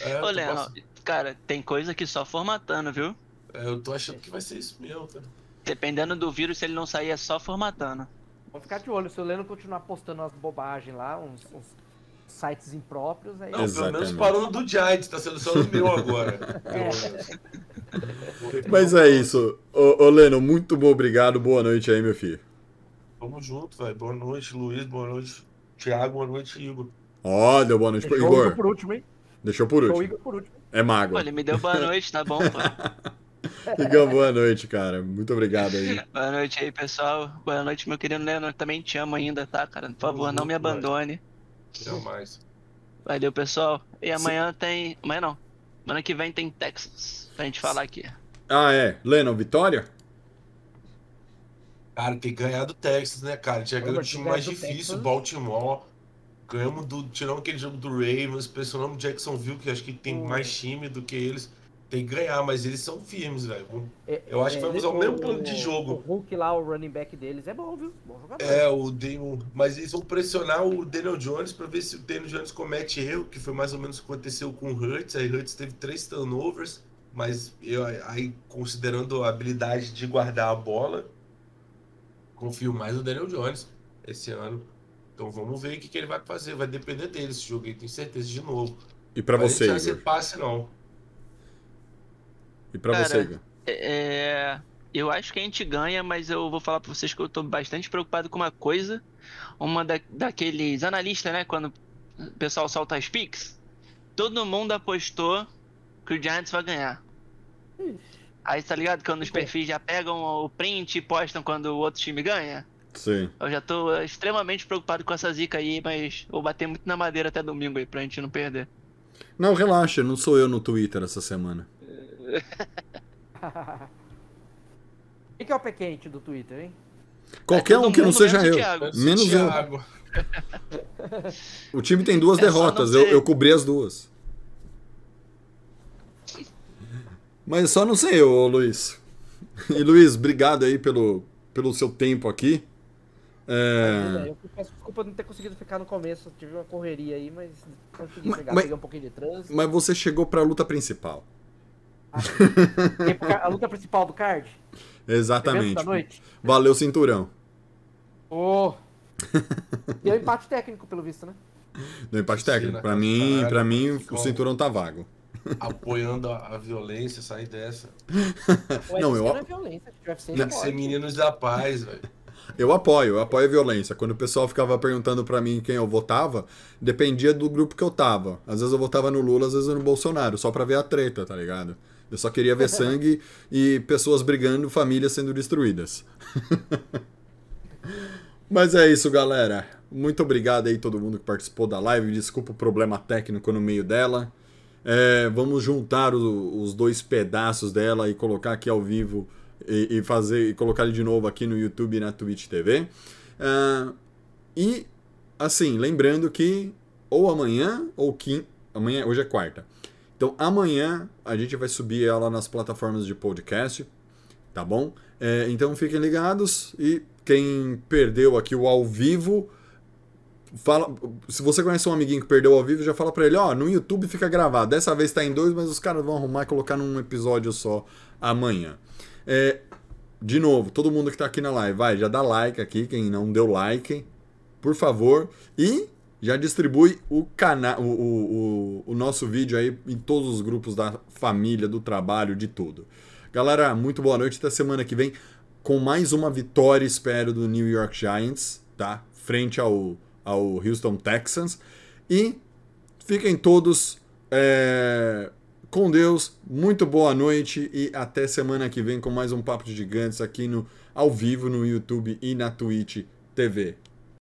É, 0.00 0.22
Ô, 0.22 0.26
pass- 0.34 0.72
cara, 1.04 1.36
tem 1.46 1.62
coisa 1.62 1.94
que 1.94 2.06
só 2.06 2.24
formatando, 2.24 2.92
viu? 2.92 3.14
é, 3.54 3.66
eu 3.66 3.80
tô 3.80 3.92
achando 3.92 4.18
que 4.18 4.30
vai 4.30 4.40
ser 4.40 4.58
isso 4.58 4.76
mesmo, 4.80 5.06
cara. 5.06 5.24
Dependendo 5.64 6.14
do 6.14 6.30
vírus, 6.30 6.58
se 6.58 6.64
ele 6.64 6.74
não 6.74 6.86
sair, 6.86 7.10
é 7.10 7.16
só 7.16 7.40
formatando. 7.40 8.06
Vamos 8.52 8.62
ficar 8.62 8.78
de 8.78 8.90
olho. 8.90 9.10
Se 9.10 9.20
o 9.20 9.24
Leno 9.24 9.44
continuar 9.44 9.80
postando 9.80 10.22
umas 10.22 10.32
bobagens 10.32 10.96
lá, 10.96 11.18
uns, 11.18 11.44
uns 11.52 11.66
sites 12.28 12.72
impróprios, 12.72 13.40
aí. 13.42 13.50
Não, 13.50 13.58
pelo 13.58 13.64
Exatamente. 13.64 13.92
menos 14.00 14.12
parou 14.12 14.42
no 14.42 14.50
do 14.50 14.68
Giants, 14.68 15.08
tá 15.08 15.18
sendo 15.18 15.38
só 15.40 15.54
no 15.54 15.68
meu 15.68 15.88
agora. 15.88 16.38
Mas 18.70 18.94
é 18.94 19.08
isso. 19.08 19.58
Ô, 19.72 20.04
ô 20.04 20.10
Lennon, 20.10 20.40
muito 20.40 20.76
bom, 20.76 20.88
obrigado. 20.90 21.40
Boa 21.40 21.62
noite 21.62 21.90
aí, 21.90 22.00
meu 22.02 22.14
filho. 22.14 22.38
Tamo 23.18 23.40
junto, 23.40 23.76
velho. 23.78 23.94
Boa 23.96 24.14
noite, 24.14 24.54
Luiz. 24.54 24.84
Boa 24.84 25.08
noite, 25.08 25.42
Thiago. 25.78 26.14
Boa 26.14 26.26
noite, 26.26 26.62
Igor. 26.62 26.88
Ó, 27.28 27.64
deu 27.64 27.76
boa 27.76 27.90
noite 27.90 28.06
pro 28.06 28.16
Deixou 28.16 28.30
o 28.30 28.40
Igor 28.40 28.54
por 28.54 28.66
último, 28.66 28.92
hein? 28.92 29.04
Deixou 29.42 29.66
por 29.66 29.82
último. 29.82 30.00
Igor 30.00 30.18
por 30.20 30.34
último. 30.36 30.54
É 30.70 30.80
mago. 30.80 31.18
Ele 31.18 31.32
me 31.32 31.42
deu 31.42 31.58
boa 31.58 31.74
noite, 31.80 32.12
tá 32.12 32.22
bom, 32.22 32.38
pô? 32.38 32.58
Igor, 33.82 34.08
boa 34.08 34.30
noite, 34.30 34.68
cara. 34.68 35.02
Muito 35.02 35.32
obrigado 35.32 35.74
aí. 35.76 36.00
Boa 36.14 36.30
noite 36.30 36.62
aí, 36.62 36.70
pessoal. 36.70 37.28
Boa 37.44 37.64
noite, 37.64 37.88
meu 37.88 37.98
querido 37.98 38.22
Leandro. 38.24 38.48
Eu 38.48 38.52
também 38.52 38.80
te 38.80 38.96
amo 38.96 39.16
ainda, 39.16 39.44
tá, 39.44 39.66
cara? 39.66 39.88
Por 39.88 39.98
favor, 39.98 40.32
não 40.32 40.44
me 40.44 40.54
abandone. 40.54 41.20
Jamais. 41.72 42.40
Valeu, 43.04 43.32
pessoal. 43.32 43.80
E 44.00 44.12
amanhã 44.12 44.54
tem. 44.56 44.96
Amanhã 45.02 45.20
não. 45.20 45.38
Semana 45.82 46.02
que 46.02 46.14
vem 46.14 46.30
tem 46.30 46.48
Texas 46.48 47.30
pra 47.34 47.44
gente 47.44 47.58
falar 47.60 47.82
aqui. 47.82 48.04
Ah, 48.48 48.72
é. 48.72 48.98
Lennon, 49.04 49.34
vitória? 49.34 49.86
Cara, 51.96 52.16
tem 52.16 52.34
que 52.34 52.42
ganhar 52.42 52.64
do 52.64 52.74
Texas, 52.74 53.22
né, 53.22 53.36
cara? 53.36 53.64
Tinha 53.64 53.80
ganho 53.80 53.94
o 53.94 53.96
Robert, 53.96 54.08
time 54.08 54.24
mais 54.24 54.44
difícil, 54.44 54.76
Texas. 54.76 55.00
Baltimore. 55.00 55.82
Ganhamos 56.48 56.86
do. 56.86 57.02
Tiramos 57.04 57.40
aquele 57.40 57.58
jogo 57.58 57.76
do 57.76 57.88
Ravens, 57.88 58.46
pressionamos 58.46 58.96
o 58.96 58.98
Jacksonville, 59.00 59.58
que 59.58 59.70
acho 59.70 59.82
que 59.82 59.92
tem 59.92 60.16
Hum. 60.16 60.26
mais 60.28 60.54
time 60.56 60.88
do 60.88 61.02
que 61.02 61.16
eles. 61.16 61.50
Tem 61.88 62.04
que 62.04 62.16
ganhar, 62.16 62.42
mas 62.42 62.66
eles 62.66 62.80
são 62.80 63.00
firmes, 63.00 63.46
velho. 63.46 63.64
É, 64.08 64.20
Eu 64.26 64.44
acho 64.44 64.56
que 64.56 64.62
vai 64.66 64.76
usar 64.76 64.88
o 64.88 64.98
mesmo 64.98 65.20
plano 65.20 65.40
de 65.40 65.54
jogo. 65.56 65.92
O 65.92 66.14
Hulk 66.14 66.34
lá, 66.34 66.52
o 66.52 66.60
running 66.64 66.90
back 66.90 67.16
deles, 67.16 67.46
é 67.46 67.54
bom, 67.54 67.76
viu? 67.76 67.92
Bom 68.04 68.18
jogador. 68.20 68.44
É, 68.44 68.66
o 68.68 68.90
Daniel. 68.90 69.38
Mas 69.54 69.78
eles 69.78 69.92
vão 69.92 70.00
pressionar 70.00 70.66
o 70.66 70.84
Daniel 70.84 71.16
Jones 71.16 71.52
pra 71.52 71.66
ver 71.68 71.82
se 71.82 71.94
o 71.94 71.98
Daniel 72.00 72.26
Jones 72.26 72.50
comete 72.50 72.98
erro, 72.98 73.26
que 73.26 73.38
foi 73.38 73.52
mais 73.54 73.72
ou 73.72 73.78
menos 73.78 73.98
o 73.98 74.02
que 74.04 74.12
aconteceu 74.12 74.52
com 74.52 74.72
o 74.72 74.74
Hurts. 74.76 75.14
Aí 75.14 75.30
Hurts 75.30 75.54
teve 75.54 75.72
três 75.74 76.08
turnovers, 76.08 76.82
mas 77.14 77.54
eu, 77.62 77.84
aí, 77.86 78.34
considerando 78.48 79.22
a 79.22 79.28
habilidade 79.28 79.92
de 79.94 80.06
guardar 80.08 80.48
a 80.48 80.56
bola, 80.56 81.06
confio 82.34 82.72
mais 82.72 82.96
no 82.96 83.02
Daniel 83.04 83.26
Jones 83.28 83.68
esse 84.04 84.32
ano. 84.32 84.60
Então 85.16 85.32
vamos 85.32 85.62
ver 85.62 85.78
o 85.78 85.80
que, 85.80 85.88
que 85.88 85.96
ele 85.96 86.06
vai 86.06 86.20
fazer. 86.20 86.54
Vai 86.54 86.66
depender 86.66 87.08
dele 87.08 87.30
esse 87.30 87.40
jogo 87.40 87.64
aí, 87.64 87.74
tenho 87.74 87.88
certeza 87.88 88.28
de 88.28 88.42
novo. 88.42 88.76
E 89.14 89.22
pra 89.22 89.38
Mas 89.38 89.54
você, 89.54 89.64
não 89.64 89.70
vai 89.72 89.80
ser 89.80 89.92
Igor? 89.92 90.02
passe, 90.02 90.38
não. 90.38 90.68
E 92.74 92.78
pra 92.78 92.92
Cara, 92.92 93.08
você, 93.08 93.22
Igor? 93.22 93.40
É, 93.66 94.60
eu 94.92 95.10
acho 95.10 95.32
que 95.32 95.38
a 95.38 95.42
gente 95.42 95.64
ganha, 95.64 96.02
mas 96.02 96.28
eu 96.28 96.50
vou 96.50 96.60
falar 96.60 96.80
pra 96.80 96.92
vocês 96.92 97.14
que 97.14 97.20
eu 97.22 97.30
tô 97.30 97.42
bastante 97.42 97.88
preocupado 97.88 98.28
com 98.28 98.38
uma 98.38 98.50
coisa. 98.50 99.02
Uma 99.58 99.82
da, 99.86 99.98
daqueles 100.10 100.84
analistas, 100.84 101.32
né? 101.32 101.46
Quando 101.46 101.72
o 102.18 102.30
pessoal 102.32 102.68
solta 102.68 102.96
as 102.96 103.08
pics, 103.08 103.58
todo 104.14 104.44
mundo 104.44 104.72
apostou 104.72 105.46
que 106.04 106.12
o 106.12 106.22
Giants 106.22 106.52
vai 106.52 106.62
ganhar. 106.62 107.02
Aí 108.44 108.62
tá 108.62 108.76
ligado? 108.76 109.02
Quando 109.02 109.22
os 109.22 109.30
perfis 109.30 109.66
já 109.66 109.80
pegam 109.80 110.22
o 110.22 110.50
print 110.50 110.98
e 110.98 111.02
postam 111.02 111.42
quando 111.42 111.66
o 111.66 111.78
outro 111.78 112.00
time 112.02 112.22
ganha. 112.22 112.66
Sim. 112.96 113.28
Eu 113.38 113.50
já 113.50 113.60
tô 113.60 113.96
extremamente 114.00 114.66
preocupado 114.66 115.04
com 115.04 115.12
essa 115.12 115.32
zica 115.32 115.58
aí, 115.58 115.80
mas 115.82 116.26
vou 116.28 116.42
bater 116.42 116.66
muito 116.66 116.82
na 116.84 116.96
madeira 116.96 117.28
até 117.28 117.42
domingo 117.42 117.78
aí 117.78 117.86
pra 117.86 118.00
gente 118.00 118.20
não 118.20 118.28
perder. 118.28 118.66
Não, 119.38 119.54
relaxa, 119.54 120.02
não 120.02 120.16
sou 120.16 120.38
eu 120.38 120.48
no 120.48 120.60
Twitter 120.60 121.02
essa 121.02 121.20
semana. 121.20 121.68
Quem 125.36 125.46
que 125.46 125.52
é 125.52 125.54
o 125.54 125.60
pé 125.60 125.72
quente 125.72 126.08
do 126.08 126.20
Twitter, 126.20 126.60
hein? 126.60 126.72
Qualquer 127.44 127.76
todo 127.76 127.88
um 127.88 127.92
que 127.92 128.00
não 128.00 128.12
seja 128.12 128.38
menos 128.38 128.48
eu. 128.48 128.56
Thiago. 128.56 128.90
Menos 128.94 129.32
eu. 129.32 129.84
O 131.72 131.82
time 131.82 132.02
tem 132.02 132.18
duas 132.18 132.38
É 132.38 132.42
derrotas, 132.42 132.94
eu, 132.94 133.02
eu 133.02 133.22
cobri 133.22 133.52
as 133.52 133.64
duas. 133.64 134.08
Mas 137.46 137.70
só 137.70 137.84
não 137.84 137.94
sei 137.94 138.20
eu, 138.20 138.32
ô 138.32 138.48
Luiz. 138.48 138.98
E 139.70 139.82
Luiz, 139.82 140.16
obrigado 140.16 140.64
aí 140.64 140.78
pelo, 140.78 141.22
pelo 141.54 141.72
seu 141.72 141.88
tempo 141.88 142.28
aqui. 142.28 142.64
É, 143.48 144.24
Eu 144.28 144.36
peço 144.56 144.72
desculpa 144.72 145.04
não 145.04 145.12
ter 145.12 145.22
conseguido 145.24 145.54
ficar 145.54 145.78
no 145.78 145.84
começo. 145.86 146.32
Tive 146.38 146.54
uma 146.54 146.64
correria 146.64 147.14
aí, 147.16 147.30
mas 147.30 147.50
consegui 147.96 148.28
Mas- 148.28 148.38
pegar. 148.38 148.52
mas- 148.52 148.62
Peguei 148.64 148.76
um 148.76 148.80
pouquinho 148.80 149.02
de 149.04 149.10
trânsito. 149.10 149.54
mas 149.54 149.68
você 149.70 149.94
chegou 149.94 150.26
pra 150.26 150.42
luta 150.42 150.64
principal. 150.64 151.24
Ca- 153.20 153.44
A 153.44 153.48
luta 153.48 153.68
principal 153.68 154.06
do 154.06 154.12
card? 154.12 154.48
Exatamente. 155.06 155.74
da 155.74 155.84
noite? 155.84 156.22
Valeu, 156.42 156.74
cinturão. 156.74 157.28
Ô! 158.30 158.74
E 160.04 160.10
é 160.10 160.12
um 160.14 160.16
empate 160.16 160.48
técnico, 160.48 160.86
pelo 160.86 161.02
visto, 161.02 161.26
né? 161.26 161.34
No 162.10 162.18
empate 162.18 162.44
técnico. 162.44 162.74
né? 162.74 162.80
Pra 162.80 162.96
mim, 162.96 163.44
pra 163.48 163.62
mim, 163.62 163.90
o 164.10 164.16
cinturão 164.18 164.56
tá 164.56 164.68
vago. 164.68 165.06
Apoiando 165.60 166.28
a, 166.30 166.58
violência, 166.58 167.22
sair 167.22 167.46
dessa. 167.46 167.88
O 168.90 168.98
Não, 168.98 169.14
eu- 169.14 169.24
não 169.24 169.36
é 169.36 169.42
violência, 169.42 169.92
o 170.04 170.08
UFC 170.10 170.32
Tem 170.32 170.48
que 170.48 170.54
ser 170.54 170.72
meninos 170.74 171.14
da 171.14 171.30
paz, 171.30 171.84
velho. 171.84 172.00
Eu 172.58 172.72
apoio, 172.72 173.14
eu 173.14 173.20
apoio 173.20 173.46
a 173.46 173.50
violência. 173.50 173.94
Quando 173.94 174.12
o 174.12 174.16
pessoal 174.16 174.46
ficava 174.48 174.78
perguntando 174.78 175.24
pra 175.24 175.40
mim 175.40 175.60
quem 175.62 175.76
eu 175.76 175.86
votava, 175.86 176.46
dependia 176.80 177.34
do 177.34 177.48
grupo 177.50 177.74
que 177.76 177.82
eu 177.82 177.90
tava. 177.90 178.40
Às 178.46 178.60
vezes 178.60 178.72
eu 178.72 178.78
votava 178.78 179.10
no 179.10 179.20
Lula, 179.20 179.46
às 179.46 179.52
vezes 179.52 179.68
no 179.68 179.82
Bolsonaro, 179.82 180.38
só 180.38 180.50
pra 180.50 180.64
ver 180.64 180.74
a 180.76 180.82
treta, 180.82 181.24
tá 181.26 181.34
ligado? 181.36 181.76
Eu 182.10 182.16
só 182.16 182.30
queria 182.30 182.54
ver 182.54 182.68
sangue 182.70 183.20
e 183.50 183.80
pessoas 183.80 184.22
brigando, 184.22 184.70
famílias 184.70 185.12
sendo 185.12 185.34
destruídas. 185.34 186.04
Mas 188.48 188.74
é 188.74 188.90
isso, 188.90 189.10
galera. 189.10 189.66
Muito 189.90 190.22
obrigado 190.22 190.68
aí 190.68 190.78
todo 190.78 191.00
mundo 191.00 191.18
que 191.18 191.24
participou 191.24 191.66
da 191.66 191.78
live. 191.80 192.12
Desculpa 192.12 192.52
o 192.52 192.54
problema 192.54 192.98
técnico 192.98 193.52
no 193.52 193.60
meio 193.60 193.82
dela. 193.84 194.32
É, 194.84 195.28
vamos 195.30 195.62
juntar 195.64 196.14
o- 196.14 196.62
os 196.62 196.72
dois 196.74 197.02
pedaços 197.02 197.72
dela 197.72 198.08
e 198.08 198.14
colocar 198.14 198.52
aqui 198.52 198.70
ao 198.70 198.80
vivo 198.80 199.28
e, 199.68 199.98
e 199.98 200.02
fazer 200.02 200.50
e 200.50 200.54
colocar 200.54 200.84
ele 200.84 200.92
de 200.92 201.02
novo 201.02 201.26
aqui 201.26 201.46
no 201.46 201.56
YouTube 201.56 201.96
e 201.96 202.00
na 202.00 202.12
Twitch 202.12 202.46
TV. 202.46 202.88
Ah, 203.38 203.92
e 204.56 204.86
assim, 205.38 205.78
lembrando 205.78 206.30
que 206.30 206.72
ou 207.10 207.30
amanhã 207.30 207.86
ou 207.96 208.12
quinta, 208.12 208.46
amanhã, 208.74 209.04
hoje 209.06 209.20
é 209.20 209.24
quarta. 209.24 209.66
Então 210.16 210.34
amanhã 210.38 211.08
a 211.24 211.36
gente 211.36 211.54
vai 211.56 211.68
subir 211.68 212.06
ela 212.06 212.30
nas 212.30 212.48
plataformas 212.48 213.06
de 213.06 213.14
podcast, 213.14 213.86
tá 214.54 214.64
bom? 214.64 214.92
É, 215.20 215.46
então 215.48 215.74
fiquem 215.76 215.98
ligados 215.98 216.74
e 216.78 217.02
quem 217.24 217.82
perdeu 217.88 218.36
aqui 218.36 218.54
o 218.54 218.66
ao 218.66 218.84
vivo, 218.84 219.48
fala, 220.54 220.94
se 221.28 221.42
você 221.42 221.62
conhece 221.62 221.88
um 221.88 221.92
amiguinho 221.92 222.20
que 222.20 222.26
perdeu 222.26 222.54
ao 222.54 222.64
vivo, 222.64 222.82
já 222.82 222.94
fala 222.94 223.12
pra 223.12 223.26
ele, 223.26 223.36
ó, 223.36 223.54
no 223.54 223.68
YouTube 223.68 224.06
fica 224.06 224.28
gravado. 224.28 224.70
Dessa 224.70 224.94
vez 224.94 225.12
tá 225.12 225.24
em 225.24 225.32
dois, 225.32 225.52
mas 225.52 225.68
os 225.68 225.78
caras 225.78 226.04
vão 226.04 226.16
arrumar 226.16 226.44
e 226.44 226.46
colocar 226.46 226.76
num 226.76 226.98
episódio 226.98 227.52
só 227.52 227.84
amanhã. 228.20 228.78
É, 229.26 229.60
de 230.22 230.38
novo, 230.38 230.70
todo 230.70 230.90
mundo 230.90 231.10
que 231.10 231.16
tá 231.16 231.26
aqui 231.26 231.40
na 231.40 231.50
live, 231.50 231.76
vai, 231.76 231.96
já 231.96 232.08
dá 232.08 232.22
like 232.22 232.60
aqui, 232.60 232.86
quem 232.86 233.10
não 233.10 233.32
deu 233.32 233.46
like, 233.46 234.04
por 234.60 234.74
favor, 234.74 235.28
e 235.58 235.88
já 236.20 236.36
distribui 236.36 236.98
o 237.10 237.24
canal, 237.36 237.80
o, 237.80 238.82
o, 238.84 238.84
o 238.86 238.94
nosso 238.94 239.26
vídeo 239.26 239.58
aí 239.58 239.76
em 239.86 239.98
todos 239.98 240.28
os 240.28 240.40
grupos 240.40 240.74
da 240.74 240.98
família, 241.08 241.68
do 241.68 241.80
trabalho, 241.80 242.34
de 242.34 242.46
tudo. 242.46 242.86
Galera, 243.32 243.74
muito 243.74 244.00
boa 244.00 244.16
noite, 244.16 244.38
até 244.38 244.48
semana 244.48 244.84
que 244.84 244.94
vem 244.94 245.12
com 245.62 245.78
mais 245.78 246.12
uma 246.12 246.30
vitória, 246.30 246.86
espero, 246.86 247.32
do 247.32 247.48
New 247.48 247.68
York 247.68 247.98
Giants, 247.98 248.62
tá? 248.76 249.04
Frente 249.12 249.60
ao, 249.60 249.96
ao 250.24 250.64
Houston 250.64 250.96
Texans. 250.96 251.58
E 252.08 252.38
fiquem 253.04 253.36
todos 253.36 253.98
é, 254.30 255.30
com 255.70 255.90
Deus, 255.90 256.32
muito 256.48 256.86
boa 256.86 257.14
noite 257.14 257.70
e 257.72 257.90
até 257.94 258.26
semana 258.26 258.68
que 258.68 258.82
vem 258.82 259.00
com 259.00 259.10
mais 259.10 259.32
um 259.32 259.42
Papo 259.42 259.64
de 259.64 259.74
Gigantes 259.74 260.20
aqui 260.20 260.46
no 260.46 260.66
ao 260.94 261.10
vivo 261.10 261.48
no 261.48 261.66
YouTube 261.66 262.18
e 262.22 262.34
na 262.34 262.50
Twitch 262.50 263.04
TV. 263.34 263.76